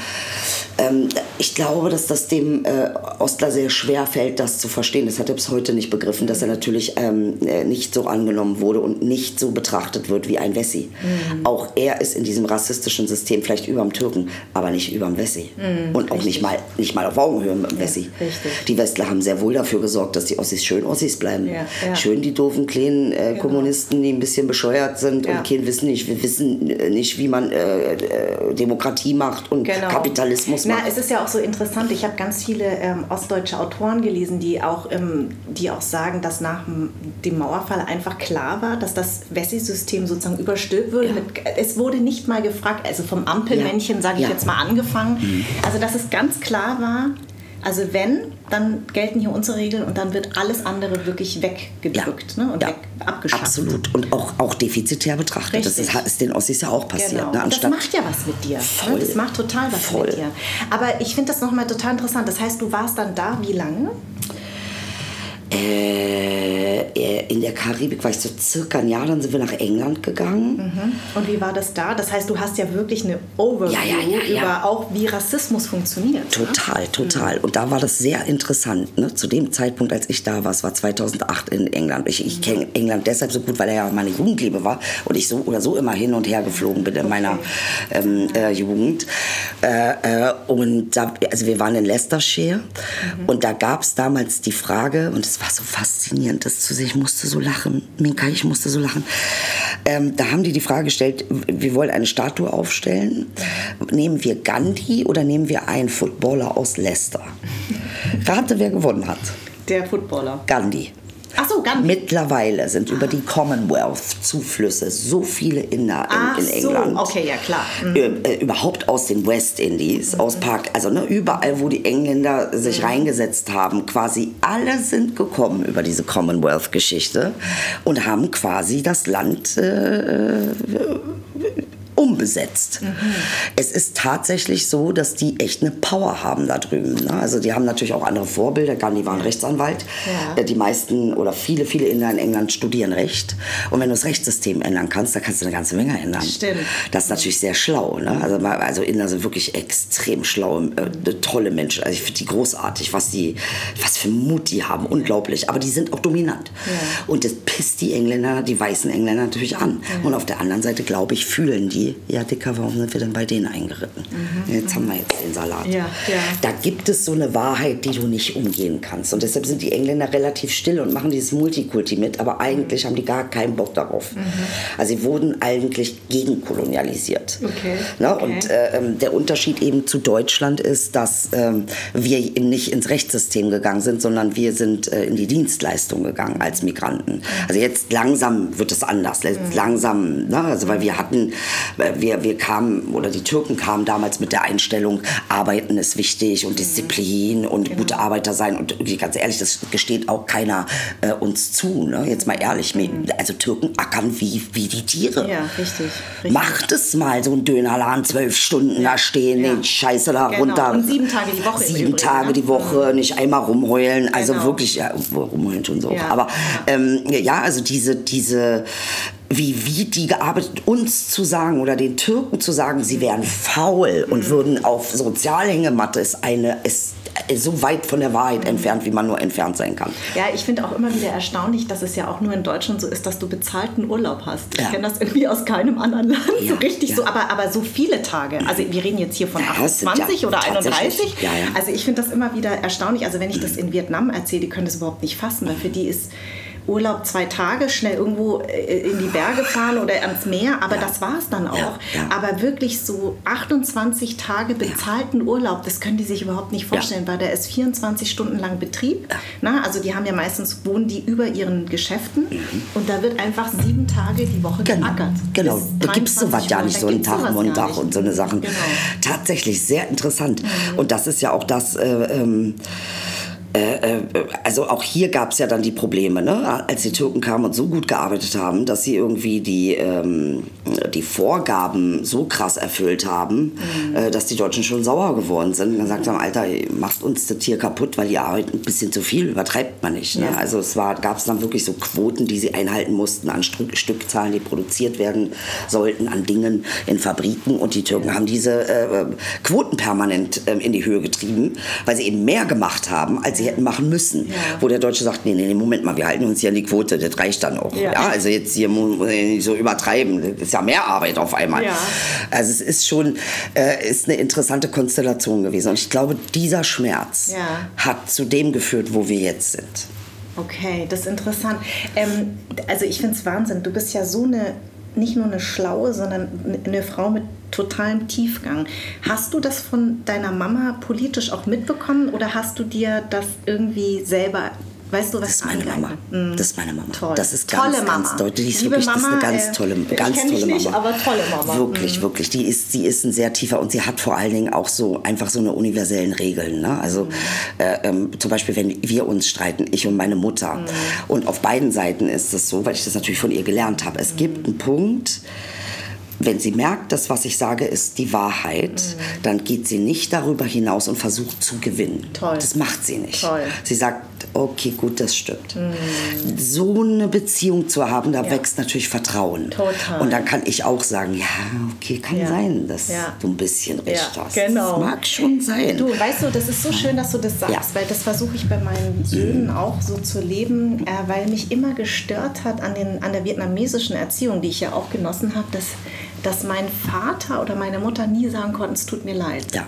[0.78, 5.06] ähm, ich glaube, dass das dem äh, Ostler sehr schwer fällt, das zu verstehen.
[5.06, 8.60] Das hat er bis heute nicht begriffen, dass er natürlich ähm, äh, nicht so angenommen
[8.60, 10.88] wurde und nicht so betrachtet wird wie ein Wessi.
[11.02, 11.46] Mhm.
[11.46, 15.16] Auch er ist in diesem rassistischen System vielleicht über dem Türken, aber nicht über dem
[15.16, 15.50] Wessi.
[15.56, 18.08] Mhm, und auch nicht mal, nicht mal auf Augenhöhe mit dem Wessi.
[18.20, 18.26] Ja,
[18.66, 21.46] die Westler haben sehr wohl dafür gesorgt, dass die Ossis schön Ossis bleiben.
[21.46, 21.96] Ja, ja.
[21.96, 23.42] Schön die doofen kleinen äh, genau.
[23.42, 27.28] Kommunisten, die ein bisschen bescheuert sind und kein Wissen nicht, wir wissen äh, nicht, wie
[27.28, 29.88] man äh, äh, Demokratie macht und genau.
[29.88, 31.90] Kapitalismus na, es ist ja auch so interessant.
[31.90, 36.40] Ich habe ganz viele ähm, ostdeutsche Autoren gelesen, die auch, ähm, die auch sagen, dass
[36.40, 41.08] nach dem Mauerfall einfach klar war, dass das Wessi-System sozusagen überstülpt wurde.
[41.08, 41.12] Ja.
[41.14, 41.24] Mit,
[41.56, 44.02] es wurde nicht mal gefragt, also vom Ampelmännchen, ja.
[44.02, 44.30] sage ich ja.
[44.30, 45.18] jetzt mal, angefangen.
[45.20, 45.44] Mhm.
[45.64, 47.10] Also, dass es ganz klar war,
[47.62, 52.44] also wenn, dann gelten hier unsere Regeln und dann wird alles andere wirklich weggedrückt ja.
[52.44, 52.68] ne, und ja.
[52.68, 53.42] weg, abgeschafft.
[53.42, 53.94] Absolut.
[53.94, 55.66] Und auch, auch defizitär betrachtet.
[55.66, 55.86] Richtig.
[55.86, 57.20] Das ist, ist den Ossis ja auch passiert.
[57.20, 57.32] Genau.
[57.32, 57.44] Ne?
[57.44, 58.58] Und das macht ja was mit dir.
[58.58, 58.64] Ne?
[58.64, 59.00] Voll.
[59.00, 60.06] Das macht total was Voll.
[60.06, 60.30] mit dir.
[60.70, 62.28] Aber ich finde das nochmal total interessant.
[62.28, 63.90] Das heißt, du warst dann da wie lange?
[65.50, 70.02] Äh, in der Karibik war ich so circa ein Jahr, dann sind wir nach England
[70.02, 70.56] gegangen.
[70.56, 70.92] Mhm.
[71.14, 71.94] Und wie war das da?
[71.94, 75.66] Das heißt, du hast ja wirklich eine Overview ja, ja, ja, über auch, wie Rassismus
[75.66, 76.32] funktioniert.
[76.32, 76.92] Total, ne?
[76.92, 77.36] total.
[77.36, 77.44] Mhm.
[77.44, 78.96] Und da war das sehr interessant.
[78.98, 79.14] Ne?
[79.14, 82.08] Zu dem Zeitpunkt, als ich da war, es war 2008 in England.
[82.08, 82.42] Ich, ich mhm.
[82.42, 85.60] kenne England deshalb so gut, weil er ja meine Jugendliebe war und ich so oder
[85.60, 87.08] so immer hin und her geflogen bin in okay.
[87.08, 87.38] meiner
[87.90, 89.06] ähm, äh, Jugend.
[89.62, 93.26] Äh, äh, und da, also wir waren in Leicestershire mhm.
[93.26, 96.86] und da gab es damals die Frage, und es war so faszinierend, das zu sehen.
[96.86, 97.82] Ich musste so lachen.
[97.98, 99.04] Minka, ich musste so lachen.
[99.84, 103.26] Ähm, da haben die die Frage gestellt, wir wollen eine Statue aufstellen.
[103.90, 107.24] Nehmen wir Gandhi oder nehmen wir einen Footballer aus Leicester?
[108.26, 109.18] Rate, wer gewonnen hat.
[109.68, 110.42] Der Footballer.
[110.46, 110.92] Gandhi.
[111.36, 111.84] Ach so, ganz.
[111.84, 116.96] Mittlerweile sind über die Commonwealth-Zuflüsse so viele Inder in, in England.
[116.96, 117.64] So, okay, ja klar.
[117.84, 118.24] Mhm.
[118.24, 120.20] Äh, überhaupt aus den West Indies, mhm.
[120.20, 122.86] aus Park, also ne, überall, wo die Engländer sich mhm.
[122.86, 127.32] reingesetzt haben, quasi alle sind gekommen über diese Commonwealth-Geschichte
[127.84, 130.48] und haben quasi das Land äh,
[131.98, 132.80] umbesetzt.
[132.80, 132.94] Mhm.
[133.56, 136.94] Es ist tatsächlich so, dass die echt eine Power haben da drüben.
[136.94, 137.12] Ne?
[137.12, 138.76] Also die haben natürlich auch andere Vorbilder.
[138.76, 139.84] Gandhi war ein Rechtsanwalt.
[140.06, 140.40] Ja.
[140.40, 143.34] Äh, die meisten oder viele, viele Inder in England studieren Recht.
[143.70, 146.22] Und wenn du das Rechtssystem ändern kannst, dann kannst du eine ganze Menge ändern.
[146.22, 146.60] Stimmt.
[146.92, 147.98] Das ist natürlich sehr schlau.
[147.98, 148.20] Ne?
[148.22, 151.82] Also, also Inder sind wirklich extrem schlau, äh, tolle Menschen.
[151.82, 153.34] Also ich finde die großartig, was, die,
[153.82, 154.86] was für Mut die haben.
[154.86, 155.50] Unglaublich.
[155.50, 156.52] Aber die sind auch dominant.
[156.66, 156.72] Ja.
[157.08, 159.80] Und das pisst die Engländer, die weißen Engländer natürlich an.
[159.82, 160.06] Ja.
[160.06, 163.12] Und auf der anderen Seite, glaube ich, fühlen die, ja Dicker, warum sind wir denn
[163.12, 164.04] bei denen eingeritten?
[164.10, 164.54] Mhm.
[164.54, 165.66] Jetzt haben wir jetzt den Salat.
[165.66, 166.20] Ja, ja.
[166.40, 169.12] Da gibt es so eine Wahrheit, die du nicht umgehen kannst.
[169.12, 172.94] Und deshalb sind die Engländer relativ still und machen dieses Multikulti mit, aber eigentlich haben
[172.94, 174.14] die gar keinen Bock darauf.
[174.14, 174.20] Mhm.
[174.76, 177.38] Also sie wurden eigentlich gegenkolonialisiert.
[177.42, 177.76] Okay.
[177.98, 178.14] Ne?
[178.14, 178.24] okay.
[178.24, 181.64] Und äh, ähm, der Unterschied eben zu Deutschland ist, dass ähm,
[181.94, 186.40] wir eben nicht ins Rechtssystem gegangen sind, sondern wir sind äh, in die Dienstleistung gegangen
[186.40, 187.16] als Migranten.
[187.16, 187.22] Mhm.
[187.48, 189.24] Also jetzt langsam wird es anders.
[189.24, 189.36] Mhm.
[189.54, 190.44] langsam, ne?
[190.44, 191.32] also weil wir hatten
[191.96, 196.58] wir, wir kamen, oder die Türken kamen damals mit der Einstellung, Arbeiten ist wichtig und
[196.58, 197.78] Disziplin und genau.
[197.78, 198.56] gute Arbeiter sein.
[198.56, 200.66] Und ganz ehrlich, das gesteht auch keiner
[201.00, 201.86] äh, uns zu.
[201.86, 202.06] Ne?
[202.08, 203.06] Jetzt mal ehrlich, mhm.
[203.16, 205.28] also Türken ackern wie, wie die Tiere.
[205.28, 206.32] Ja, richtig, richtig.
[206.32, 208.92] Macht es mal, so ein Dönerladen, zwölf Stunden ja.
[208.92, 209.54] da stehen, ja.
[209.54, 210.40] den Scheiße da genau.
[210.40, 210.72] runter.
[210.72, 211.64] Und sieben Tage die Woche.
[211.64, 212.32] Sieben Tage ne?
[212.32, 212.96] die Woche, mhm.
[212.96, 214.12] nicht einmal rumheulen.
[214.12, 214.44] Also genau.
[214.44, 215.94] wirklich, ja, rumheulen schon so.
[216.08, 216.28] Aber
[216.66, 218.64] ähm, ja, also diese, diese
[219.30, 224.06] wie, wie die gearbeitet, uns zu sagen oder den Türken zu sagen, sie wären faul
[224.08, 224.30] und mhm.
[224.30, 226.94] würden auf Sozialhängematte, ist eine, ist
[227.34, 228.50] so weit von der Wahrheit mhm.
[228.50, 229.92] entfernt, wie man nur entfernt sein kann.
[230.14, 232.86] Ja, ich finde auch immer wieder erstaunlich, dass es ja auch nur in Deutschland so
[232.86, 234.54] ist, dass du bezahlten Urlaub hast.
[234.54, 234.70] Ich ja.
[234.70, 236.96] kenne das irgendwie aus keinem anderen Land ja, so richtig ja.
[236.96, 238.40] so, aber, aber so viele Tage.
[238.46, 241.16] Also wir reden jetzt hier von 28 oder 31.
[241.54, 243.04] Also ich finde das immer wieder erstaunlich.
[243.04, 245.68] Also wenn ich das in Vietnam erzähle, die können das überhaupt nicht fassen, weil für
[245.68, 246.12] die ist
[246.68, 250.82] Urlaub zwei Tage, schnell irgendwo äh, in die Berge fahren oder ans Meer, aber ja.
[250.82, 251.56] das war es dann auch.
[251.56, 252.08] Ja, ja.
[252.14, 257.18] Aber wirklich so 28 Tage bezahlten Urlaub, das können die sich überhaupt nicht vorstellen, weil
[257.18, 259.08] da ist 24 Stunden lang Betrieb.
[259.40, 262.62] Na, also die haben ja meistens, wohnen die über ihren Geschäften mhm.
[262.74, 264.86] und da wird einfach sieben Tage die Woche genau.
[264.86, 265.14] geackert.
[265.32, 268.42] Genau, da gibt es sowas ja nicht, so einen Tag, Montag und so eine Sachen.
[268.42, 268.52] Genau.
[269.00, 270.42] Tatsächlich sehr interessant.
[270.42, 270.78] Mhm.
[270.78, 272.54] Und das ist ja auch das, äh, ähm,
[273.54, 274.02] äh, äh,
[274.44, 276.68] also auch hier gab es ja dann die Probleme, ne?
[276.68, 280.44] als die Türken kamen und so gut gearbeitet haben, dass sie irgendwie die, ähm,
[280.92, 283.52] die Vorgaben so krass erfüllt haben,
[283.88, 283.96] mhm.
[283.96, 285.72] äh, dass die Deutschen schon sauer geworden sind.
[285.72, 286.44] Und dann sagt haben, Alter,
[286.78, 290.18] macht uns das Tier kaputt, weil ihr arbeitet ein bisschen zu viel, übertreibt man nicht.
[290.18, 290.26] Ne?
[290.26, 290.36] Ja.
[290.36, 294.32] Also es gab es dann wirklich so Quoten, die sie einhalten mussten an Stück, Stückzahlen,
[294.32, 295.32] die produziert werden
[295.68, 297.58] sollten, an Dingen in Fabriken.
[297.58, 299.06] Und die Türken haben diese äh,
[299.42, 301.54] Quoten permanent ähm, in die Höhe getrieben,
[301.86, 304.28] weil sie eben mehr gemacht haben, als sie hätten machen müssen.
[304.28, 304.34] Ja.
[304.60, 306.98] Wo der Deutsche sagt, nee, nee, Moment mal, wir halten uns hier an die Quote,
[306.98, 307.74] das reicht dann auch.
[307.74, 307.92] Ja.
[307.92, 311.34] ja also jetzt hier muss ich nicht so übertreiben, das ist ja mehr Arbeit auf
[311.34, 311.64] einmal.
[311.64, 311.76] Ja.
[312.30, 313.16] Also es ist schon
[313.54, 315.70] äh, ist eine interessante Konstellation gewesen.
[315.70, 317.34] Und ich glaube, dieser Schmerz
[317.76, 319.88] hat zu dem geführt, wo wir jetzt sind.
[320.38, 321.58] Okay, das ist interessant.
[321.96, 322.38] Ähm,
[322.68, 323.62] also ich finde es Wahnsinn.
[323.62, 324.54] Du bist ja so eine,
[324.94, 326.28] nicht nur eine schlaue, sondern
[326.64, 328.66] eine Frau mit totalem Tiefgang.
[329.08, 334.04] Hast du das von deiner Mama politisch auch mitbekommen oder hast du dir das irgendwie
[334.04, 334.50] selber
[334.90, 335.98] Weißt du, was das ist meine Mama.
[336.10, 336.36] Mhm.
[336.36, 336.92] Das ist meine Mama.
[336.92, 337.14] Toll.
[337.14, 337.98] Das ist ganz, tolle Mama.
[337.98, 338.46] ganz deutlich.
[338.46, 340.54] Die ist Liebe wirklich, Mama, ist eine ganz tolle, äh, ganz tolle Mama.
[340.54, 341.56] Nicht, aber tolle Mama.
[341.56, 342.02] Wirklich, mhm.
[342.02, 342.30] wirklich.
[342.30, 345.02] Die ist, sie ist ein sehr tiefer und sie hat vor allen Dingen auch so
[345.02, 346.60] einfach so eine universellen Regeln.
[346.60, 346.80] Ne?
[346.80, 347.10] Also mhm.
[347.58, 350.54] äh, ähm, zum Beispiel, wenn wir uns streiten, ich und meine Mutter.
[350.54, 350.66] Mhm.
[351.08, 353.98] Und auf beiden Seiten ist es so, weil ich das natürlich von ihr gelernt habe.
[353.98, 355.20] Es gibt einen Punkt,
[356.20, 359.22] wenn sie merkt, dass was ich sage ist die Wahrheit, mhm.
[359.22, 362.08] dann geht sie nicht darüber hinaus und versucht zu gewinnen.
[362.12, 362.34] Toll.
[362.34, 363.20] Das macht sie nicht.
[363.20, 363.42] Toll.
[363.62, 364.04] Sie sagt,
[364.34, 365.54] okay, gut, das stimmt.
[365.54, 365.74] Mhm.
[366.36, 368.30] So eine Beziehung zu haben, da ja.
[368.30, 369.50] wächst natürlich Vertrauen.
[369.50, 370.00] Total.
[370.00, 371.26] Und dann kann ich auch sagen, ja,
[371.76, 372.26] okay, kann ja.
[372.26, 373.14] sein, dass ja.
[373.20, 374.34] du ein bisschen recht hast.
[374.34, 374.72] Genau.
[374.72, 375.76] Das mag schon sein.
[375.76, 378.48] Du, weißt du, das ist so schön, dass du das sagst, weil das versuche ich
[378.48, 379.56] bei meinen Söhnen mhm.
[379.56, 383.94] auch so zu leben, äh, weil mich immer gestört hat an, den, an der vietnamesischen
[383.94, 385.66] Erziehung, die ich ja auch genossen habe, dass
[386.22, 389.54] dass mein Vater oder meine Mutter nie sagen konnten, es tut mir leid.
[389.54, 389.66] Ja.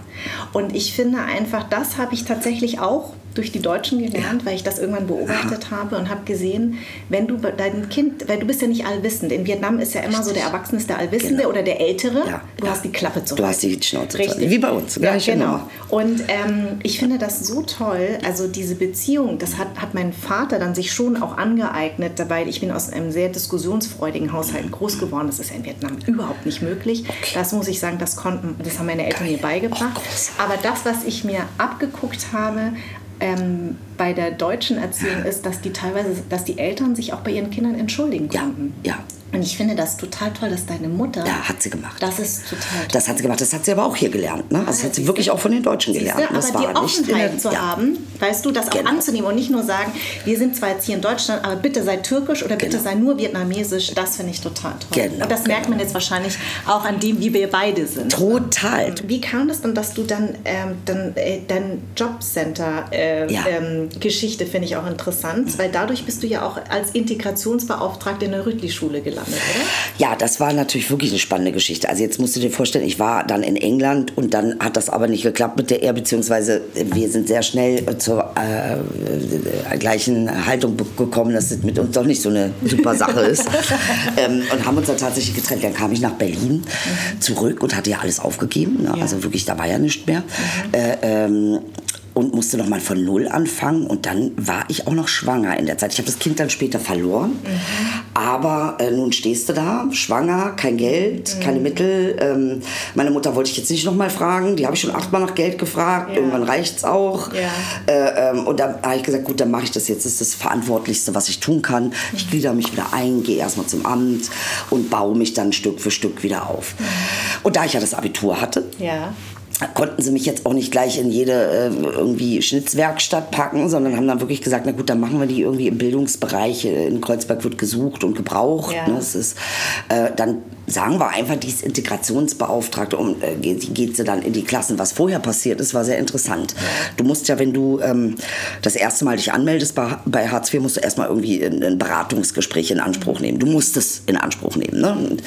[0.52, 4.46] Und ich finde einfach, das habe ich tatsächlich auch durch die Deutschen gelernt, ja.
[4.46, 5.76] weil ich das irgendwann beobachtet ja.
[5.76, 6.78] habe und habe gesehen,
[7.08, 9.32] wenn du dein Kind, weil du bist ja nicht allwissend.
[9.32, 10.26] In Vietnam ist ja immer Richtig.
[10.26, 11.48] so, der Erwachsene ist der Allwissende genau.
[11.50, 12.24] oder der Ältere.
[12.26, 12.42] Ja.
[12.56, 14.50] Du hast die Klappe zu Du hast die Schnauze Richtig.
[14.50, 14.96] Wie bei uns.
[14.96, 15.60] Ja, genau.
[15.88, 20.58] Und ähm, ich finde das so toll, also diese Beziehung, das hat, hat mein Vater
[20.58, 25.28] dann sich schon auch angeeignet, weil ich bin aus einem sehr diskussionsfreudigen Haushalt groß geworden.
[25.28, 27.04] Das ist in Vietnam überhaupt nicht möglich.
[27.08, 27.32] Okay.
[27.34, 29.32] Das muss ich sagen, das konnten, das haben meine Eltern Geil.
[29.32, 29.96] mir beigebracht.
[29.96, 32.72] Oh, Aber das, was ich mir abgeguckt habe,
[33.20, 37.30] ähm, bei der deutschen Erziehung ist, dass die teilweise, dass die Eltern sich auch bei
[37.32, 38.74] ihren Kindern entschuldigen konnten.
[38.82, 38.98] Ja, ja.
[39.32, 41.24] Und ich finde das total toll, dass deine Mutter.
[41.24, 41.96] Ja, hat sie gemacht.
[42.00, 42.88] Das ist total toll.
[42.92, 43.40] Das hat sie gemacht.
[43.40, 44.50] Das hat sie aber auch hier gelernt.
[44.50, 44.58] Ne?
[44.60, 46.20] Das also hat sie wirklich auch von den Deutschen gelernt.
[46.28, 47.60] aber das die Offenheit nicht, zu ja.
[47.60, 48.84] haben, weißt du, das genau.
[48.84, 49.92] auch anzunehmen und nicht nur sagen,
[50.24, 52.82] wir sind zwar jetzt hier in Deutschland, aber bitte sei türkisch oder bitte genau.
[52.82, 53.92] sei nur vietnamesisch.
[53.94, 55.02] Das finde ich total toll.
[55.02, 55.84] Genau, und das merkt man genau.
[55.84, 58.10] jetzt wahrscheinlich auch an dem, wie wir beide sind.
[58.10, 58.94] Total.
[59.04, 63.46] Wie kam das dann, dass du dann, ähm, dann äh, dein Jobcenter-Geschichte äh, ja.
[63.48, 63.88] ähm,
[64.50, 69.00] finde ich auch interessant, weil dadurch bist du ja auch als Integrationsbeauftragte in der Rüttli-Schule
[69.00, 69.36] gelandet, oder?
[69.98, 71.88] Ja, das war natürlich wirklich eine spannende Geschichte.
[71.88, 74.88] Also jetzt musst du dir vorstellen, ich war dann in England und dann hat das
[74.88, 80.76] aber nicht geklappt mit der R, beziehungsweise wir sind sehr schnell zur äh, gleichen Haltung
[80.96, 83.46] gekommen, dass es mit uns doch nicht so eine super Sache ist.
[84.16, 85.64] ähm, und haben uns dann tatsächlich getrennt.
[85.64, 87.20] Dann kam ich nach Berlin mhm.
[87.20, 88.82] zurück und hatte ja alles aufgegeben.
[88.82, 88.94] Ne?
[88.96, 89.02] Ja.
[89.02, 90.20] Also wirklich, da war ja nichts mehr.
[90.20, 90.74] Mhm.
[90.74, 91.58] Äh, ähm,
[92.14, 93.86] und musste noch mal von Null anfangen.
[93.86, 95.92] Und dann war ich auch noch schwanger in der Zeit.
[95.92, 97.30] Ich habe das Kind dann später verloren.
[97.30, 98.09] Mhm.
[98.20, 101.40] Aber äh, nun stehst du da, schwanger, kein Geld, mhm.
[101.40, 102.18] keine Mittel.
[102.20, 102.60] Ähm,
[102.94, 104.56] meine Mutter wollte ich jetzt nicht noch mal fragen.
[104.56, 106.10] Die habe ich schon achtmal nach Geld gefragt.
[106.10, 106.16] Ja.
[106.16, 107.30] Irgendwann reicht es auch.
[107.32, 107.50] Ja.
[107.86, 110.04] Äh, ähm, und dann habe ich gesagt, gut, dann mache ich das jetzt.
[110.04, 111.84] Das ist das Verantwortlichste, was ich tun kann.
[111.86, 111.92] Mhm.
[112.12, 114.28] Ich glieder mich wieder ein, gehe erstmal zum Amt
[114.68, 116.74] und baue mich dann Stück für Stück wieder auf.
[116.78, 116.84] Mhm.
[117.44, 119.14] Und da ich ja das Abitur hatte, ja
[119.74, 124.06] konnten sie mich jetzt auch nicht gleich in jede äh, irgendwie Schnitzwerkstatt packen, sondern haben
[124.06, 126.64] dann wirklich gesagt, na gut, dann machen wir die irgendwie im Bildungsbereich.
[126.64, 128.74] In Kreuzberg wird gesucht und gebraucht.
[128.74, 128.88] Ja.
[128.88, 128.94] Ne?
[128.96, 129.36] Das ist,
[129.88, 134.32] äh, dann sagen wir einfach, die ist Integrationsbeauftragte und äh, geht, geht sie dann in
[134.32, 134.78] die Klassen.
[134.78, 136.54] Was vorher passiert ist, war sehr interessant.
[136.96, 138.16] Du musst ja, wenn du ähm,
[138.62, 141.78] das erste Mal dich anmeldest bei, bei Hartz IV, musst du erstmal irgendwie ein, ein,
[141.78, 143.38] Beratungsgespräch in Anspruch nehmen.
[143.38, 144.80] Du musst es in Anspruch nehmen.
[144.80, 144.92] Ne?
[144.92, 145.22] Und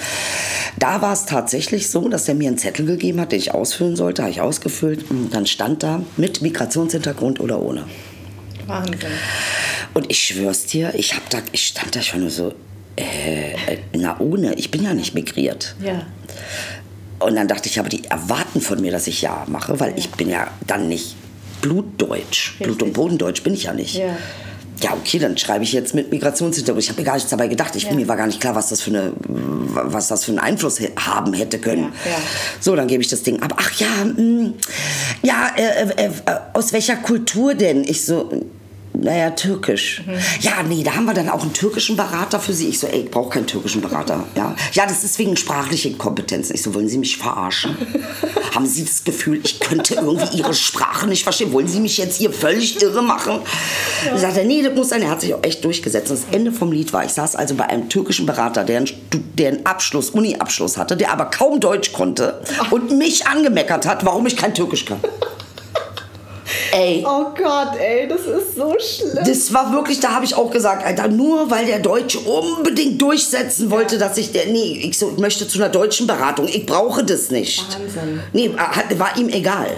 [0.80, 3.96] da war es tatsächlich so, dass er mir einen Zettel gegeben hat, den ich ausfüllen
[3.96, 7.86] sollte, habe ich ausgefüllt und dann stand da mit Migrationshintergrund oder ohne.
[8.68, 8.98] Wahnsinn.
[9.94, 12.54] Und ich schwör's dir, ich, hab da, ich stand da schon nur so,
[12.96, 15.76] äh, äh, na ohne, ich bin ja nicht migriert.
[15.84, 16.06] Ja.
[17.20, 20.10] Und dann dachte ich, aber die erwarten von mir, dass ich ja mache, weil ich
[20.12, 21.16] bin ja dann nicht
[21.62, 22.56] blutdeutsch.
[22.60, 23.96] Blut- und Bodendeutsch bin ich ja nicht.
[23.96, 24.18] Ja.
[24.82, 26.84] Ja, okay, dann schreibe ich jetzt mit Migrationshintergrund.
[26.84, 27.74] Ich habe mir gar nichts dabei gedacht.
[27.76, 27.94] Ich, Ja.
[27.94, 31.32] Mir war gar nicht klar, was das für, eine, was das für einen Einfluss haben
[31.34, 31.94] hätte können.
[32.04, 32.18] Ja, ja.
[32.60, 33.54] So, dann gebe ich das Ding ab.
[33.56, 34.54] Ach ja, mh,
[35.22, 36.10] ja, äh, äh, äh,
[36.52, 37.86] aus welcher Kultur denn?
[37.86, 38.30] Ich so,
[38.94, 40.04] naja, türkisch.
[40.06, 40.14] Mhm.
[40.42, 42.68] Ja, nee, da haben wir dann auch einen türkischen Berater für Sie.
[42.70, 44.24] Ich so, ey, ich brauche keinen türkischen Berater.
[44.36, 46.54] Ja, ja das ist wegen sprachlichen Kompetenzen.
[46.56, 47.76] Ich so, wollen Sie mich verarschen?
[48.56, 51.52] haben Sie das Gefühl, ich könnte irgendwie Ihre Sprache nicht verstehen?
[51.54, 53.40] Wollen Sie mich jetzt hier völlig irre machen?
[54.06, 54.18] Ja.
[54.18, 55.02] Sagt er, nee, das muss sein.
[55.02, 56.12] Er hat sich auch echt durchgesetzt.
[56.12, 58.88] Und das Ende vom Lied war, ich saß also bei einem türkischen Berater, der einen,
[58.88, 62.42] Stu- der einen Abschluss, Uni-Abschluss hatte, der aber kaum Deutsch konnte
[62.72, 65.00] und mich angemeckert hat, warum ich kein Türkisch kann.
[66.72, 67.04] Ey.
[67.08, 69.24] Oh Gott, ey, das ist so schlimm.
[69.26, 73.70] Das war wirklich, da habe ich auch gesagt, Alter, nur weil der Deutsche unbedingt durchsetzen
[73.72, 77.04] wollte, dass ich der, nee, ich, so, ich möchte zu einer deutschen Beratung, ich brauche
[77.04, 77.64] das nicht.
[77.74, 78.22] Wahnsinn.
[78.34, 79.70] Nee, hat- war ihm egal.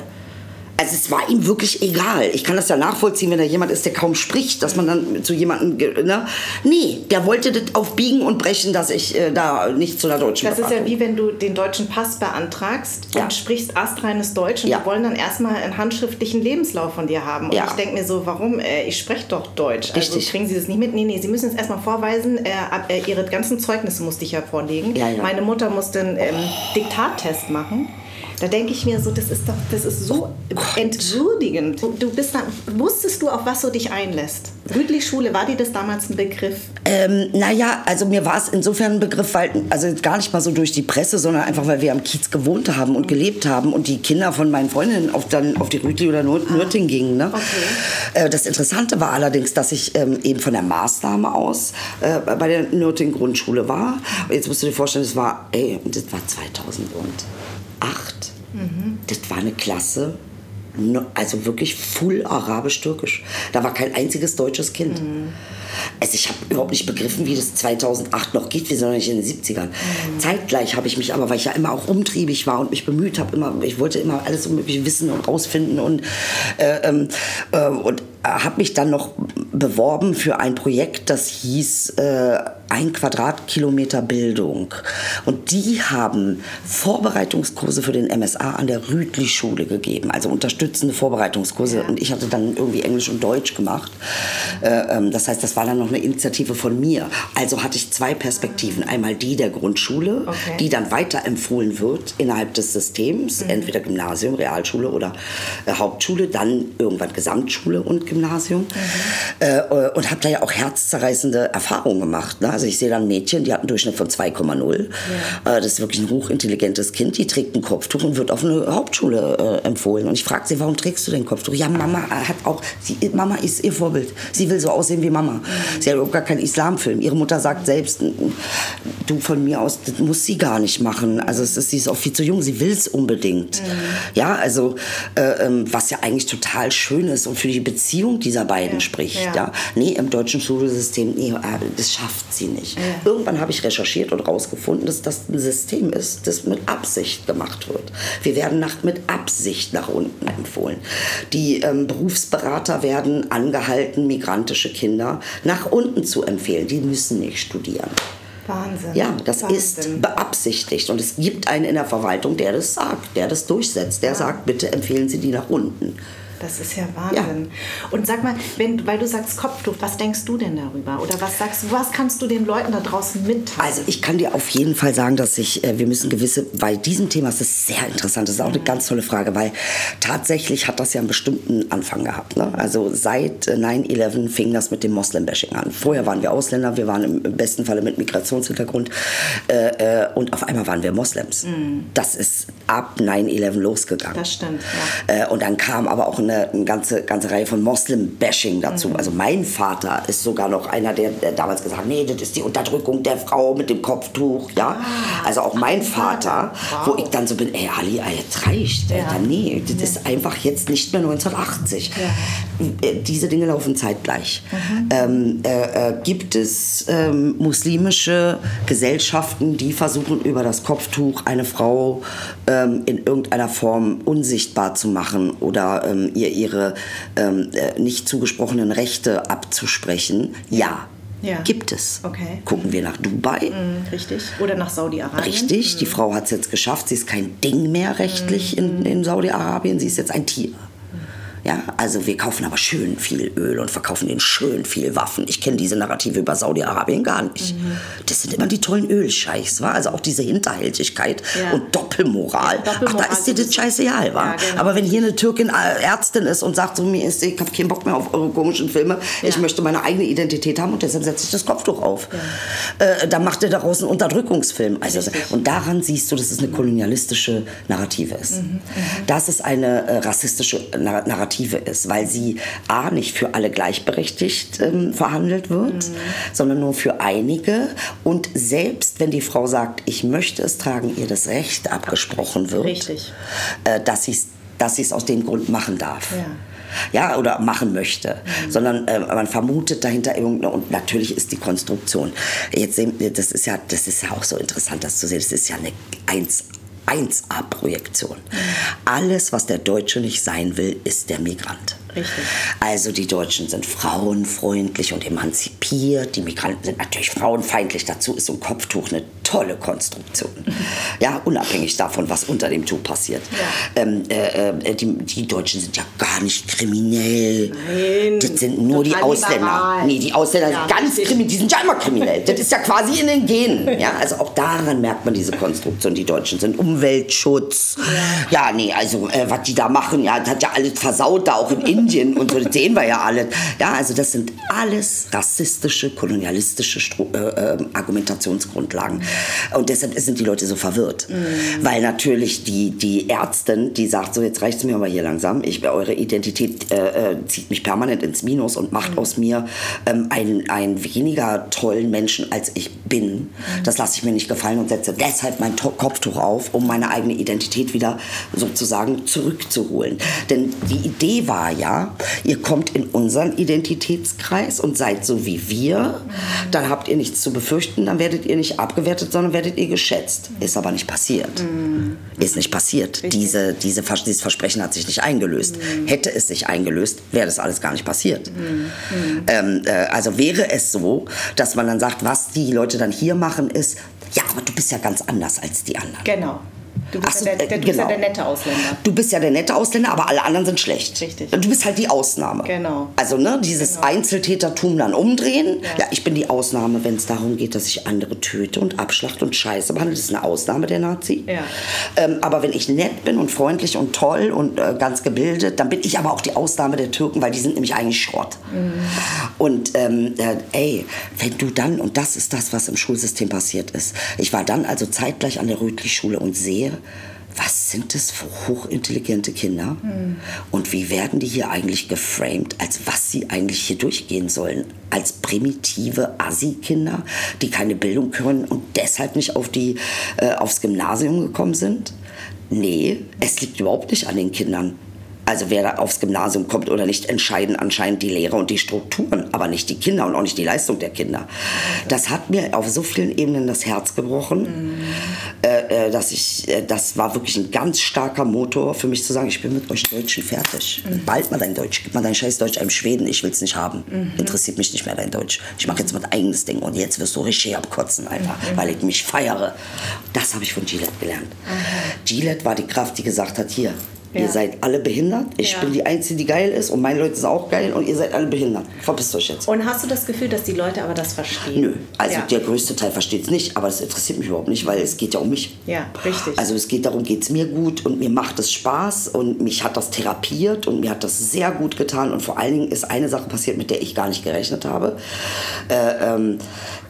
[0.78, 2.30] Also es war ihm wirklich egal.
[2.34, 5.24] Ich kann das ja nachvollziehen, wenn da jemand ist, der kaum spricht, dass man dann
[5.24, 6.28] zu jemandem, ne?
[6.66, 10.20] Nee, der wollte das auf Biegen und Brechen, dass ich äh, da nicht zu einer
[10.20, 10.86] deutschen Das ist Beratung.
[10.86, 13.24] ja wie wenn du den deutschen Pass beantragst Ja.
[13.24, 14.80] und sprichst astreines Deutsch und Ja.
[14.80, 17.46] die wollen dann erstmal einen handschriftlichen Lebenslauf von dir haben.
[17.48, 17.68] Und Ja.
[17.68, 18.60] ich denke mir so, warum?
[18.60, 19.92] Äh, ich spreche doch Deutsch.
[19.96, 20.30] Also Richtig.
[20.30, 20.94] kriegen sie das nicht mit?
[20.94, 22.44] Nee, nee, sie müssen es erstmal vorweisen.
[22.46, 24.94] Äh, ab- äh, ihre ganzen Zeugnisse musste ich ja vorlegen.
[25.22, 26.36] Meine Mutter musste einen ähm,
[26.76, 27.88] Diktattest machen.
[28.40, 30.30] Da denke ich mir so, das ist doch, das ist so
[30.76, 31.82] entwürdigend.
[31.82, 32.44] Du, bist da,
[32.78, 34.52] wusstest du, auf was du dich einlässt?
[34.74, 36.58] Rüdlich-Schule, war dir das damals ein Begriff?
[36.84, 40.52] Ähm, naja, also mir war es insofern ein Begriff, weil, also gar nicht mal so
[40.52, 43.88] durch die Presse, sondern einfach, weil wir am Kiez gewohnt haben und gelebt haben und
[43.88, 47.16] die Kinder von meinen Freundinnen auf, dann auf die Rütli oder Nür- Nürting gingen.
[47.18, 47.32] Ne?
[48.14, 51.72] Äh, das Interessante war allerdings, dass ich ähm, eben von der Maßnahme aus
[52.02, 53.98] äh, bei der Nürting Grundschule war.
[54.28, 56.20] Und jetzt musst du dir vorstellen, das war, ey, das war
[57.86, 58.32] 2008.
[59.08, 60.18] Das war eine Klasse,
[61.14, 63.24] also wirklich full arabisch-türkisch.
[63.52, 65.02] Da war kein einziges deutsches Kind.
[66.00, 68.70] Also ich habe überhaupt nicht begriffen, wie das 2008 noch geht.
[68.70, 69.70] Wir sind noch nicht in den 70ern.
[70.20, 73.20] Zeitgleich habe ich mich aber, weil ich ja immer auch umtriebig war und mich bemüht
[73.20, 76.02] habe, ich wollte immer alles unmögliche wissen und rausfinden und,
[76.58, 77.10] äh, ähm,
[77.52, 79.12] äh, und habe mich dann noch
[79.52, 84.74] beworben für ein Projekt, das hieß äh, ein Quadratkilometer Bildung.
[85.26, 91.84] Und die haben Vorbereitungskurse für den MSA an der Rütli-Schule gegeben, also unterstützende Vorbereitungskurse.
[91.84, 93.92] Und ich hatte dann irgendwie Englisch und Deutsch gemacht.
[94.62, 97.08] Äh, ähm, das heißt, das war dann noch eine Initiative von mir.
[97.36, 98.84] Also hatte ich zwei Perspektiven.
[98.84, 100.58] Einmal die der Grundschule, Okay.
[100.60, 105.14] die dann weiterempfohlen wird innerhalb des Systems, entweder Gymnasium, Realschule oder
[105.66, 108.15] äh, Hauptschule, dann irgendwann Gesamtschule und Gymnasium.
[109.40, 112.42] Äh, äh, und habe da ja auch herzzerreißende Erfahrungen gemacht.
[112.42, 112.50] Ne?
[112.50, 114.74] Also ich sehe dann Mädchen, die hat einen Durchschnitt von 2,0.
[114.74, 114.88] Äh,
[115.44, 119.62] das ist wirklich ein hochintelligentes Kind, die trägt ein Kopftuch und wird auf eine Hauptschule
[119.64, 120.08] äh, empfohlen.
[120.08, 121.54] Und ich frage sie, warum trägst du denn Kopftuch?
[121.54, 124.14] Ja, Mama hat auch, sie, Mama ist ihr Vorbild.
[124.32, 125.42] Sie will so aussehen wie Mama.
[125.80, 127.02] Sie hat überhaupt gar keinen Islamfilm.
[127.02, 128.02] Ihre Mutter sagt selbst,
[129.08, 131.20] du von mir aus, das muss sie gar nicht machen.
[131.20, 133.62] Also es ist, sie ist auch viel zu jung, sie will es unbedingt.
[134.14, 134.76] Ja, also
[135.16, 139.24] äh, ähm, was ja eigentlich total schön ist und für die Beziehung dieser beiden spricht.
[139.24, 139.36] ja.
[139.36, 139.52] Ja.
[139.76, 142.78] Nee, im deutschen Schulsystem, nee, äh, das schafft sie nicht.
[143.04, 147.68] Irgendwann habe ich recherchiert und rausgefunden, dass das ein System ist, das mit Absicht gemacht
[147.68, 147.92] wird.
[148.24, 150.78] Wir werden nach, mit Absicht nach unten empfohlen.
[151.34, 156.68] Die ähm, Berufsberater werden angehalten, migrantische Kinder nach unten zu empfehlen.
[156.68, 157.90] Die müssen nicht studieren.
[158.48, 158.94] Wahnsinn.
[158.94, 159.58] Ja, das Wahnsinn.
[159.58, 160.90] ist beabsichtigt.
[160.90, 164.04] Und es gibt einen in der Verwaltung, der das sagt, der das durchsetzt.
[164.04, 165.98] Der sagt, bitte empfehlen Sie die nach unten.
[166.40, 167.50] Das ist ja Wahnsinn.
[167.92, 171.02] Und sag mal, wenn, weil du sagst Kopftuch, was denkst du denn darüber?
[171.02, 173.60] Oder was sagst du, was kannst du den Leuten da draußen mitteilen?
[173.60, 176.76] Also ich kann dir auf jeden Fall sagen, dass ich, äh, wir müssen gewisse, bei
[176.76, 179.52] diesem Thema ist es sehr interessant, das ist auch eine ganz tolle Frage, weil
[180.00, 182.38] tatsächlich hat das ja einen bestimmten Anfang gehabt.
[182.38, 182.52] Ne?
[182.58, 185.72] Also seit äh, 9-11 fing das mit dem Moslem-Bashing an.
[185.72, 188.90] Vorher waren wir Ausländer, wir waren im besten Falle mit Migrationshintergrund
[189.48, 191.46] äh, äh, und auf einmal waren wir Moslems.
[191.94, 194.18] Das ist ab 9-11 losgegangen.
[194.18, 194.62] Das stimmt,
[195.08, 195.26] ja.
[195.26, 198.90] Äh, und dann kam aber auch eine, eine ganze, ganze Reihe von Moslem-Bashing dazu.
[198.90, 198.96] Mhm.
[198.98, 202.36] Also mein Vater ist sogar noch einer, der, der damals gesagt hat, nee, das ist
[202.36, 204.52] die Unterdrückung der Frau mit dem Kopftuch.
[204.56, 204.78] Ja?
[205.24, 206.88] also auch mein Vater, Wow.
[206.88, 208.90] wo ich dann so bin, ey Ali, jetzt reicht.
[208.92, 209.06] Ja.
[209.06, 211.92] Alter, nee, das ist einfach jetzt nicht mehr 1980.
[212.82, 214.44] Äh, Diese Dinge laufen zeitgleich.
[214.52, 214.90] Mhm.
[214.92, 222.02] Ähm, äh, äh, gibt es ähm, muslimische Gesellschaften, die versuchen, über das Kopftuch eine Frau
[222.48, 226.74] ähm, in irgendeiner Form unsichtbar zu machen oder ähm, ihr ihre
[227.16, 230.36] ähm, äh, nicht zugesprochenen Rechte abzusprechen?
[230.50, 230.88] Ja.
[231.22, 231.42] Ja.
[231.44, 232.02] Gibt es.
[232.04, 232.42] Okay.
[232.46, 233.50] Gucken wir nach Dubai.
[233.50, 234.22] Mhm, richtig.
[234.40, 235.24] Oder nach Saudi-Arabien.
[235.24, 235.76] Richtig.
[235.76, 235.80] Mhm.
[235.80, 236.90] Die Frau hat es jetzt geschafft.
[236.90, 238.64] Sie ist kein Ding mehr rechtlich mhm.
[238.64, 239.80] in, in Saudi-Arabien.
[239.80, 240.50] Sie ist jetzt ein Tier.
[241.46, 245.26] Ja, also wir kaufen aber schön viel Öl und verkaufen den schön viel Waffen.
[245.28, 247.54] Ich kenne diese Narrative über Saudi-Arabien gar nicht.
[247.54, 247.78] Mhm.
[248.08, 249.72] Das sind immer die tollen Ölscheichs, wa?
[249.72, 251.52] Also auch diese Hinterhältigkeit ja.
[251.52, 252.58] und Doppelmoral.
[252.66, 253.06] Doppelmoral.
[253.06, 254.26] Ach, da ist dir das scheißegal, wa?
[254.26, 254.62] Ja, genau.
[254.62, 257.52] Aber wenn hier eine Türkin äh, Ärztin ist und sagt, so mir ist, ich habe
[257.52, 259.30] keinen Bock mehr auf eure komischen Filme, ja.
[259.30, 262.08] ich möchte meine eigene Identität haben und deshalb setze ich das Kopftuch auf.
[262.80, 264.78] Äh, dann macht er daraus einen Unterdrückungsfilm.
[264.80, 268.42] Also, und daran siehst du, dass es eine kolonialistische Narrative ist.
[268.42, 268.54] Mhm.
[268.54, 268.62] Mhm.
[269.06, 274.60] Das ist eine äh, rassistische Narrative Alternative ist, weil sie A nicht für alle gleichberechtigt
[274.62, 275.96] ähm, verhandelt wird, mhm.
[276.34, 277.70] sondern nur für einige.
[278.04, 282.66] Und selbst wenn die Frau sagt, ich möchte es tragen, ihr das Recht abgesprochen wird,
[282.66, 283.14] Richtig.
[283.64, 284.18] Äh, dass sie
[284.58, 286.14] dass es aus dem Grund machen darf.
[286.14, 286.26] Ja
[286.92, 288.52] ja, oder machen möchte, mhm.
[288.52, 292.12] sondern äh, man vermutet dahinter irgendeine und natürlich ist die Konstruktion.
[292.54, 295.20] Jetzt sehen wir, das ist ja, das ist ja auch so interessant, das zu sehen.
[295.20, 295.72] Das ist ja eine
[296.08, 296.44] 1
[296.86, 298.18] 1A-Projektion.
[298.18, 298.38] Mhm.
[298.86, 301.78] Alles, was der Deutsche nicht sein will, ist der Migrant.
[301.96, 302.24] Richtig.
[302.60, 306.16] Also die Deutschen sind frauenfreundlich und emanzipiert.
[306.16, 307.86] Die Migranten sind natürlich frauenfeindlich.
[307.86, 310.32] Dazu ist so ein Kopftuch eine tolle Konstruktion.
[311.02, 313.22] Ja, unabhängig davon, was unter dem Tuch passiert.
[313.32, 313.82] Ja.
[313.82, 317.50] Ähm, äh, äh, die, die, Deutschen sind ja gar nicht kriminell.
[317.50, 318.20] Nein.
[318.20, 319.36] Das sind nur die Ausländer.
[319.36, 319.86] Liberal.
[319.86, 321.28] Nee, die Ausländer ja, sind ganz kriminell.
[321.28, 322.22] Die sind ja immer kriminell.
[322.26, 323.80] das ist ja quasi in den Genen.
[323.80, 325.94] Ja, also auch daran merkt man diese Konstruktion.
[325.94, 327.76] Die Deutschen sind Umweltschutz.
[328.32, 331.28] Ja, ja nee, also äh, was die da machen, ja, das hat ja alles versaut,
[331.28, 331.85] da auch in Indien.
[331.86, 333.28] Indien und so, das sehen wir ja alle.
[333.60, 339.02] Ja, also das sind alles rassistische, kolonialistische Stru äh, äh, Argumentationsgrundlagen.
[339.56, 341.08] Und deshalb sind die Leute so verwirrt.
[341.10, 341.64] Mhm.
[341.64, 345.44] Weil natürlich die, die Ärztin, die sagt, so jetzt reicht es mir aber hier langsam,
[345.44, 349.00] ich, eure Identität äh, äh, zieht mich permanent ins Minus und macht mhm.
[349.00, 349.48] aus mir
[349.86, 353.14] ähm, einen, einen weniger tollen Menschen, als ich bin.
[353.16, 353.28] Mhm.
[353.64, 356.90] Das lasse ich mir nicht gefallen und setze deshalb mein to Kopftuch auf, um meine
[356.90, 358.00] eigene Identität wieder
[358.34, 359.98] sozusagen zurückzuholen.
[360.30, 361.75] Denn die Idee war ja,
[362.24, 366.02] ihr kommt in unseren Identitätskreis und seid so wie wir,
[366.52, 370.30] dann habt ihr nichts zu befürchten, dann werdet ihr nicht abgewertet, sondern werdet ihr geschätzt.
[370.40, 371.42] Ist aber nicht passiert.
[371.42, 371.98] Mhm.
[372.20, 373.14] Ist nicht passiert.
[373.14, 375.58] Diese, diese, dieses Versprechen hat sich nicht eingelöst.
[375.58, 375.88] Mhm.
[375.88, 378.32] Hätte es sich eingelöst, wäre das alles gar nicht passiert.
[378.32, 378.72] Mhm.
[379.28, 381.06] Ähm, äh, also wäre es so,
[381.36, 383.78] dass man dann sagt, was die Leute dann hier machen, ist,
[384.14, 386.04] ja, aber du bist ja ganz anders als die anderen.
[386.04, 386.40] Genau.
[386.92, 387.66] Du bist, so, ja, der, der, du genau.
[387.66, 388.00] bist ja genau.
[388.00, 388.78] der nette Ausländer.
[388.84, 391.02] Du bist ja der nette Ausländer, aber alle anderen sind schlecht.
[391.02, 391.32] Richtig.
[391.32, 392.44] Du bist halt die Ausnahme.
[392.44, 392.90] Genau.
[392.96, 393.88] Also ne, dieses genau.
[393.88, 395.62] Einzeltätertum dann umdrehen.
[395.62, 395.70] Ja.
[395.80, 399.26] ja ich bin die Ausnahme, wenn es darum geht, dass ich andere töte und abschlachte
[399.26, 399.96] und scheiße behandle.
[399.96, 401.24] Das ist eine Ausnahme der Nazi.
[401.28, 401.40] Ja.
[401.96, 405.70] Ähm, aber wenn ich nett bin und freundlich und toll und äh, ganz gebildet, dann
[405.70, 408.38] bin ich aber auch die Ausnahme der Türken, weil die sind nämlich eigentlich Schrott.
[408.54, 408.74] Mhm.
[409.38, 410.86] Und ähm, äh, ey,
[411.18, 413.96] wenn du dann, und das ist das, was im Schulsystem passiert ist.
[414.18, 416.65] Ich war dann also zeitgleich an der Rötli-Schule und sehe,
[417.38, 419.76] was sind das für hochintelligente Kinder?
[419.82, 420.18] Mhm.
[420.52, 424.66] Und wie werden die hier eigentlich geframed, als was sie eigentlich hier durchgehen sollen?
[424.90, 427.04] Als primitive Assi-Kinder,
[427.42, 429.76] die keine Bildung können und deshalb nicht auf die,
[430.18, 431.94] äh, aufs Gymnasium gekommen sind?
[432.50, 434.76] Nee, es liegt überhaupt nicht an den Kindern.
[435.26, 439.34] Also wer da aufs Gymnasium kommt oder nicht, entscheiden anscheinend die Lehrer und die Strukturen,
[439.34, 441.28] aber nicht die Kinder und auch nicht die Leistung der Kinder.
[441.88, 444.82] Das hat mir auf so vielen Ebenen das Herz gebrochen, mhm.
[445.42, 449.28] äh, dass ich, äh, das war wirklich ein ganz starker Motor für mich zu sagen,
[449.28, 450.84] ich bin mit euch Deutschen fertig.
[450.88, 451.06] Mhm.
[451.06, 453.56] Bald mal dein Deutsch, gib mal dein scheiß Deutsch einem Schweden, ich will es nicht
[453.56, 453.84] haben.
[453.90, 454.12] Mhm.
[454.20, 455.40] Interessiert mich nicht mehr dein Deutsch.
[455.58, 458.58] Ich mache jetzt mein eigenes Ding und jetzt wirst du richtig abkotzen, einfach, mhm.
[458.58, 459.56] weil ich mich feiere.
[460.14, 461.28] Das habe ich von Gillette gelernt.
[462.06, 463.74] Gillette war die Kraft, die gesagt hat, hier,
[464.16, 464.22] ja.
[464.22, 465.26] Ihr seid alle behindert.
[465.38, 465.60] Ich ja.
[465.60, 468.14] bin die Einzige, die geil ist und meine Leute sind auch geil und ihr seid
[468.14, 468.64] alle behindert.
[468.82, 469.48] Verpisst euch jetzt.
[469.48, 471.62] Und hast du das Gefühl, dass die Leute aber das verstehen?
[471.62, 471.74] Nö.
[471.98, 472.22] Also ja.
[472.22, 475.14] der größte Teil versteht es nicht, aber es interessiert mich überhaupt nicht, weil es geht
[475.14, 475.58] ja um mich.
[475.66, 476.40] Ja, richtig.
[476.40, 479.66] Also es geht darum, geht es mir gut und mir macht es Spaß und mich
[479.66, 482.90] hat das therapiert und mir hat das sehr gut getan und vor allen Dingen ist
[482.90, 484.96] eine Sache passiert, mit der ich gar nicht gerechnet habe.
[485.68, 486.38] Äh, ähm,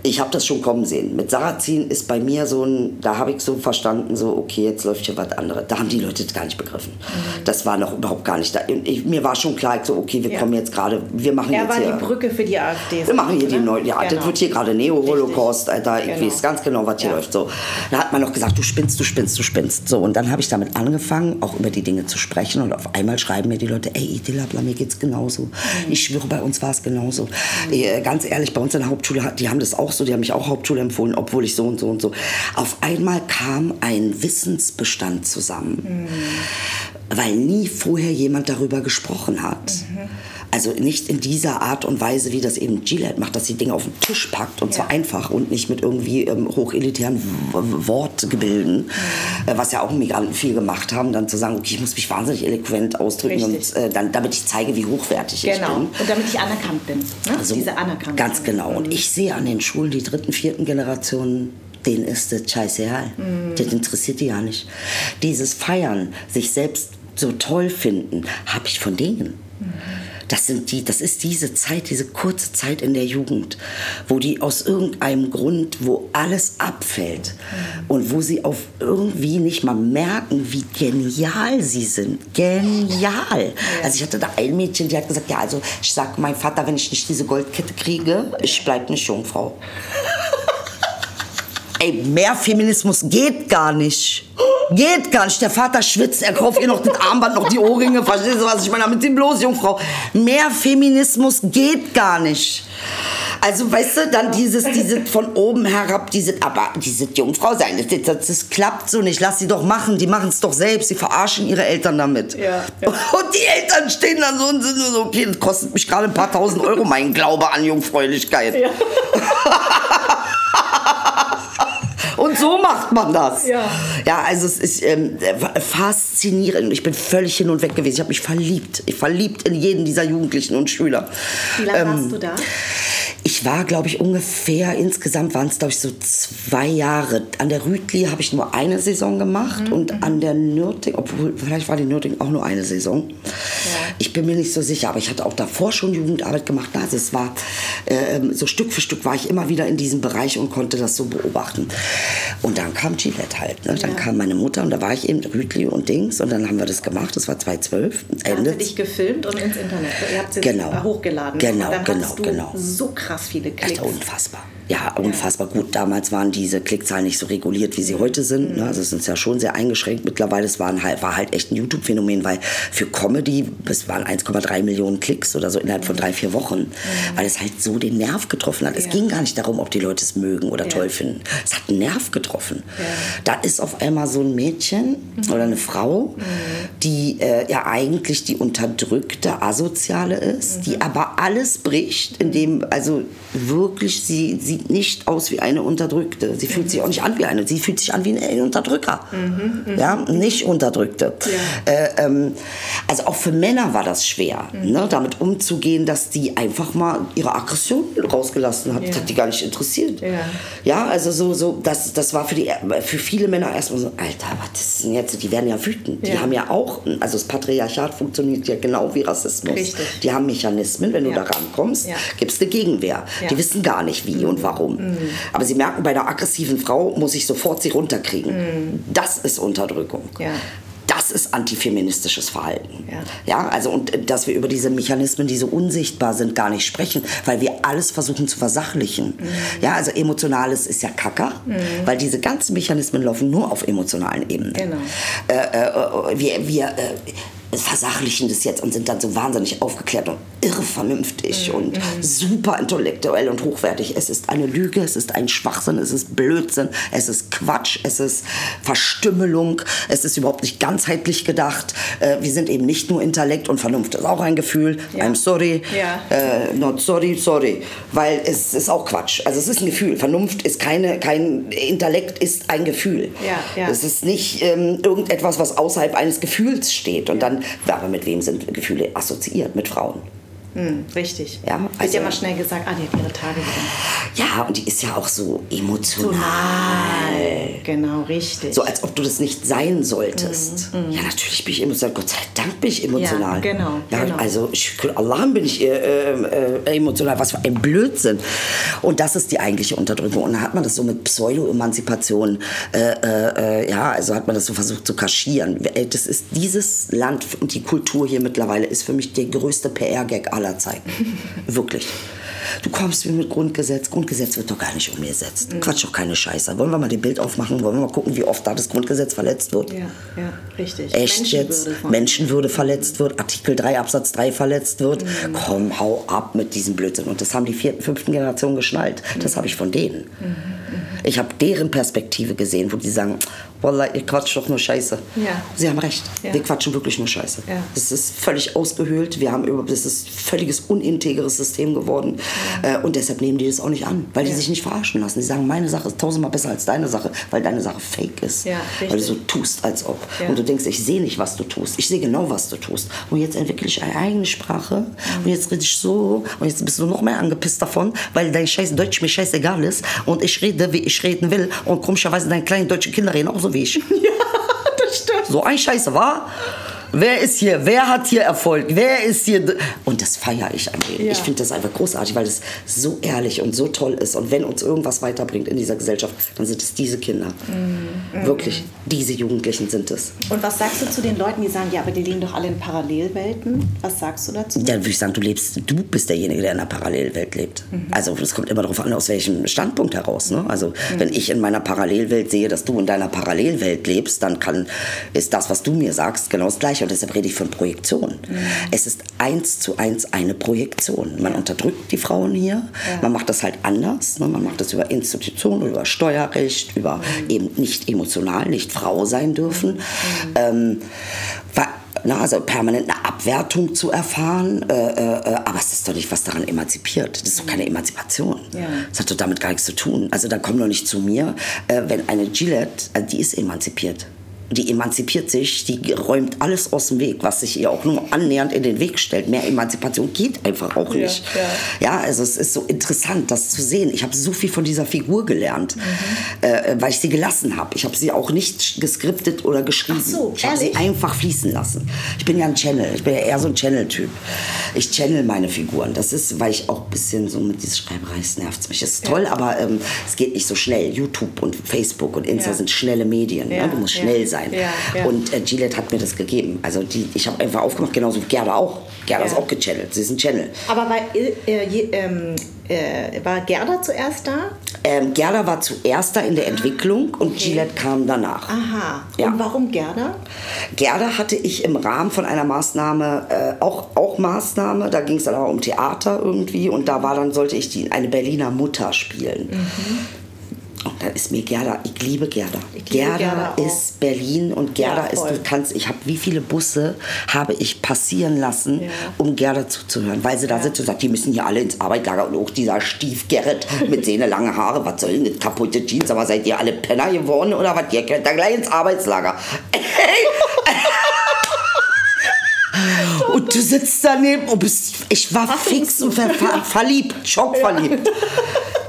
[0.05, 1.15] ich habe das schon kommen sehen.
[1.15, 4.85] Mit Sarrazin ist bei mir so ein, da habe ich so verstanden, so, okay, jetzt
[4.85, 5.65] läuft hier was anderes.
[5.67, 6.93] Da haben die Leute das gar nicht begriffen.
[6.93, 7.43] Mhm.
[7.43, 8.61] Das war noch überhaupt gar nicht da.
[8.67, 10.39] Ich, mir war schon klar, so, okay, wir ja.
[10.39, 13.05] kommen jetzt gerade, wir machen er jetzt war die Brücke für die AfD.
[13.05, 14.15] Wir machen hier die neue, ja, genau.
[14.15, 16.27] das wird hier gerade Neo-Holocaust, Alter, ich genau.
[16.27, 17.15] weiß ganz genau, was hier ja.
[17.15, 17.33] läuft.
[17.33, 17.49] So.
[17.89, 19.89] Da hat man noch gesagt, du spinnst, du spinnst, du spinnst.
[19.89, 22.93] So, und dann habe ich damit angefangen, auch über die Dinge zu sprechen und auf
[22.93, 25.43] einmal schreiben mir die Leute, ey, Dilabla, mir geht's genauso.
[25.43, 25.51] Mhm.
[25.89, 27.27] Ich schwöre, bei uns war es genauso.
[27.69, 28.03] Mhm.
[28.03, 30.33] Ganz ehrlich, bei uns in der Hauptschule, die haben das auch so, die haben mich
[30.33, 32.11] auch Hauptschule empfohlen, obwohl ich so und so und so.
[32.55, 37.15] Auf einmal kam ein Wissensbestand zusammen, mhm.
[37.15, 39.73] weil nie vorher jemand darüber gesprochen hat.
[39.89, 40.09] Mhm.
[40.55, 43.73] Also nicht in dieser Art und Weise, wie das eben Gillette macht, dass sie Dinge
[43.73, 44.75] auf den Tisch packt und ja.
[44.77, 49.49] zwar einfach und nicht mit irgendwie ähm, hochelitären Wortgebilden, mhm.
[49.51, 52.09] äh, was ja auch Migranten viel gemacht haben, dann zu sagen, okay, ich muss mich
[52.09, 55.55] wahnsinnig eloquent ausdrücken und äh, dann, damit ich zeige, wie hochwertig genau.
[55.55, 55.67] ich bin.
[55.67, 56.99] Genau, und damit ich anerkannt bin.
[56.99, 57.37] Ne?
[57.37, 58.15] Also, Diese Anerkannung.
[58.15, 58.71] Ganz genau.
[58.71, 58.77] Mhm.
[58.77, 61.51] Und ich sehe an den Schulen die dritten, vierten Generationen
[61.85, 63.11] denen ist das scheißegal.
[63.17, 63.55] Mhm.
[63.57, 64.69] Das interessiert die ja nicht.
[65.21, 69.37] Dieses Feiern, sich selbst so toll finden, habe ich von denen.
[69.59, 69.73] Mhm.
[70.27, 73.57] Das, sind die, das ist diese Zeit, diese kurze Zeit in der Jugend,
[74.07, 77.85] wo die aus irgendeinem Grund, wo alles abfällt mhm.
[77.87, 82.33] und wo sie auf irgendwie nicht mal merken, wie genial sie sind.
[82.33, 83.53] Genial.
[83.83, 86.65] Also ich hatte da ein Mädchen, die hat gesagt, ja, also ich sag meinem Vater,
[86.65, 89.57] wenn ich nicht diese Goldkette kriege, ich bleibe eine Jungfrau.
[91.85, 94.25] Ey, mehr Feminismus geht gar nicht.
[94.71, 95.39] Geht gar nicht.
[95.39, 98.03] Der Vater schwitzt, er kauft ihr noch das Armband, noch die Ohrringe.
[98.03, 98.87] Verstehst du, was ich meine?
[98.87, 99.79] Mit dem bloß, Jungfrau.
[100.13, 102.63] Mehr Feminismus geht gar nicht.
[103.39, 108.01] Also, weißt du, dann dieses, diese von oben herab, diese, aber diese Jungfrau sein, das,
[108.01, 109.19] das, das klappt so nicht.
[109.19, 112.33] Lass sie doch machen, die machen es doch selbst, sie verarschen ihre Eltern damit.
[112.33, 112.87] Ja, ja.
[112.87, 116.05] Und die Eltern stehen dann so und sind nur so, okay, das kostet mich gerade
[116.05, 118.55] ein paar tausend Euro, mein Glaube an Jungfräulichkeit.
[118.55, 118.69] Ja.
[122.25, 123.47] Und so macht man das.
[123.47, 123.69] Ja,
[124.05, 125.17] ja also es ist ähm,
[125.59, 126.73] faszinierend.
[126.73, 127.95] Ich bin völlig hin und weg gewesen.
[127.95, 128.81] Ich habe mich verliebt.
[128.87, 131.07] Ich verliebt in jeden dieser Jugendlichen und Schüler.
[131.57, 132.35] Wie lange ähm, warst du da?
[133.27, 137.23] Ich war, glaube ich, ungefähr, insgesamt waren es, glaube ich, so zwei Jahre.
[137.39, 141.33] An der Rütli habe ich nur eine Saison gemacht mhm, und an der Nürting, obwohl
[141.35, 143.09] vielleicht war die Nürting auch nur eine Saison.
[143.09, 143.25] Ja.
[143.97, 146.69] Ich bin mir nicht so sicher, aber ich hatte auch davor schon Jugendarbeit gemacht.
[146.73, 147.33] Also es war
[147.87, 150.95] äh, so Stück für Stück war ich immer wieder in diesem Bereich und konnte das
[150.95, 151.67] so beobachten.
[152.43, 153.65] Und dann kam Gillette halt.
[153.65, 153.73] Ne?
[153.73, 153.95] Dann ja.
[153.95, 156.67] kam meine Mutter und da war ich eben Rütli und Dings und dann haben wir
[156.67, 157.15] das gemacht.
[157.15, 158.05] Das war 2012.
[158.23, 158.37] Ende.
[158.37, 159.91] Hast du dich gefilmt und ins Internet.
[160.13, 160.83] Ihr habt es genau.
[160.83, 161.39] hochgeladen.
[161.39, 162.53] Genau, genau, genau.
[162.55, 163.79] So krass viele Klicks.
[163.79, 164.43] Alter, unfassbar.
[164.67, 165.75] Ja, unfassbar gut.
[165.75, 168.57] Damals waren diese Klickzahlen nicht so reguliert, wie sie heute sind.
[168.57, 168.65] Ne?
[168.65, 170.05] Also es ist ja schon sehr eingeschränkt.
[170.05, 172.39] Mittlerweile es waren halt, war halt echt ein YouTube-Phänomen, weil
[172.71, 176.61] für Comedy, es waren 1,3 Millionen Klicks oder so innerhalb von drei, vier Wochen.
[176.61, 176.67] Mhm.
[177.15, 178.75] Weil es halt so den Nerv getroffen hat.
[178.75, 180.71] Es ging gar nicht darum, ob die Leute es mögen oder ja.
[180.71, 181.21] toll finden.
[181.43, 182.63] Es hat einen Nerv getroffen.
[182.79, 182.85] Ja.
[183.23, 185.31] Da ist auf einmal so ein Mädchen mhm.
[185.31, 186.21] oder eine Frau, mhm.
[186.81, 190.61] die äh, ja eigentlich die unterdrückte Asoziale ist, mhm.
[190.63, 193.03] die aber alles bricht, indem, also
[193.33, 196.35] wirklich, sie, sie sieht nicht aus wie eine Unterdrückte.
[196.35, 197.47] Sie fühlt sich auch nicht an wie eine.
[197.47, 199.01] Sie fühlt sich an wie ein Unterdrücker.
[199.11, 199.79] Mhm, mh.
[199.79, 201.13] Ja, nicht Unterdrückte.
[201.65, 201.73] Ja.
[201.73, 202.33] Äh, ähm,
[202.87, 204.71] also auch für Männer war das schwer, mhm.
[204.71, 208.83] ne, damit umzugehen, dass die einfach mal ihre Aggression rausgelassen hat.
[208.83, 208.87] Ja.
[208.89, 210.01] Das hat die gar nicht interessiert.
[210.01, 210.09] Ja,
[210.63, 212.49] ja also so, so das, das war für, die,
[212.81, 215.21] für viele Männer erstmal so, Alter, was ist denn jetzt?
[215.21, 216.05] Die werden ja wütend.
[216.05, 219.55] Die haben ja auch, also das Patriarchat funktioniert ja genau wie Rassismus.
[219.55, 219.85] Richtig.
[220.03, 221.87] Die haben Mechanismen, wenn du da rankommst,
[222.17, 222.84] gibt es eine Gegenwehr.
[223.29, 224.77] Die wissen gar nicht wie und warum.
[224.77, 224.97] Mhm.
[225.33, 228.35] Aber sie merken, bei einer aggressiven Frau muss ich sofort sie runterkriegen.
[228.35, 228.83] Mhm.
[228.93, 230.03] Das ist Unterdrückung.
[230.19, 230.31] Ja.
[230.87, 232.87] Das ist antifeministisches Verhalten.
[232.89, 233.03] Ja.
[233.25, 236.65] ja, also und äh, dass wir über diese Mechanismen, die so unsichtbar sind, gar nicht
[236.65, 239.15] sprechen, weil wir alles versuchen zu versachlichen.
[239.17, 239.27] Mhm.
[239.61, 241.55] Ja, also emotionales ist ja Kacker, mhm.
[241.85, 244.53] weil diese ganzen Mechanismen laufen nur auf emotionalen Ebenen.
[244.53, 244.77] Genau.
[245.27, 250.09] Äh, äh, äh wir, wir äh, versachlichen das jetzt und sind dann so wahnsinnig aufgeklärt
[250.09, 251.55] und irre vernünftig mhm.
[251.55, 253.95] und super intellektuell und hochwertig.
[253.97, 257.99] Es ist eine Lüge, es ist ein Schwachsinn, es ist Blödsinn, es ist Quatsch, es
[257.99, 258.25] ist
[258.61, 261.73] Verstümmelung, es ist überhaupt nicht ganzheitlich gedacht.
[261.99, 264.77] Äh, wir sind eben nicht nur Intellekt und Vernunft ist auch ein Gefühl.
[264.95, 265.05] Ja.
[265.05, 266.01] I'm sorry, ja.
[266.15, 269.21] äh, not sorry, sorry, weil es ist auch Quatsch.
[269.25, 269.97] Also es ist ein Gefühl.
[269.97, 273.09] Vernunft ist keine, kein Intellekt ist ein Gefühl.
[273.25, 273.69] Ja, ja.
[273.69, 278.21] Es ist nicht ähm, irgendetwas, was außerhalb eines Gefühls steht und dann aber mit wem
[278.21, 279.55] sind Gefühle assoziiert?
[279.55, 280.01] Mit Frauen.
[280.55, 281.41] Hm, richtig.
[281.45, 284.25] Ja, also, Wird ja mal schnell gesagt, ah, die hat ihre Tage wieder.
[284.25, 286.15] Ja, und die ist ja auch so emotional.
[287.65, 288.53] Genau, richtig.
[288.53, 290.73] So als ob du das nicht sein solltest.
[290.73, 290.91] Mm, mm.
[290.91, 291.93] Ja, natürlich bin ich emotional.
[291.93, 293.43] Gott sei Dank bin ich emotional.
[293.43, 293.81] Ja, genau.
[293.89, 294.15] Ja, genau.
[294.15, 297.19] Also, ich, Allah bin ich äh, äh, emotional.
[297.19, 298.19] Was für ein Blödsinn.
[298.81, 300.23] Und das ist die eigentliche Unterdrückung.
[300.23, 302.39] Und dann hat man das so mit Pseudo-Emanzipation,
[302.71, 305.59] äh, äh, ja, also hat man das so versucht zu kaschieren.
[305.89, 310.31] Das ist dieses Land und die Kultur hier mittlerweile ist für mich der größte PR-Gag
[310.31, 310.91] aller aller Zeiten.
[311.47, 311.87] Wirklich.
[312.61, 313.89] Du kommst mir mit Grundgesetz.
[313.89, 315.53] Grundgesetz wird doch gar nicht umgesetzt.
[315.53, 315.61] Mhm.
[315.61, 316.57] Quatsch doch keine Scheiße.
[316.57, 317.61] Wollen wir mal den Bild aufmachen?
[317.63, 319.71] Wollen wir mal gucken, wie oft da das Grundgesetz verletzt wird?
[319.71, 319.79] Ja,
[320.17, 320.93] ja, richtig.
[320.93, 321.89] Echt Menschenwürde jetzt?
[321.89, 325.03] Menschenwürde verletzt wird, Artikel 3 Absatz 3 verletzt wird.
[325.03, 325.33] Mhm.
[325.33, 327.05] Komm, hau ab mit diesem Blödsinn.
[327.05, 329.01] Und das haben die vierten, fünften Generationen geschnallt.
[329.19, 330.05] Das habe ich von denen.
[330.19, 330.55] Mhm.
[331.03, 333.19] Ich habe deren Perspektive gesehen, wo die sagen,
[333.61, 334.97] Wallah, ihr quatscht doch nur Scheiße.
[335.15, 335.41] Ja.
[335.55, 336.03] Sie haben recht.
[336.23, 336.33] Ja.
[336.33, 337.43] Wir quatschen wirklich nur Scheiße.
[337.47, 337.63] Ja.
[337.73, 339.19] Das ist völlig ausgehöhlt.
[339.19, 342.17] Wir haben über, das ist ein völliges unintegres System geworden.
[342.63, 342.79] Ja.
[342.79, 345.19] Äh, und deshalb nehmen die das auch nicht an, weil die sich nicht verarschen lassen.
[345.19, 348.45] Die sagen, meine Sache ist tausendmal besser als deine Sache, weil deine Sache fake ist.
[348.89, 349.99] weil du so tust, als ob.
[350.27, 351.75] Und du denkst, ich sehe nicht, was du tust.
[351.77, 352.89] Ich sehe genau, was du tust.
[353.09, 354.81] Und jetzt entwickle ich eine eigene Sprache.
[354.81, 355.25] Mhm.
[355.25, 356.23] Und jetzt rede ich so.
[356.39, 359.83] Und jetzt bist du noch mehr angepisst davon, weil dein Scheiß Deutsch mir scheißegal ist.
[360.05, 361.49] Und ich rede, wie ich reden will.
[361.65, 363.79] Und komischerweise deine kleinen deutschen Kinder reden auch so wie ich.
[363.89, 364.11] Ja,
[364.85, 365.25] das stimmt.
[365.27, 366.29] So ein Scheiße, war?
[366.97, 367.65] Wer ist hier?
[367.65, 368.67] Wer hat hier Erfolg?
[368.69, 369.57] Wer ist hier?
[369.83, 371.07] Und das feiere ich an denen.
[371.07, 371.11] Ja.
[371.11, 374.15] Ich finde das einfach großartig, weil es so ehrlich und so toll ist.
[374.15, 377.33] Und wenn uns irgendwas weiterbringt in dieser Gesellschaft, dann sind es diese Kinder.
[377.47, 378.25] Mhm.
[378.25, 380.13] Wirklich, diese Jugendlichen sind es.
[380.29, 382.47] Und was sagst du zu den Leuten, die sagen, ja, aber die leben doch alle
[382.47, 383.67] in Parallelwelten?
[383.81, 384.59] Was sagst du dazu?
[384.59, 387.65] Dann würde ich sagen, du lebst, du bist derjenige, der in einer Parallelwelt lebt.
[387.71, 387.87] Mhm.
[387.91, 390.31] Also es kommt immer darauf an, aus welchem Standpunkt heraus.
[390.31, 390.45] Ne?
[390.47, 390.73] Also mhm.
[390.99, 394.67] wenn ich in meiner Parallelwelt sehe, dass du in deiner Parallelwelt lebst, dann kann,
[395.11, 398.19] ist das, was du mir sagst, genau das Gleiche und deshalb rede ich von Projektion.
[398.27, 398.37] Mhm.
[398.69, 401.19] Es ist eins zu eins eine Projektion.
[401.19, 403.01] Man unterdrückt die Frauen hier, ja.
[403.01, 404.19] man macht das halt anders.
[404.19, 404.27] Ne?
[404.27, 407.29] Man macht das über Institutionen, über Steuerrecht, über mhm.
[407.29, 409.73] eben nicht emotional, nicht Frau sein dürfen.
[409.73, 409.81] Mhm.
[410.35, 410.81] Ähm,
[412.03, 416.23] na, also permanent eine Abwertung zu erfahren, äh, äh, aber es ist doch nicht was
[416.23, 417.19] daran emanzipiert.
[417.19, 418.41] Das ist doch keine Emanzipation.
[418.53, 418.67] Ja.
[418.89, 420.09] Das hat doch damit gar nichts zu tun.
[420.11, 421.35] Also dann komm doch nicht zu mir,
[421.67, 424.05] äh, wenn eine Gillette, äh, die ist emanzipiert
[424.51, 428.53] die emanzipiert sich, die räumt alles aus dem Weg, was sich ihr auch nur annähernd
[428.53, 429.27] in den Weg stellt.
[429.27, 431.23] Mehr Emanzipation geht einfach auch nicht.
[431.33, 431.47] Ja, ja.
[431.79, 433.89] ja also es ist so interessant, das zu sehen.
[433.91, 435.81] Ich habe so viel von dieser Figur gelernt, mhm.
[436.41, 437.75] äh, weil ich sie gelassen habe.
[437.75, 440.01] Ich habe sie auch nicht geskriptet oder geschrieben.
[440.03, 441.89] Ach so, ich habe sie einfach fließen lassen.
[442.19, 444.09] Ich bin ja ein Channel, ich bin ja eher so ein Channel-Typ.
[444.75, 445.93] Ich channel meine Figuren.
[445.93, 448.83] Das ist, weil ich auch ein bisschen so mit dieser Schreiberei, es nervt mich.
[448.83, 450.91] Es ist toll, aber ähm, es geht nicht so schnell.
[450.91, 453.49] YouTube und Facebook und Insta sind schnelle Medien.
[453.49, 453.67] Ne?
[453.69, 454.53] Du musst schnell sein sein.
[454.53, 455.05] Ja, ja.
[455.05, 456.59] Und äh, Gillette hat mir das gegeben.
[456.61, 458.81] Also die, ich habe einfach aufgemacht, genauso wie Gerda auch.
[459.05, 459.31] Gerda ja.
[459.31, 459.93] ist auch gechannelt.
[459.93, 460.49] Sie ist ein Channel.
[460.67, 462.35] Aber war, äh, äh, ähm,
[462.67, 464.51] äh, war Gerda zuerst da?
[464.83, 467.49] Ähm, Gerda war zuerst da in der Entwicklung und okay.
[467.49, 468.49] Gillette kam danach.
[468.49, 469.03] Aha.
[469.17, 469.27] Ja.
[469.27, 470.15] Und warum Gerda?
[470.75, 475.25] Gerda hatte ich im Rahmen von einer Maßnahme, äh, auch, auch Maßnahme, da ging es
[475.25, 478.93] dann aber um Theater irgendwie und da war dann, sollte ich die, eine Berliner Mutter
[478.93, 479.49] spielen.
[479.51, 480.24] Mhm.
[480.85, 482.59] Und da ist mir Gerda, ich liebe Gerda.
[482.75, 486.15] Ich liebe Gerda, Gerda ist Berlin und Gerda ja, ist, du kannst, ich habe, wie
[486.15, 486.93] viele Busse
[487.27, 488.89] habe ich passieren lassen, ja.
[489.17, 490.63] um Gerda zuzuhören, weil sie da ja.
[490.63, 494.05] sitzt und sagt, die müssen hier alle ins Arbeitslager und auch dieser Stief Gerrit mit
[494.05, 497.55] seinen langen Haare, was soll denn das kaputte Jeans, aber seid ihr alle Penner geworden
[497.55, 499.35] oder was, ihr könnt da gleich ins Arbeitslager.
[503.33, 508.09] Und du sitzt daneben und bist, ich war fix und ver ver verliebt, schockverliebt.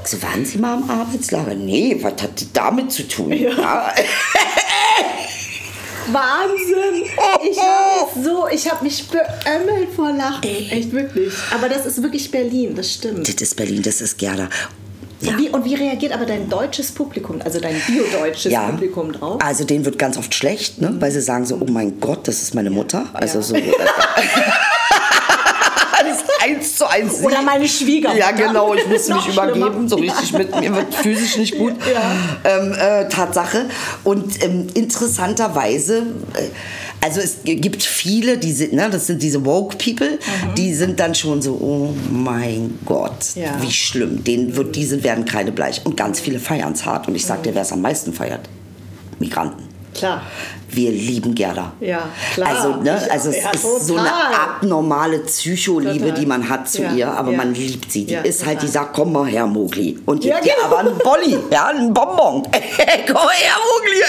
[0.07, 1.53] So, waren Sie mal im Arbeitslager?
[1.53, 3.33] Nee, was hat das damit zu tun?
[3.33, 3.49] Ja.
[3.49, 3.93] Ja.
[6.13, 7.03] Wahnsinn!
[7.43, 10.45] Ich habe so, ich habe mich beömmelt vor Lachen.
[10.45, 11.33] Echt wirklich.
[11.53, 13.27] Aber das ist wirklich Berlin, das stimmt.
[13.27, 14.47] Das ist Berlin, das ist Gerda.
[15.19, 15.31] Ja.
[15.31, 18.69] Und, wie, und, wie, reagiert aber dein deutsches Publikum, also dein biodeutsches ja.
[18.69, 19.41] Publikum drauf?
[19.43, 20.95] Also denen wird ganz oft schlecht, ne?
[20.99, 23.07] weil sie sagen so, oh mein Gott, das ist meine Mutter.
[23.11, 23.57] Also so.
[26.47, 27.21] Eins zu eins.
[27.21, 28.19] Oder meine Schwiegermutter.
[28.19, 31.73] Ja, genau, ich musste mich übergeben, so richtig mit mir wird physisch nicht gut.
[31.87, 32.11] Ja.
[32.43, 33.69] Ähm, äh, Tatsache.
[34.03, 35.99] Und ähm, interessanterweise,
[36.33, 36.49] äh,
[37.01, 40.55] also es gibt viele, die sind, ne, das sind diese woke People, mhm.
[40.55, 43.51] die sind dann schon so, oh mein Gott, ja.
[43.61, 44.23] wie schlimm.
[44.23, 45.85] Denen wird, diese werden kreidebleich.
[45.85, 47.07] Und ganz viele feiern es hart.
[47.07, 48.49] Und ich sag dir, wer es am meisten feiert?
[49.19, 49.63] Migranten.
[49.93, 50.23] Klar.
[50.69, 51.71] Wir lieben Gerda.
[51.79, 52.49] Ja, klar.
[52.49, 53.81] Also, ne, also es ja, ist total.
[53.81, 57.37] so eine abnormale Psycholiebe, die man hat zu ja, ihr, aber ja.
[57.37, 58.05] man liebt sie.
[58.05, 58.53] Die ist total.
[58.53, 59.97] halt, die sagt, komm mal her, Mogli.
[60.05, 60.65] Und gibt dir genau.
[60.65, 62.43] aber einen Bolli, ja, einen Bonbon.
[63.07, 64.03] komm mal her, Mogli.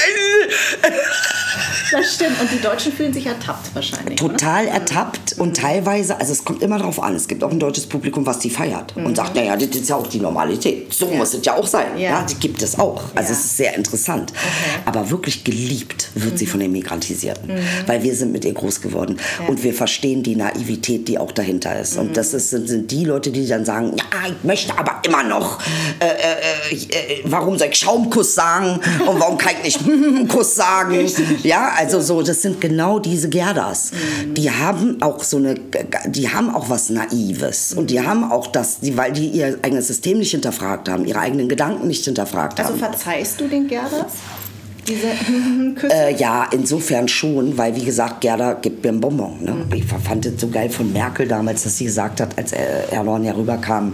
[1.90, 2.40] Das stimmt.
[2.40, 4.16] Und die Deutschen fühlen sich ertappt wahrscheinlich.
[4.16, 4.74] Total oder?
[4.74, 7.14] ertappt und teilweise, also es kommt immer darauf an.
[7.14, 9.06] Es gibt auch ein deutsches Publikum, was die feiert mhm.
[9.06, 10.92] und sagt, naja, das ist ja auch die Normalität.
[10.92, 11.98] So muss es ja auch sein.
[11.98, 13.02] Ja, die gibt es auch.
[13.14, 14.32] Also es ist sehr interessant.
[14.32, 14.82] Okay.
[14.84, 16.38] Aber wirklich geliebt wird mhm.
[16.38, 17.61] sie von den Migrantisierten, mhm.
[17.86, 19.49] weil wir sind mit ihr groß geworden ja.
[19.49, 21.96] und wir verstehen die Naivität, die auch dahinter ist.
[21.96, 22.14] Und mhm.
[22.14, 25.61] das ist, sind, sind, die Leute, die dann sagen, ja, ich möchte aber immer noch,
[26.01, 31.07] äh, äh, äh, warum soll ich Schaumkuss sagen und warum kann ich nicht Kuss sagen?
[31.42, 33.92] Ja, also so, das sind genau diese Gerdas.
[33.92, 34.34] Mhm.
[34.34, 35.55] Die haben auch so eine,
[36.07, 39.86] die haben auch was Naives und die haben auch das, die, weil die ihr eigenes
[39.86, 42.78] System nicht hinterfragt haben, ihre eigenen Gedanken nicht hinterfragt Also haben.
[42.78, 44.12] verzeihst du den Gerdas?
[44.89, 45.07] Diese
[45.74, 45.93] Küsse?
[45.95, 49.43] Äh, ja, insofern schon, weil wie gesagt, Gerda gibt mir ein Bonbon.
[49.45, 49.55] Ne?
[49.74, 53.24] Ich fand es so geil von Merkel damals, dass sie gesagt hat, als er- Erdogan
[53.24, 53.93] ja rüberkam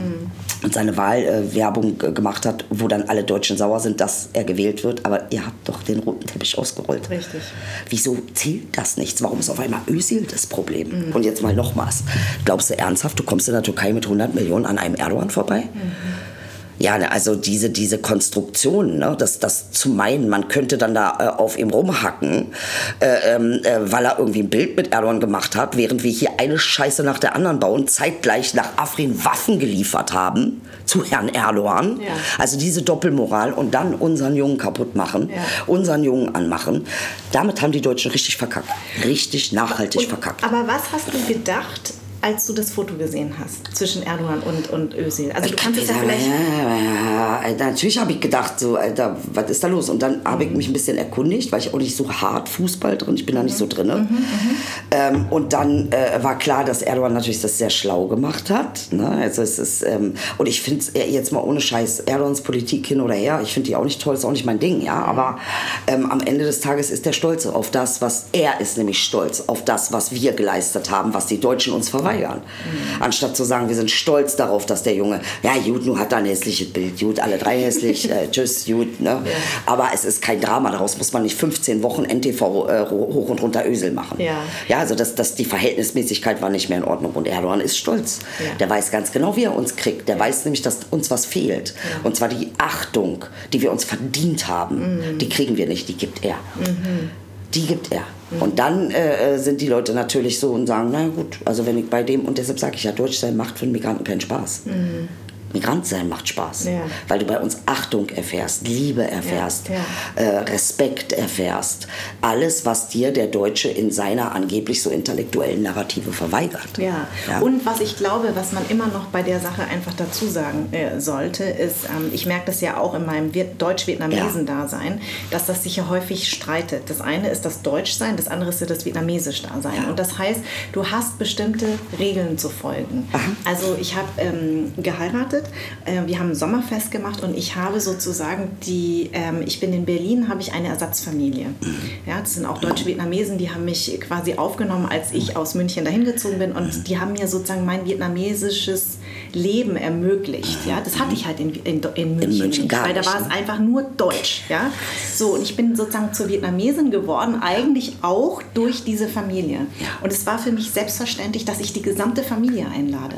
[0.62, 4.82] und seine Wahlwerbung äh, gemacht hat, wo dann alle Deutschen sauer sind, dass er gewählt
[4.84, 5.04] wird.
[5.04, 7.10] Aber ihr habt doch den roten Teppich ausgerollt.
[7.10, 7.42] Richtig.
[7.90, 9.22] Wieso zählt das nichts?
[9.22, 11.12] Warum ist auf einmal Özil das Problem?
[11.12, 12.04] Und jetzt mal nochmals.
[12.44, 15.64] Glaubst du ernsthaft, du kommst in der Türkei mit 100 Millionen an einem Erdogan vorbei?
[16.78, 21.16] Ja, ne, also diese, diese Konstruktion, ne, das, das zu meinen, man könnte dann da
[21.20, 22.52] äh, auf ihm rumhacken,
[23.00, 26.30] äh, ähm, äh, weil er irgendwie ein Bild mit Erdogan gemacht hat, während wir hier
[26.38, 32.00] eine Scheiße nach der anderen bauen, zeitgleich nach Afrin Waffen geliefert haben zu Herrn Erdogan.
[32.00, 32.08] Ja.
[32.38, 35.36] Also diese Doppelmoral und dann unseren Jungen kaputt machen, Ja.
[35.66, 36.86] unseren Jungen anmachen.
[37.32, 38.68] Damit haben die Deutschen richtig verkackt.
[39.04, 40.42] Richtig nachhaltig Und- verkackt.
[40.44, 41.94] Aber was hast du gedacht,
[42.24, 45.30] als du das Foto gesehen hast zwischen Erdogan und, und Özil?
[45.32, 46.26] Also du kannst es ja vielleicht...
[46.26, 49.90] Ja, Alter, natürlich habe ich gedacht, so, Alter, was ist da los?
[49.90, 52.96] Und dann habe ich mich ein bisschen erkundigt, weil ich auch nicht so hart Fußball
[52.96, 53.88] drin, ich bin da nicht so drin.
[53.88, 54.24] Mhm,
[54.90, 58.90] Ähm, und dann äh, war klar, dass Erdogan natürlich das sehr schlau gemacht hat.
[58.90, 59.06] Ne?
[59.06, 63.14] Also es ist, ähm, und ich finde jetzt mal ohne Scheiß, Erdogans Politik hin oder
[63.14, 65.04] her, ich finde die auch nicht toll, ist auch nicht mein Ding, ja.
[65.04, 65.38] Aber
[65.86, 69.44] ähm, am Ende des Tages ist der stolz auf das, was er ist, nämlich stolz
[69.46, 72.13] auf das, was wir geleistet haben, was die Deutschen uns verweigern.
[73.00, 76.18] Anstatt zu sagen, wir sind stolz darauf, dass der Junge, ja, gut, nun hat er
[76.18, 79.20] ein hässliches Bild, gut, alle drei hässlich, äh, tschüss, gut, ne?
[79.66, 83.42] Aber es ist kein Drama, daraus muss man nicht 15 Wochen NTV äh, hoch und
[83.42, 84.20] runter Ösel machen.
[84.20, 84.38] Ja.
[84.68, 88.20] Ja, also das, das, die Verhältnismäßigkeit war nicht mehr in Ordnung und Erdogan ist stolz.
[88.38, 88.54] Ja.
[88.58, 90.08] Der weiß ganz genau, wie er uns kriegt.
[90.08, 91.74] Der weiß nämlich, dass uns was fehlt.
[92.02, 95.18] Und zwar die Achtung, die wir uns verdient haben, Mhm.
[95.18, 96.36] die kriegen wir nicht, die gibt er.
[97.54, 98.02] Die gibt er.
[98.40, 101.88] Und dann äh, sind die Leute natürlich so und sagen, na gut, also wenn ich
[101.88, 104.62] bei dem, und deshalb sage ich ja, Deutsch sein macht für einen Migranten keinen Spaß.
[105.54, 106.64] Migrant sein macht Spaß.
[106.66, 106.72] Ja.
[107.08, 109.76] weil du bei uns Achtung erfährst, Liebe erfährst, Ja,
[110.22, 111.86] Äh, Respekt erfährst.
[112.20, 116.76] Alles, was dir der Deutsche in seiner angeblich so intellektuellen Narrative verweigert.
[116.78, 117.06] Ja.
[117.40, 121.00] Und was ich glaube, was man immer noch bei der Sache einfach dazu sagen äh,
[121.00, 125.00] sollte, ist, ähm, ich merke das ja auch in meinem Viet- Deutsch-Vietnamesen-Dasein,
[125.30, 126.90] dass das sich ja häufig streitet.
[126.90, 129.86] Das eine ist das Deutschsein, das andere ist ja das Vietnamesisch-Dasein.
[129.88, 130.40] Und das heißt,
[130.72, 131.66] du hast bestimmte
[131.98, 133.08] Regeln zu folgen.
[133.44, 135.43] Also ich habe ähm, geheiratet,
[135.84, 139.84] äh, wir haben ein Sommerfest gemacht und ich habe sozusagen die, ähm, ich bin in
[139.84, 141.46] Berlin, habe ich eine Ersatzfamilie.
[142.06, 145.84] Ja, das sind auch deutsche Vietnamesen, die haben mich quasi aufgenommen, als ich aus München
[145.84, 146.52] dahin gezogen bin.
[146.52, 148.98] Und die haben mir sozusagen mein vietnamesisches
[149.34, 150.66] Leben ermöglicht.
[150.66, 153.28] Ja, das hatte ich halt in, in, in München, München nicht, weil da war es
[153.28, 153.34] ne?
[153.34, 154.42] einfach nur Deutsch.
[154.48, 154.70] Ja,
[155.14, 159.66] so und ich bin sozusagen zur Vietnamesin geworden, eigentlich auch durch diese Familie.
[160.02, 163.16] Und es war für mich selbstverständlich, dass ich die gesamte Familie einlade.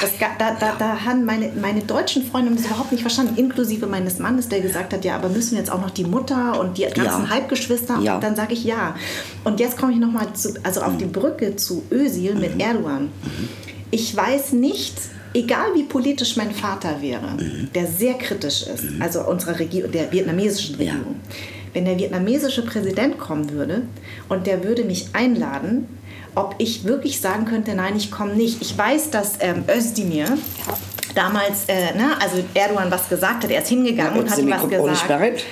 [0.00, 4.18] Das, da, da, da haben meine, meine deutschen Freunde das überhaupt nicht verstanden, inklusive meines
[4.18, 6.82] Mannes, der gesagt hat, ja, aber müssen wir jetzt auch noch die Mutter und die
[6.82, 7.30] ganzen Ja.
[7.30, 7.98] Halbgeschwister?
[8.00, 8.16] Ja.
[8.16, 8.94] Und dann sage ich ja.
[9.44, 10.26] Und jetzt komme ich nochmal
[10.62, 13.10] also auf die Brücke zu Özil mit Erdogan.
[13.90, 14.94] Ich weiß nicht,
[15.34, 17.36] egal wie politisch mein Vater wäre,
[17.74, 20.92] der sehr kritisch ist, also unserer Regierung, der vietnamesischen Ja.
[20.92, 21.16] Regierung,
[21.72, 23.82] wenn der vietnamesische Präsident kommen würde
[24.28, 25.86] und der würde mich einladen,
[26.34, 28.62] ob ich wirklich sagen könnte, nein, ich komme nicht.
[28.62, 30.26] Ich weiß, dass ähm, Özdemir
[31.14, 34.68] damals, äh, ne, also Erdogan was gesagt hat, er ist hingegangen und hat ihm was
[34.68, 35.44] gesagt.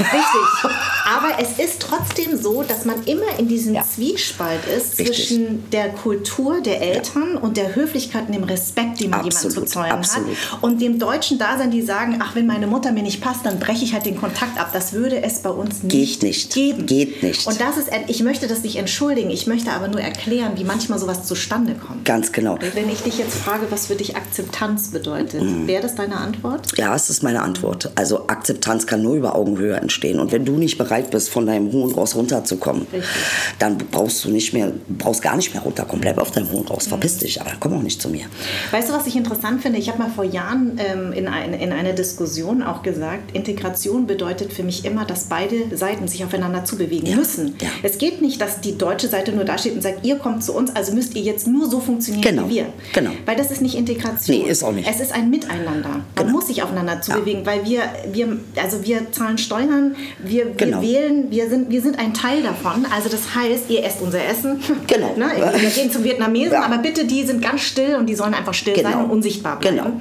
[0.00, 0.70] Richtig.
[1.04, 3.82] Aber es ist trotzdem so, dass man immer in diesem Ja.
[3.84, 5.28] Zwiespalt ist Richtig.
[5.28, 9.64] zwischen der Kultur der Eltern und der Höflichkeit und dem Respekt, den man jemandem zu
[9.64, 10.28] zollen absolut.
[10.50, 10.62] hat.
[10.62, 13.84] Und dem deutschen Dasein, die sagen, ach, wenn meine Mutter mir nicht passt, dann breche
[13.84, 14.70] ich halt den Kontakt ab.
[14.72, 16.54] Das würde es bei uns nicht, nicht.
[16.54, 16.86] geben.
[16.86, 17.46] Geht nicht.
[17.46, 20.98] Und das ist, ich möchte das nicht entschuldigen, ich möchte aber nur erklären, wie manchmal
[20.98, 22.04] sowas zustande kommt.
[22.04, 22.58] Ganz genau.
[22.74, 25.66] Wenn ich dich jetzt frage, was für dich Akzeptanz bedeutet, Mhm.
[25.66, 26.68] wäre das deine Antwort?
[26.78, 27.90] Ja, es ist meine Antwort.
[27.96, 30.18] Also Akzeptanz kann nur über Augenhöhe entstehen.
[30.20, 33.08] Und wenn du nicht bereit bist, von deinem hohen Ross runterzukommen, Richtig.
[33.58, 36.00] dann brauchst du nicht mehr, brauchst gar nicht mehr runterkommen.
[36.00, 38.26] Bleib auf deinem hohen Ross, verpiss dich, aber komm auch nicht zu mir.
[38.70, 39.78] Weißt du, was ich interessant finde?
[39.78, 44.52] Ich habe mal vor Jahren ähm, in, ein, in einer Diskussion auch gesagt, Integration bedeutet
[44.52, 47.54] für mich immer, dass beide Seiten sich aufeinander zubewegen Ja, müssen.
[47.60, 47.68] ja.
[47.82, 50.74] Es geht nicht, dass die deutsche Seite nur dasteht und sagt, ihr kommt zu uns,
[50.74, 52.66] also müsst ihr jetzt nur so funktionieren Genau, wie wir.
[52.92, 53.10] genau.
[53.26, 54.38] Weil das ist nicht Integration.
[54.38, 54.88] Nee, ist auch nicht.
[54.88, 55.88] Es ist ein Miteinander.
[55.90, 56.30] Man Genau.
[56.32, 59.61] muss sich aufeinander zubewegen, weil wir, wir, also wir zahlen Steuern,
[60.18, 60.82] wir, wir Genau.
[60.82, 62.86] wählen, wir sind, wir sind ein Teil davon.
[62.94, 64.60] Also das heißt, ihr esst unser Essen.
[64.86, 65.14] Genau.
[65.16, 65.26] ne?
[65.56, 66.62] Wir gehen zum Vietnamesen, Ja.
[66.64, 69.04] aber bitte, die sind ganz still und die sollen einfach still sein Genau.
[69.04, 69.76] und unsichtbar bleiben.
[69.76, 70.00] Genau.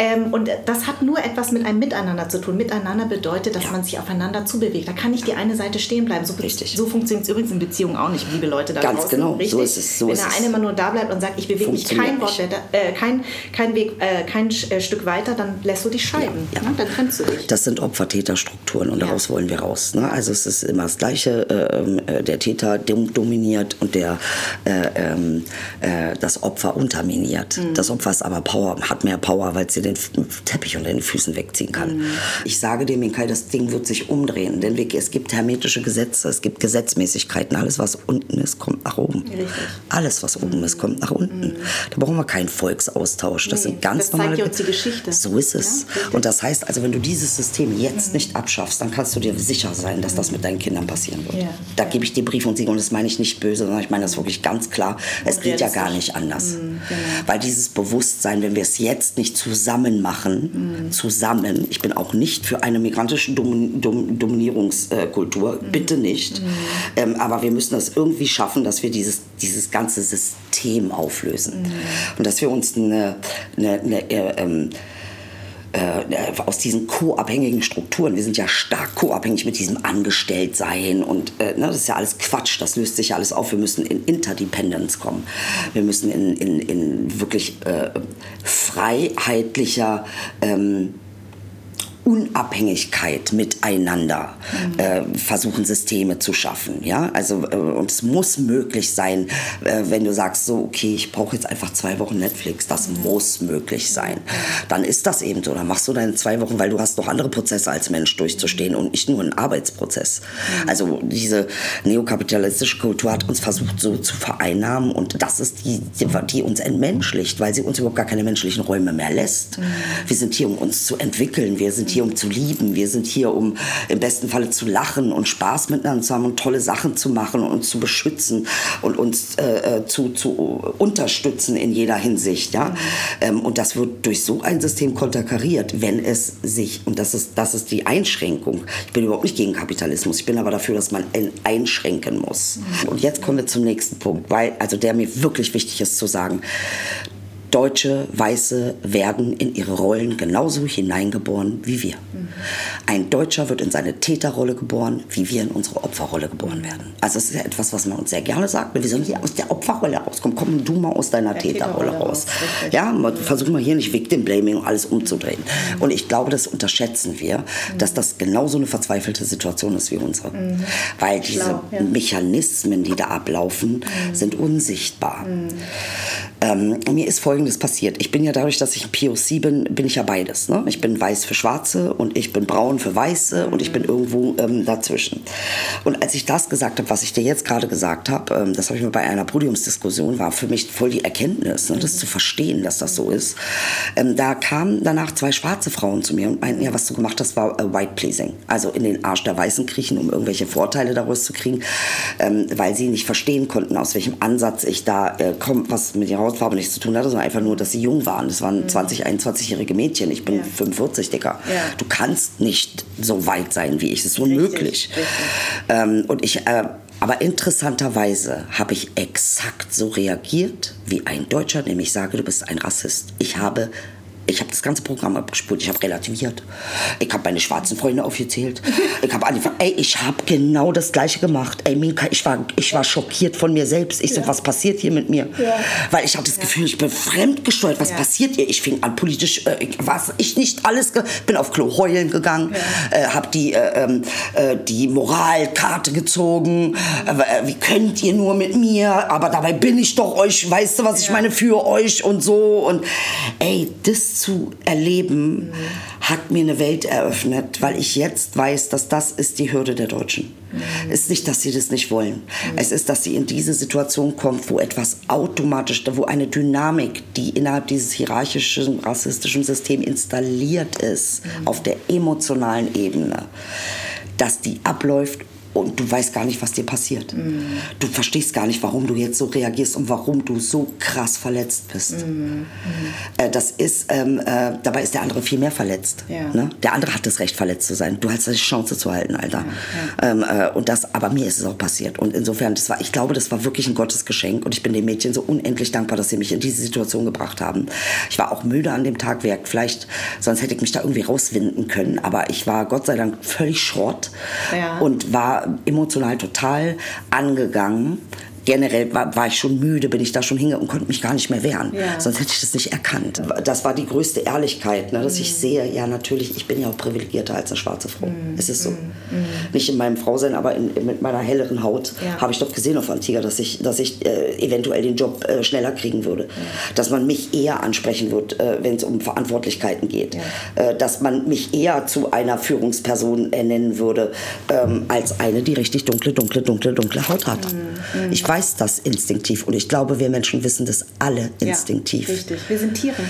[0.00, 2.56] Ähm, und das hat nur etwas mit einem Miteinander zu tun.
[2.56, 3.72] Miteinander bedeutet, dass ja.
[3.72, 4.88] man sich aufeinander zubewegt.
[4.88, 6.24] Da kann nicht die eine Seite stehen bleiben.
[6.24, 6.74] So, Richtig.
[6.74, 9.18] so funktioniert es übrigens in Beziehungen auch nicht, liebe Leute da Ganz draußen.
[9.18, 9.50] genau, Richtig?
[9.50, 9.98] so ist es.
[9.98, 12.18] So Wenn ist der eine immer nur da bleibt und sagt, ich bewege mich kein
[12.18, 12.40] Wort,
[12.72, 16.48] äh, kein, kein Weg, äh, kein äh, Stück weiter, dann lässt du dich scheiden.
[16.54, 16.62] Ja.
[16.62, 16.74] Ne?
[16.78, 17.46] Dann trennst du dich.
[17.46, 19.94] Das sind Opfer-Täter-Strukturen und daraus wollen wir raus.
[19.94, 20.10] Ne?
[20.10, 21.46] Also es ist immer das Gleiche.
[21.50, 24.18] Ähm, äh, der Täter dominiert und der,
[24.64, 25.44] äh, ähm,
[25.80, 27.58] äh, das Opfer unterminiert.
[27.58, 27.74] Mhm.
[27.74, 31.02] Das Opfer ist aber Power, hat mehr Power, weil es dir den Teppich unter den
[31.02, 31.98] Füßen wegziehen kann.
[31.98, 32.04] Mhm.
[32.44, 34.60] Ich sage dir, Minkai, das Ding wird sich umdrehen.
[34.60, 37.56] Denn es gibt hermetische Gesetze, es gibt Gesetzmäßigkeiten.
[37.56, 39.22] Alles, was unten ist, kommt nach oben.
[39.22, 39.46] Richtig.
[39.88, 41.56] Alles, was oben ist, kommt nach unten.
[41.90, 43.48] Da brauchen wir keinen Volksaustausch.
[43.48, 44.36] Das nee, sind ganz das normale.
[44.36, 45.12] Zeigt uns die Geschichte.
[45.12, 45.82] So ist es.
[45.82, 49.20] Ja, und das heißt also, wenn du dieses System jetzt nicht abschaffst, dann kannst du
[49.20, 51.42] dir sicher sein, dass das mit deinen Kindern passieren wird.
[51.42, 51.54] Ja.
[51.76, 53.90] Da gebe ich dir Brief und Siegel und das meine ich nicht böse, sondern ich
[53.90, 54.96] meine das wirklich ganz klar.
[55.24, 56.54] Es geht ja gar nicht anders.
[56.54, 57.00] Mhm, genau.
[57.26, 60.92] Weil dieses Bewusstsein, wenn wir es jetzt nicht zusammen machen, mhm.
[60.92, 65.72] zusammen, ich bin auch nicht für eine migrantische Dom Dom Dominierungskultur, mhm.
[65.72, 66.40] bitte nicht.
[66.40, 66.46] Mhm.
[66.96, 71.62] Ähm, aber wir müssen das irgendwie schaffen, dass wir dieses, dieses ganze System auflösen.
[71.62, 71.72] Mhm.
[72.18, 73.16] Und dass wir uns eine,
[73.56, 74.70] eine, eine äh, ähm,
[75.72, 78.16] äh, aus diesen co-abhängigen Strukturen.
[78.16, 82.18] Wir sind ja stark co-abhängig mit diesem Angestelltsein und äh, ne, das ist ja alles
[82.18, 83.52] Quatsch, das löst sich ja alles auf.
[83.52, 85.26] Wir müssen in Interdependence kommen.
[85.72, 87.90] Wir müssen in, in, in wirklich äh,
[88.42, 90.04] freiheitlicher
[90.42, 90.94] ähm,
[92.10, 94.80] Unabhängigkeit miteinander mhm.
[94.80, 96.82] äh, versuchen Systeme zu schaffen.
[96.82, 97.10] Ja?
[97.12, 99.28] Also, äh, und es muss möglich sein,
[99.64, 103.02] äh, wenn du sagst, so, okay, ich brauche jetzt einfach zwei Wochen Netflix, das mhm.
[103.02, 104.18] muss möglich sein.
[104.68, 105.54] Dann ist das eben so.
[105.54, 108.74] Dann machst du deine zwei Wochen, weil du hast noch andere Prozesse als Mensch durchzustehen
[108.74, 110.20] und nicht nur einen Arbeitsprozess.
[110.20, 110.68] Mhm.
[110.68, 111.46] Also diese
[111.84, 116.58] neokapitalistische Kultur hat uns versucht so zu vereinnahmen und das ist die, die, die uns
[116.58, 119.58] entmenschlicht, weil sie uns überhaupt gar keine menschlichen Räume mehr lässt.
[119.58, 119.62] Mhm.
[120.08, 121.60] Wir sind hier, um uns zu entwickeln.
[121.60, 122.74] Wir sind hier, um zu lieben.
[122.74, 123.56] Wir sind hier, um
[123.88, 127.42] im besten Falle zu lachen und Spaß miteinander zu haben und tolle Sachen zu machen
[127.42, 128.46] und uns zu beschützen
[128.82, 130.30] und uns äh, äh zu, zu
[130.78, 132.54] unterstützen in jeder Hinsicht.
[132.54, 132.74] Ja?
[133.20, 137.32] Ähm, und das wird durch so ein System konterkariert, wenn es sich, und das ist,
[137.36, 138.62] das ist die Einschränkung.
[138.86, 140.20] Ich bin überhaupt nicht gegen Kapitalismus.
[140.20, 141.04] Ich bin aber dafür, dass man
[141.44, 142.56] einschränken muss.
[142.56, 142.88] Mhm.
[142.88, 146.06] Und jetzt kommen wir zum nächsten Punkt, weil, also der mir wirklich wichtig ist zu
[146.06, 146.40] sagen.
[147.50, 151.94] Deutsche Weiße werden in ihre Rollen genauso hineingeboren wie wir.
[152.12, 152.28] Mhm.
[152.86, 156.92] Ein Deutscher wird in seine Täterrolle geboren, wie wir in unsere Opferrolle geboren werden.
[157.00, 158.74] Also es ist ja etwas, was man uns sehr gerne sagt.
[158.74, 160.36] Wir sollen hier aus der Opferrolle rauskommen.
[160.36, 162.26] Komm du mal aus deiner Täterrolle, Täterrolle raus.
[162.26, 162.72] raus.
[162.72, 165.40] Ja, versuch mal hier nicht Victim Blaming und alles umzudrehen.
[165.76, 165.82] Mhm.
[165.82, 167.78] Und ich glaube, das unterschätzen wir, mhm.
[167.78, 170.30] dass das genauso eine verzweifelte Situation ist wie unsere.
[170.30, 170.64] Mhm.
[170.98, 171.80] Weil diese Schlau, ja.
[171.82, 175.26] Mechanismen, die da ablaufen, sind unsichtbar.
[176.40, 177.96] Ähm, mir ist Folgendes passiert.
[177.98, 180.48] Ich bin ja dadurch, dass ich POC bin, bin ich ja beides.
[180.48, 180.62] Ne?
[180.66, 184.34] Ich bin weiß für Schwarze und ich bin braun für Weiße und ich bin irgendwo
[184.38, 185.22] ähm, dazwischen.
[185.84, 188.68] Und als ich das gesagt habe, was ich dir jetzt gerade gesagt habe, ähm, das
[188.68, 191.78] habe ich mir bei einer Podiumsdiskussion, war für mich voll die Erkenntnis, ne?
[191.78, 193.36] das zu verstehen, dass das so ist.
[193.96, 197.20] Ähm, da kamen danach zwei schwarze Frauen zu mir und meinten, ja, was du gemacht
[197.20, 198.34] hast, war äh, White Pleasing.
[198.46, 201.60] Also in den Arsch der Weißen kriechen, um irgendwelche Vorteile daraus zu kriegen,
[202.18, 206.08] ähm, weil sie nicht verstehen konnten, aus welchem Ansatz ich da äh, komme, was mit
[206.08, 208.26] ihrer Hautfarbe nichts zu tun hatte, sondern einfach nur, dass sie jung waren.
[208.26, 208.68] Das waren mhm.
[208.68, 210.10] 20, 21-jährige Mädchen.
[210.10, 210.42] Ich bin ja.
[210.42, 211.38] 45, Dicker.
[211.48, 211.62] Ja.
[211.78, 214.02] Du kannst nicht so weit sein wie ich.
[214.02, 214.90] Das ist unmöglich.
[214.90, 215.06] Richtig, richtig.
[215.68, 216.64] Ähm, und ich, äh,
[216.98, 222.58] aber interessanterweise habe ich exakt so reagiert wie ein Deutscher, nämlich sage, du bist ein
[222.58, 223.14] Rassist.
[223.18, 223.70] Ich habe
[224.26, 225.62] ich habe das ganze Programm abgespult.
[225.62, 226.42] Ich habe relativiert.
[226.98, 228.62] Ich habe meine schwarzen Freunde aufgezählt.
[229.02, 231.62] Ich habe angefangen, ey, ich habe genau das Gleiche gemacht.
[231.64, 234.02] Ey, Minka, ich war, ich war schockiert von mir selbst.
[234.02, 234.22] Ich ja.
[234.22, 235.26] so, was passiert hier mit mir?
[235.38, 235.54] Ja.
[235.90, 237.80] Weil ich hatte das Gefühl, ich bin fremdgesteuert.
[237.80, 238.48] Was passiert hier?
[238.48, 240.92] Ich fing an politisch, äh, was ich nicht alles,
[241.26, 242.54] bin auf Klo heulen gegangen,
[242.90, 244.02] äh, habe die, äh, ähm,
[244.34, 246.76] äh, die Moralkarte gezogen.
[247.06, 249.10] Äh, wie könnt ihr nur mit mir?
[249.10, 252.66] Aber dabei bin ich doch euch, weißt du, was ich meine, für euch und so.
[252.68, 252.84] Und
[253.38, 255.52] ey, das zu erleben, mhm.
[256.00, 259.86] hat mir eine Welt eröffnet, weil ich jetzt weiß, dass das ist die Hürde der
[259.86, 260.32] Deutschen.
[260.52, 260.90] Mhm.
[260.90, 262.22] Es ist nicht, dass sie das nicht wollen.
[262.52, 262.56] Mhm.
[262.56, 267.30] Es ist, dass sie in diese Situation kommt, wo etwas automatisch, wo eine Dynamik, die
[267.30, 273.26] innerhalb dieses hierarchischen, rassistischen Systems installiert ist, auf der emotionalen Ebene,
[274.16, 275.20] dass die abläuft
[275.52, 277.12] und du weißt gar nicht, was dir passiert.
[277.12, 277.42] Mhm.
[277.80, 281.72] Du verstehst gar nicht, warum du jetzt so reagierst und warum du so krass verletzt
[281.72, 282.06] bist.
[282.06, 282.46] Mhm.
[283.16, 286.04] Äh, das ist, ähm, äh, dabei ist der andere viel mehr verletzt.
[286.08, 286.28] Ja.
[286.32, 286.50] Ne?
[286.62, 287.98] Der andere hat das Recht, verletzt zu sein.
[288.00, 289.44] Du hast die Chance zu halten, Alter.
[290.00, 290.10] Ja, ja.
[290.10, 291.98] Ähm, äh, und das, aber mir ist es auch passiert.
[291.98, 294.44] Und insofern, das war, ich glaube, das war wirklich ein Gottesgeschenk.
[294.44, 297.40] Und ich bin den Mädchen so unendlich dankbar, dass sie mich in diese Situation gebracht
[297.40, 297.66] haben.
[298.08, 299.88] Ich war auch müde an dem Tag, vielleicht,
[300.20, 301.98] sonst hätte ich mich da irgendwie rauswinden können.
[301.98, 304.10] Aber ich war Gott sei Dank völlig Schrott
[304.80, 306.76] und war emotional total
[307.10, 307.98] angegangen
[308.44, 311.14] generell war, war, ich schon müde, bin ich da schon hinge und konnte mich gar
[311.14, 311.72] nicht mehr wehren.
[311.74, 312.00] Ja.
[312.00, 313.22] Sonst hätte ich das nicht erkannt.
[313.44, 315.22] Das war die größte Ehrlichkeit, ne, dass mhm.
[315.22, 318.06] ich sehe, ja natürlich, ich bin ja auch privilegierter als eine schwarze Frau.
[318.06, 318.34] Mhm.
[318.36, 318.70] Es ist so.
[318.70, 318.76] Mhm.
[319.52, 322.20] Nicht in meinem Frausein, aber in, mit meiner helleren Haut ja.
[322.20, 325.42] habe ich doch gesehen auf Antigua, dass ich, dass ich äh, eventuell den Job äh,
[325.42, 326.24] schneller kriegen würde.
[326.24, 326.72] Ja.
[326.74, 330.16] Dass man mich eher ansprechen wird, äh, wenn es um Verantwortlichkeiten geht.
[330.54, 334.12] Äh, dass man mich eher zu einer Führungsperson ernennen würde,
[334.48, 337.40] ähm, als eine, die richtig dunkle, dunkle, dunkle, dunkle Haut hat.
[337.52, 338.06] Mhm.
[338.06, 338.12] mhm.
[338.12, 342.08] Ich weiß weiß das instinktiv und ich glaube, wir Menschen wissen das alle instinktiv.
[342.08, 343.02] Ja, richtig, wir sind Tiere.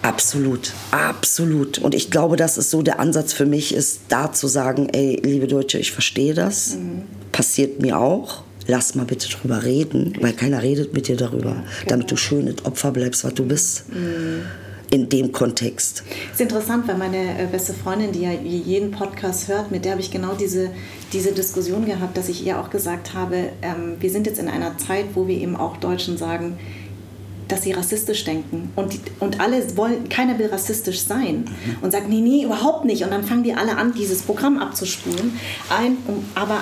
[0.00, 1.78] Absolut, absolut.
[1.78, 5.20] Und ich glaube, das ist so der Ansatz für mich, ist da zu sagen, ey,
[5.22, 7.02] liebe Deutsche, ich verstehe das, mhm.
[7.30, 8.42] passiert mir auch.
[8.66, 11.64] Lass mal bitte drüber reden, weil keiner redet mit dir darüber, ja, genau.
[11.86, 13.84] damit du schön das Opfer bleibst, was du bist.
[13.92, 14.46] Mhm
[14.90, 16.04] in dem Kontext.
[16.28, 19.92] Es ist interessant, weil meine äh, beste Freundin, die ja jeden Podcast hört, mit der
[19.92, 20.70] habe ich genau diese,
[21.12, 24.78] diese Diskussion gehabt, dass ich ihr auch gesagt habe, ähm, wir sind jetzt in einer
[24.78, 26.58] Zeit, wo wir eben auch Deutschen sagen,
[27.48, 28.70] dass sie rassistisch denken.
[28.74, 31.44] Und, und alle wollen, keiner will rassistisch sein.
[31.44, 31.76] Mhm.
[31.82, 33.04] Und sagt, nee, nee, überhaupt nicht.
[33.04, 35.38] Und dann fangen die alle an, dieses Programm abzuspulen.
[35.68, 36.60] Ein, um, aber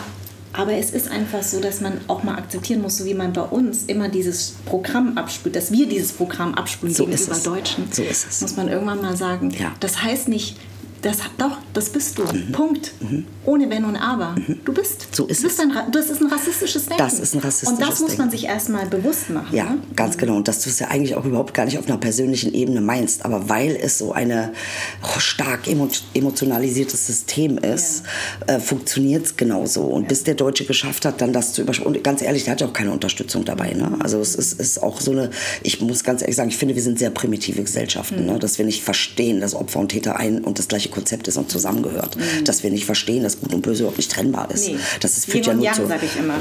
[0.53, 3.43] aber es ist einfach so, dass man auch mal akzeptieren muss, so wie man bei
[3.43, 7.89] uns immer dieses Programm abspült, dass wir dieses Programm abspülen so gegenüber Deutschen.
[7.91, 8.41] So ist es.
[8.43, 9.51] Muss man irgendwann mal sagen.
[9.51, 9.73] Ja.
[9.81, 10.57] Das heißt nicht,
[11.03, 12.23] das, doch, das bist du.
[12.23, 12.53] Mhm.
[12.53, 12.93] Punkt.
[13.01, 13.27] Mhm.
[13.45, 14.37] Ohne Wenn und Aber.
[14.37, 14.61] Mhm.
[14.65, 15.09] Du bist.
[15.11, 15.65] So ist du bist es.
[15.65, 16.99] Ein, das ist ein rassistisches Denken.
[16.99, 19.55] Das ist ein rassistisches Und das muss man sich erstmal bewusst machen.
[19.55, 19.79] Ja, ne?
[19.97, 20.37] ganz genau.
[20.37, 23.25] Und dass du es ja eigentlich auch überhaupt gar nicht auf einer persönlichen Ebene meinst.
[23.25, 24.51] Aber weil es so ein
[25.19, 28.05] stark emotionalisiertes System ist,
[28.47, 28.55] ja.
[28.55, 29.83] äh, funktioniert es genauso.
[29.83, 30.09] Und ja.
[30.09, 31.97] bis der Deutsche geschafft hat, dann das zu überschauen.
[31.97, 33.73] Und ganz ehrlich, der hat ja auch keine Unterstützung dabei.
[33.73, 33.97] Ne?
[33.99, 35.31] Also es ist, ist, auch so eine,
[35.65, 38.21] ich muss ganz ehrlich sagen, ich finde, wir sind sehr primitive Gesellschaften.
[38.21, 38.27] Mhm.
[38.27, 38.39] Ne?
[38.39, 41.51] Dass wir nicht verstehen, dass Opfer und Täter ein und das gleiche Konzept ist und
[41.51, 42.17] zusammengehört.
[42.17, 42.45] Mhm.
[42.45, 44.69] Dass wir nicht verstehen, dass Gut und Böse überhaupt nicht trennbar ist.
[44.69, 44.77] Nee.
[45.01, 45.83] Das ist, führt ja nur zu.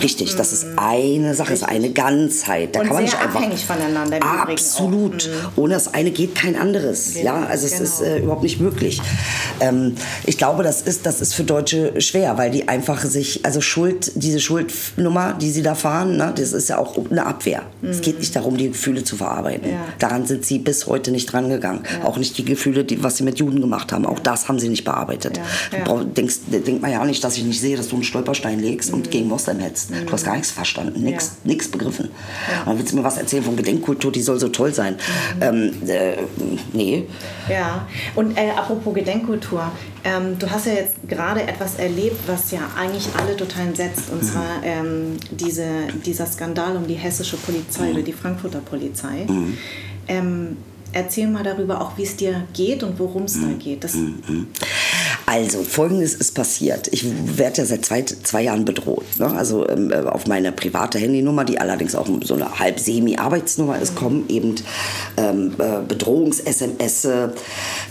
[0.01, 0.37] Richtig, mhm.
[0.37, 0.77] das ist mhm.
[0.79, 1.67] eine Sache, richtig.
[1.67, 2.75] ist eine Ganzheit.
[2.75, 3.35] Da und kann man nicht einfach.
[3.35, 4.19] abhängig voneinander.
[4.21, 5.27] Absolut.
[5.27, 5.61] Mhm.
[5.63, 7.13] Ohne das eine geht kein anderes.
[7.13, 7.25] Genau.
[7.25, 7.83] Ja, also es genau.
[7.83, 9.01] ist äh, überhaupt nicht möglich.
[9.59, 9.95] Ähm,
[10.25, 14.11] ich glaube, das ist, das ist für Deutsche schwer, weil die einfach sich, also Schuld,
[14.15, 17.63] diese Schuldnummer, die sie da fahren, ne, das ist ja auch eine Abwehr.
[17.81, 17.89] Mhm.
[17.89, 19.71] Es geht nicht darum, die Gefühle zu verarbeiten.
[19.71, 19.85] Ja.
[19.99, 21.83] Daran sind sie bis heute nicht dran gegangen.
[21.99, 22.07] Ja.
[22.07, 24.05] Auch nicht die Gefühle, die, was sie mit Juden gemacht haben.
[24.05, 25.37] Auch das haben sie nicht bearbeitet.
[25.37, 25.77] Ja.
[25.77, 25.83] Ja.
[25.83, 28.89] Du denkst, denkt man ja nicht, dass ich nicht sehe, dass du einen Stolperstein legst
[28.89, 28.95] mhm.
[28.95, 29.91] und gegen Moslem hetzt.
[29.91, 30.05] Mhm.
[30.05, 31.57] Du hast gar nichts verstanden, nichts ja.
[31.71, 32.09] begriffen.
[32.51, 32.65] Ja.
[32.65, 34.95] dann willst du mir was erzählen von Gedenkkultur, die soll so toll sein.
[35.35, 35.41] Mhm.
[35.41, 36.17] Ähm, äh,
[36.73, 37.05] nee.
[37.49, 39.71] Ja, und äh, apropos Gedenkkultur,
[40.03, 44.23] ähm, du hast ja jetzt gerade etwas erlebt, was ja eigentlich alle total entsetzt, und
[44.23, 44.27] mhm.
[44.27, 45.67] zwar ähm, diese,
[46.05, 47.91] dieser Skandal um die hessische Polizei mhm.
[47.91, 49.25] oder die Frankfurter Polizei.
[49.27, 49.57] Mhm.
[50.07, 50.57] Ähm,
[50.93, 53.59] erzähl mal darüber auch, wie es dir geht und worum es da mhm.
[53.59, 53.83] geht.
[53.83, 54.47] Das mhm.
[55.25, 56.89] Also, folgendes ist passiert.
[56.91, 57.05] Ich
[57.37, 59.05] werde ja seit zwei, zwei Jahren bedroht.
[59.17, 59.27] Ne?
[59.27, 64.25] Also ähm, auf meine private Handynummer, die allerdings auch so eine halb semi-Arbeitsnummer ist, kommen
[64.29, 64.55] eben
[65.17, 67.07] ähm, äh, Bedrohungs-SMS.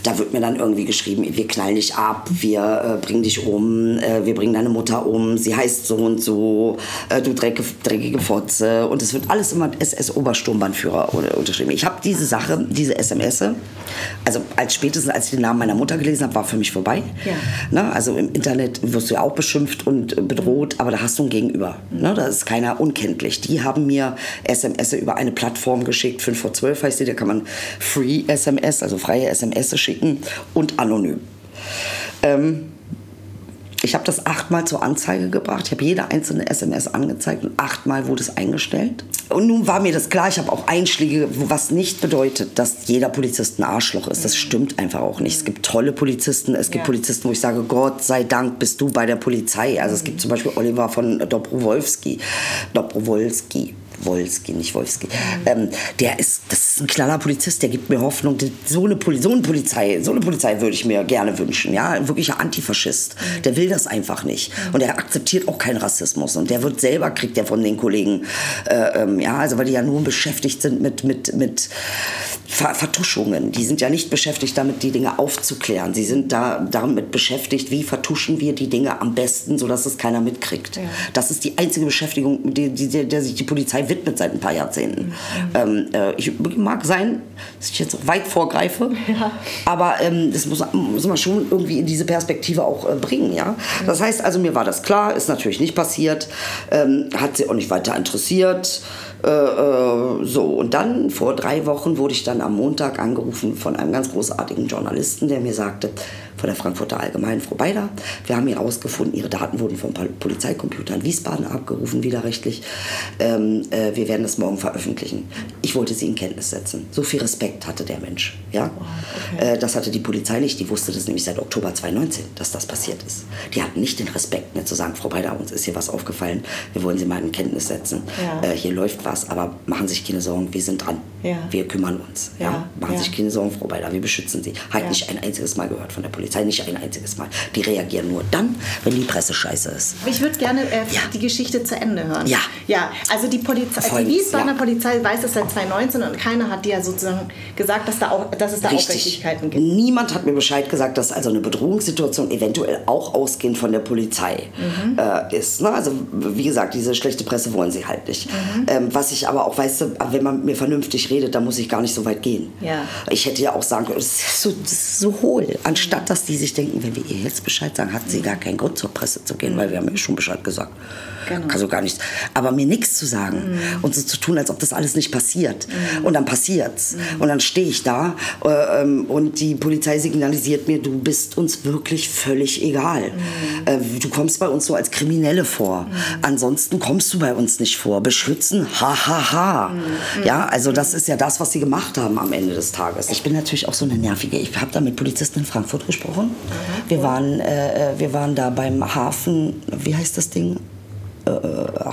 [0.03, 3.97] Da wird mir dann irgendwie geschrieben, wir knallen dich ab, wir äh, bringen dich um,
[3.97, 6.77] äh, wir bringen deine Mutter um, sie heißt so und so,
[7.09, 8.87] äh, du dreckige, dreckige Fotze.
[8.87, 11.71] Und es wird alles immer SS-Obersturmbannführer unterschrieben.
[11.71, 13.43] Ich habe diese Sache, diese SMS,
[14.25, 17.03] also als spätestens als ich den Namen meiner Mutter gelesen habe, war für mich vorbei.
[17.25, 17.33] Ja.
[17.71, 17.91] Ne?
[17.91, 21.29] Also im Internet wirst du ja auch beschimpft und bedroht, aber da hast du ein
[21.29, 21.77] Gegenüber.
[21.89, 22.13] Ne?
[22.13, 23.41] Da ist keiner unkenntlich.
[23.41, 27.27] Die haben mir SMS über eine Plattform geschickt, 5 vor 12 heißt die, da kann
[27.27, 27.41] man
[27.79, 30.21] Free SMS, also freie SMS schicken
[30.53, 31.19] und anonym.
[32.23, 32.70] Ähm,
[33.83, 35.65] ich habe das achtmal zur Anzeige gebracht.
[35.65, 39.03] Ich habe jede einzelne SMS angezeigt und achtmal wurde es eingestellt.
[39.29, 43.09] Und nun war mir das klar, ich habe auch Einschläge, was nicht bedeutet, dass jeder
[43.09, 44.23] Polizist ein Arschloch ist.
[44.23, 45.37] Das stimmt einfach auch nicht.
[45.37, 46.85] Es gibt tolle Polizisten, es gibt ja.
[46.85, 49.81] Polizisten, wo ich sage, Gott sei Dank bist du bei der Polizei.
[49.81, 52.19] Also es gibt zum Beispiel Oliver von Dobrowolski.
[52.73, 53.73] Dobrowolski.
[54.05, 55.07] Wolski, nicht Wolski.
[55.45, 55.69] Ähm,
[55.99, 58.37] der ist, das ist ein knaller Polizist, der gibt mir Hoffnung.
[58.65, 61.73] So eine, Poli so eine Polizei, so eine Polizei würde ich mir gerne wünschen.
[61.73, 63.15] Ja, ein wirklicher Antifaschist.
[63.15, 63.41] Mhm.
[63.43, 64.51] Der will das einfach nicht.
[64.51, 64.75] Mhm.
[64.75, 66.35] Und er akzeptiert auch keinen Rassismus.
[66.35, 68.25] Und der wird selber, kriegt er von den Kollegen,
[68.69, 71.69] äh, ähm, ja, also weil die ja nur beschäftigt sind mit, mit, mit
[72.51, 73.53] Ver Vertuschungen.
[73.53, 75.93] Die sind ja nicht beschäftigt damit, die Dinge aufzuklären.
[75.93, 80.19] Sie sind da damit beschäftigt, wie vertuschen wir die Dinge am besten, sodass es keiner
[80.19, 80.75] mitkriegt.
[80.75, 80.83] Ja.
[81.13, 84.51] Das ist die einzige Beschäftigung, die, die, der sich die Polizei widmet seit ein paar
[84.51, 85.05] Jahrzehnten.
[85.05, 85.13] Mhm.
[85.55, 87.21] Ähm, äh, ich mag sein,
[87.57, 89.31] dass ich jetzt weit vorgreife, ja.
[89.63, 93.33] aber ähm, das muss, muss man schon irgendwie in diese Perspektive auch äh, bringen.
[93.33, 93.45] Ja?
[93.45, 93.85] Mhm.
[93.85, 96.27] Das heißt also, mir war das klar, ist natürlich nicht passiert,
[96.69, 98.81] ähm, hat sie auch nicht weiter interessiert.
[99.23, 103.75] Äh, äh, so, und dann vor drei Wochen wurde ich dann am Montag angerufen von
[103.75, 105.91] einem ganz großartigen Journalisten, der mir sagte,
[106.41, 107.89] von der Frankfurter Allgemeinen, Frau Beider,
[108.25, 112.63] wir haben herausgefunden, Ihre Daten wurden vom Polizeicomputer in Wiesbaden abgerufen, widerrechtlich.
[113.19, 115.29] Ähm, äh, wir werden das morgen veröffentlichen.
[115.61, 116.87] Ich wollte Sie in Kenntnis setzen.
[116.89, 118.39] So viel Respekt hatte der Mensch.
[118.51, 118.71] Ja?
[119.35, 119.53] Okay.
[119.53, 120.59] Äh, das hatte die Polizei nicht.
[120.59, 123.25] Die wusste das nämlich seit Oktober 2019, dass das passiert ist.
[123.53, 126.43] Die hatten nicht den Respekt mehr zu sagen, Frau Beider, uns ist hier was aufgefallen,
[126.73, 128.01] wir wollen Sie mal in Kenntnis setzen.
[128.19, 128.49] Ja.
[128.49, 130.97] Äh, hier läuft was, aber machen Sie sich keine Sorgen, wir sind dran.
[131.21, 131.37] Ja.
[131.51, 132.31] Wir kümmern uns.
[132.39, 132.67] Ja.
[132.79, 134.53] Machen Sie sich keine Sorgen, Frau Beider, wir beschützen Sie.
[134.71, 136.30] Halt nicht ein einziges Mal gehört von der Polizei.
[136.31, 137.27] Polizei nicht ein einziges Mal.
[137.55, 139.95] Die reagieren nur dann, wenn die Presse scheiße ist.
[140.05, 141.01] Ich würde gerne äh, ja.
[141.13, 142.27] die Geschichte zu Ende hören.
[142.27, 142.39] Ja.
[142.67, 144.57] Ja, also die Polizei, die Wiesbadener ja.
[144.57, 148.53] Polizei weiß es seit 2019 und keiner hat dir sozusagen gesagt, dass, da auch, dass
[148.53, 148.89] es da Richtig.
[148.89, 149.63] Aufrichtigkeiten gibt.
[149.63, 154.47] Niemand hat mir Bescheid gesagt, dass also eine Bedrohungssituation eventuell auch ausgehend von der Polizei
[154.57, 154.97] mhm.
[154.97, 155.61] äh, ist.
[155.61, 155.69] Ne?
[155.69, 158.27] Also wie gesagt, diese schlechte Presse wollen sie halt nicht.
[158.27, 158.65] Mhm.
[158.67, 161.67] Ähm, was ich aber auch weiß, wenn man mit mir vernünftig redet, dann muss ich
[161.67, 162.53] gar nicht so weit gehen.
[162.61, 162.83] Ja.
[163.09, 166.20] Ich hätte ja auch sagen können, das ist so, das ist so hohl, anstatt dass
[166.25, 168.93] die sich denken, wenn wir ihr jetzt Bescheid sagen, hat sie gar keinen Grund zur
[168.93, 170.71] Presse zu gehen, weil wir haben ja schon Bescheid gesagt.
[171.27, 171.47] Genau.
[171.47, 171.99] Also gar nichts.
[172.33, 173.83] Aber mir nichts zu sagen mhm.
[173.83, 175.67] und so zu tun, als ob das alles nicht passiert.
[175.67, 176.05] Mhm.
[176.05, 176.93] Und dann passiert's.
[176.93, 177.21] Mhm.
[177.21, 181.63] Und dann stehe ich da äh, ähm, und die Polizei signalisiert mir, du bist uns
[181.65, 183.01] wirklich völlig egal.
[183.01, 183.67] Mhm.
[183.67, 185.83] Äh, du kommst bei uns so als Kriminelle vor.
[185.83, 185.91] Mhm.
[186.21, 188.01] Ansonsten kommst du bei uns nicht vor.
[188.01, 189.69] Beschützen, ha, ha, ha.
[189.69, 190.25] Mhm.
[190.25, 193.09] Ja, also das ist ja das, was sie gemacht haben am Ende des Tages.
[193.09, 194.37] Ich bin natürlich auch so eine nervige.
[194.37, 196.31] Ich habe da mit Polizisten in Frankfurt gesprochen.
[196.87, 200.57] Wir waren, äh, äh, wir waren da beim Hafen, wie heißt das Ding?
[201.25, 201.31] Äh,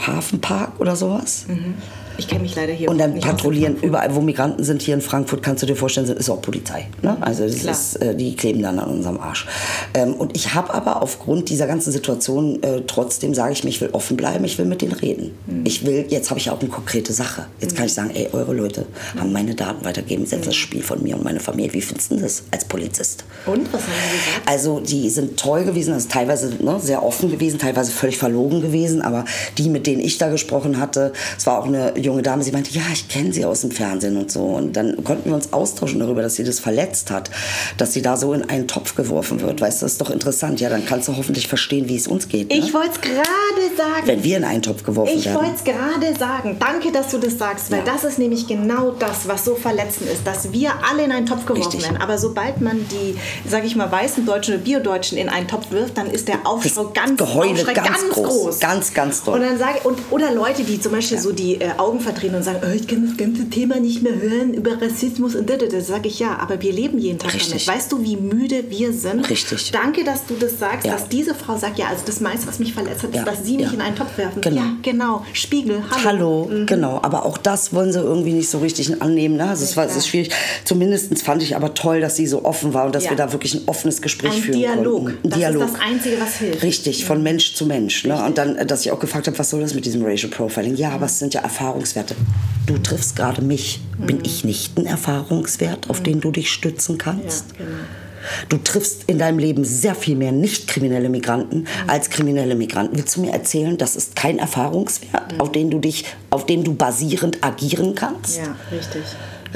[0.07, 1.47] Hafenpark oder sowas.
[1.49, 1.75] Mhm.
[2.19, 5.40] Ich kenne mich leider hier Und dann patrouillieren überall, wo Migranten sind hier in Frankfurt,
[5.40, 6.89] kannst du dir vorstellen, ist auch Polizei.
[7.01, 7.16] Ne?
[7.20, 9.47] Also das ist, äh, die kleben dann an unserem Arsch.
[9.95, 13.81] Ähm, und ich habe aber aufgrund dieser ganzen Situation äh, trotzdem, sage ich mir, ich
[13.81, 15.31] will offen bleiben, ich will mit denen reden.
[15.47, 15.62] Mhm.
[15.65, 17.47] Ich will, jetzt habe ich auch eine konkrete Sache.
[17.61, 17.77] Jetzt mhm.
[17.77, 19.20] kann ich sagen, ey, eure Leute mhm.
[19.20, 21.73] haben meine Daten weitergegeben, ist jetzt das Spiel von mir und meiner Familie.
[21.73, 23.24] Wie findest du das als Polizist?
[23.47, 24.49] Und, was haben sie gesagt?
[24.51, 29.03] Also die sind toll gewesen, also teilweise ne, sehr offen gewesen, teilweise völlig verlogen gewesen,
[29.03, 29.24] aber
[29.57, 32.71] die, mit denen ich da gesprochen hatte, es war auch eine junge Dame, sie meinte,
[32.73, 34.41] ja, ich kenne sie aus dem Fernsehen und so.
[34.41, 37.31] Und dann konnten wir uns austauschen darüber, dass sie das verletzt hat,
[37.77, 39.61] dass sie da so in einen Topf geworfen wird.
[39.61, 40.61] Weißt du, das ist doch interessant.
[40.61, 42.49] Ja, dann kannst du hoffentlich verstehen, wie es uns geht.
[42.49, 42.57] Ne?
[42.57, 44.07] Ich wollte es gerade sagen.
[44.07, 45.37] Wenn wir in einen Topf geworfen ich werden.
[45.37, 46.57] Ich wollte es gerade sagen.
[46.59, 47.85] Danke, dass du das sagst, weil ja.
[47.85, 51.45] das ist nämlich genau das, was so verletzend ist, dass wir alle in einen Topf
[51.45, 51.83] geworfen Richtig.
[51.83, 52.01] werden.
[52.01, 53.19] Aber sobald man die,
[53.49, 56.85] sage ich mal, weißen Deutschen oder Biodeutschen in einen Topf wirft, dann ist der Aufschrei
[56.95, 58.29] ganz, Aufschrei ganz, ganz groß.
[58.29, 58.61] groß.
[58.61, 59.35] Ganz, ganz doll.
[59.35, 61.23] Und dann sage und, oder Leute, die zum Beispiel ja.
[61.23, 64.20] so die äh, Augen verdrehen und sagen, oh, ich kann das ganze Thema nicht mehr
[64.20, 67.65] hören über Rassismus und das, das sage ich ja, aber wir leben jeden Tag Richtig.
[67.65, 67.66] damit.
[67.66, 69.29] Weißt du, wie müde wir sind?
[69.29, 69.70] Richtig.
[69.70, 70.93] Danke, dass du das sagst, ja.
[70.93, 73.57] dass diese Frau sagt, ja, also das meiste, was mich verletzt hat, ist, dass sie
[73.57, 73.73] mich ja.
[73.73, 74.41] in einen Topf werfen.
[74.41, 74.57] Genau.
[74.57, 75.25] Ja, genau.
[75.33, 76.05] Spiegel, hallo.
[76.05, 76.66] Hallo, mhm.
[76.66, 77.01] genau.
[77.03, 79.37] Aber auch das wollen sie irgendwie nicht so richtig annehmen.
[79.37, 79.49] Ne?
[79.49, 80.31] Also es, war, es ist schwierig.
[80.65, 83.55] Zumindest fand ich aber toll, dass sie so offen war und dass wir da wirklich
[83.55, 85.05] ein offenes Gespräch ein führen Dialog.
[85.05, 85.19] konnten.
[85.25, 85.65] Ein das Dialog.
[85.65, 86.62] ist das Einzige, was hilft.
[86.62, 88.05] Richtig, von Mensch zu Mensch.
[88.05, 88.23] Ne?
[88.25, 90.77] Und dann, dass ich auch gefragt habe, was soll das mit diesem Racial Profiling?
[90.77, 91.43] Ja, aber es sind ja
[91.89, 92.16] Erfahrungswerte.
[92.66, 93.81] Du triffst gerade mich.
[93.98, 94.06] Mhm.
[94.06, 96.05] Bin ich nicht ein Erfahrungswert, auf mhm.
[96.05, 97.47] den du dich stützen kannst?
[97.52, 97.78] Ja, genau.
[98.48, 101.66] Du triffst in deinem Leben sehr viel mehr nicht kriminelle Migranten mhm.
[101.86, 102.97] als kriminelle Migranten.
[102.97, 105.40] Willst du mir erzählen, das ist kein Erfahrungswert, mhm.
[105.40, 108.39] auf den du dich, auf dem du basierend agieren kannst?
[108.39, 109.02] Ja, richtig.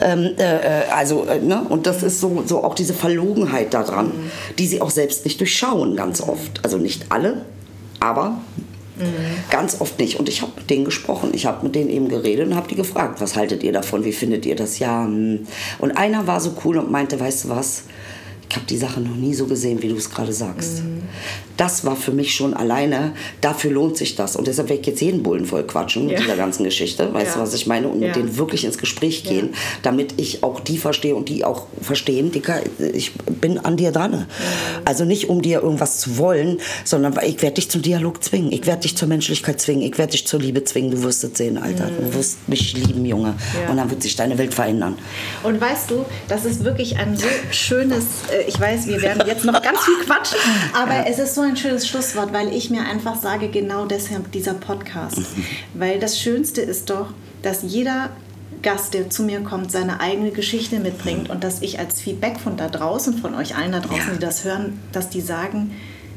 [0.00, 1.66] Ähm, äh, äh also, äh, ne?
[1.68, 4.30] Und das ist so, so auch diese Verlogenheit daran, mhm.
[4.58, 6.64] die sie auch selbst nicht durchschauen, ganz oft.
[6.64, 7.44] Also nicht alle,
[8.00, 8.40] aber.
[9.50, 10.18] Ganz oft nicht.
[10.18, 11.30] Und ich habe mit denen gesprochen.
[11.32, 14.04] Ich habe mit denen eben geredet und habe die gefragt, was haltet ihr davon?
[14.04, 14.78] Wie findet ihr das?
[14.78, 15.04] Ja.
[15.04, 15.46] Hm.
[15.78, 17.84] Und einer war so cool und meinte, weißt du was?
[18.52, 20.84] Ich habe die Sache noch nie so gesehen, wie du es gerade sagst.
[20.84, 21.00] Mhm
[21.56, 24.36] das war für mich schon alleine, dafür lohnt sich das.
[24.36, 26.20] Und deshalb werde ich jetzt jeden Bullen voll quatschen mit ja.
[26.20, 27.12] dieser ganzen Geschichte.
[27.12, 27.34] Weißt ja.
[27.34, 27.88] du, was ich meine?
[27.88, 28.08] Und ja.
[28.08, 29.50] mit denen wirklich ins Gespräch gehen,
[29.82, 34.26] damit ich auch die verstehe und die auch verstehen, Dicker, ich bin an dir dran.
[34.84, 38.50] Also nicht, um dir irgendwas zu wollen, sondern ich werde dich zum Dialog zwingen.
[38.52, 39.82] Ich werde dich zur Menschlichkeit zwingen.
[39.82, 40.90] Ich werde dich zur Liebe zwingen.
[40.90, 41.86] Du wirst es sehen, Alter.
[41.86, 41.96] Mhm.
[41.98, 43.34] Du wirst mich lieben, Junge.
[43.70, 44.96] Und dann wird sich deine Welt verändern.
[45.42, 49.44] Und weißt du, das ist wirklich ein so schönes, äh, ich weiß, wir werden jetzt
[49.44, 50.38] noch ganz viel quatschen,
[50.74, 54.54] aber es ist so ein schönes Schlusswort, weil ich mir einfach sage, genau deshalb dieser
[54.54, 55.18] Podcast.
[55.18, 55.44] Mhm.
[55.74, 57.08] Weil das Schönste ist doch,
[57.42, 58.10] dass jeder
[58.62, 62.56] Gast, der zu mir kommt, seine eigene Geschichte mitbringt und dass ich als Feedback von
[62.56, 64.12] da draußen, von euch allen da draußen, ja.
[64.14, 65.72] die das hören, dass die sagen,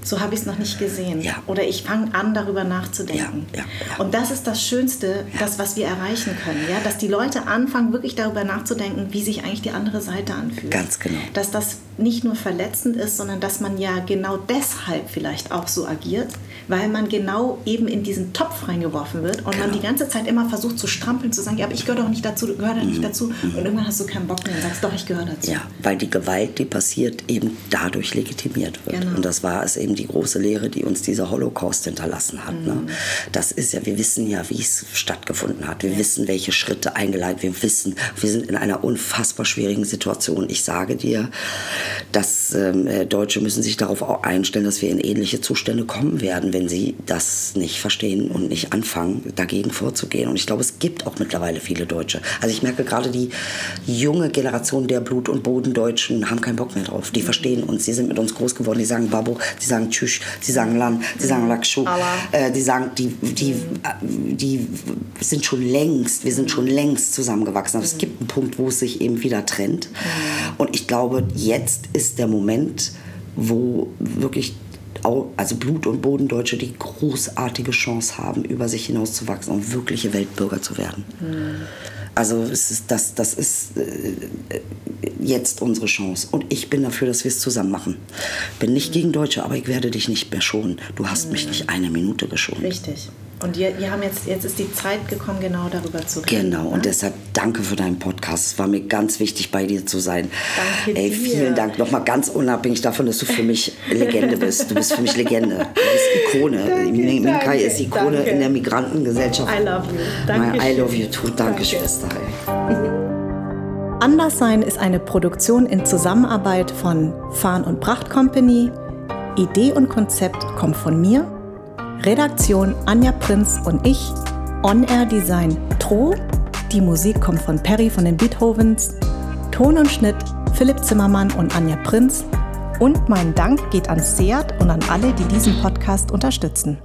[0.06, 1.22] so habe ich es noch nicht gesehen.
[1.22, 1.42] Ja.
[1.48, 3.48] Oder ich fange an, darüber nachzudenken.
[3.54, 6.64] Ja, ja, und das ist das Schönste, das, was wir erreichen können.
[6.70, 6.78] Ja?
[6.84, 10.72] Dass die Leute anfangen, wirklich darüber nachzudenken, wie sich eigentlich die andere Seite anfühlt.
[10.72, 11.18] Ganz genau.
[11.34, 15.88] Dass das nicht nur verletzend ist, sondern dass man ja genau deshalb vielleicht auch so
[15.88, 16.30] agiert,
[16.68, 19.66] weil man genau eben in diesen Topf reingeworfen wird und genau.
[19.66, 22.10] man die ganze Zeit immer versucht zu strampeln, zu sagen, ja, aber ich gehöre doch
[22.10, 22.90] nicht dazu, du gehörst mhm.
[22.90, 23.32] nicht dazu.
[23.44, 25.52] Und irgendwann hast du keinen Bock mehr und sagst, doch, ich gehöre dazu.
[25.52, 29.02] Ja, weil die Gewalt, die passiert, eben dadurch legitimiert wird.
[29.02, 29.16] Genau.
[29.16, 32.56] Und das war es eben die große Lehre, die uns dieser Holocaust hinterlassen hat.
[32.56, 32.74] Ne?
[32.74, 32.86] Mhm.
[32.86, 32.92] Ne?
[33.32, 35.84] Das ist ja, wir wissen ja, wie es stattgefunden hat.
[35.84, 35.98] Wir ja.
[35.98, 40.50] wissen, welche Schritte eingeleitet, wir wissen, wir sind in einer unfassbar schwierigen Situation.
[40.50, 41.30] Ich sage dir,
[42.12, 46.22] dass ähm, äh, Deutsche müssen sich darauf auch einstellen, dass wir in ähnliche Zustände kommen
[46.22, 50.30] werden, wenn sie das nicht verstehen und nicht anfangen, dagegen vorzugehen.
[50.30, 52.22] Und ich glaube, es gibt auch mittlerweile viele Deutsche.
[52.40, 53.30] Also ich merke gerade die
[53.86, 57.12] junge Generation der Blut- und Bodendeutschen haben keinen Bock mehr drauf.
[57.12, 60.22] Die verstehen uns, sie sind mit uns groß geworden, die sagen Babo, sie sagen Tschüss,
[60.40, 61.86] sie sagen Lan, sie sagen Lakshu,
[62.32, 63.56] äh, die sagen, die, die,
[64.02, 64.66] die
[65.20, 67.78] sind schon längst, wir sind schon längst zusammengewachsen.
[67.78, 69.90] Aber es gibt einen Punkt, wo es sich eben wieder trennt.
[70.58, 72.94] Und ich glaube, jetzt ist der Moment,
[73.36, 74.56] wo wirklich
[75.04, 80.78] also Blut- und Bodendeutsche die großartige Chance haben, über sich hinauszuwachsen und wirkliche Weltbürger zu
[80.78, 81.04] werden.
[81.20, 81.56] Mhm.
[82.16, 84.14] Also es ist, das, das ist äh,
[85.20, 86.30] jetzt unsere Chance.
[86.32, 87.98] Und ich bin dafür, dass wir es zusammen machen.
[88.58, 90.80] Bin nicht gegen Deutsche, aber ich werde dich nicht mehr schonen.
[90.96, 91.32] Du hast mhm.
[91.34, 92.64] mich nicht eine Minute geschont.
[92.64, 93.10] Richtig.
[93.42, 96.52] Und wir, wir haben jetzt, jetzt ist die Zeit gekommen, genau darüber zu reden.
[96.52, 96.70] Genau, ne?
[96.70, 98.54] und deshalb danke für deinen Podcast.
[98.54, 100.32] Es war mir ganz wichtig, bei dir zu sein.
[100.86, 101.52] Danke Ey, vielen dir.
[101.54, 101.78] Dank.
[101.78, 104.72] Nochmal ganz unabhängig davon, dass du für mich Legende bist.
[104.72, 105.58] Du bist für mich Legende.
[105.58, 106.58] Du bist Ikone.
[106.58, 108.30] Danke, Minkai ist Ikone danke.
[108.32, 109.52] in der Migrantengesellschaft.
[109.52, 110.00] I love you.
[110.28, 110.58] Danke.
[110.58, 111.28] I love you too.
[111.28, 111.66] Danke, danke.
[111.66, 112.08] Schwester.
[114.00, 118.72] Anderssein ist eine Produktion in Zusammenarbeit von Farn und Pracht Company.
[119.38, 121.26] Idee und Konzept kommt von mir,
[122.04, 124.12] Redaktion Anja Prinz und ich,
[124.64, 126.14] On-Air Design Tro,
[126.72, 128.96] die Musik kommt von Perry von den Beethovens,
[129.52, 130.16] Ton und Schnitt
[130.54, 132.26] Philipp Zimmermann und Anja Prinz.
[132.80, 136.78] Und mein Dank geht an Seat und an alle, die diesen Podcast unterstützen.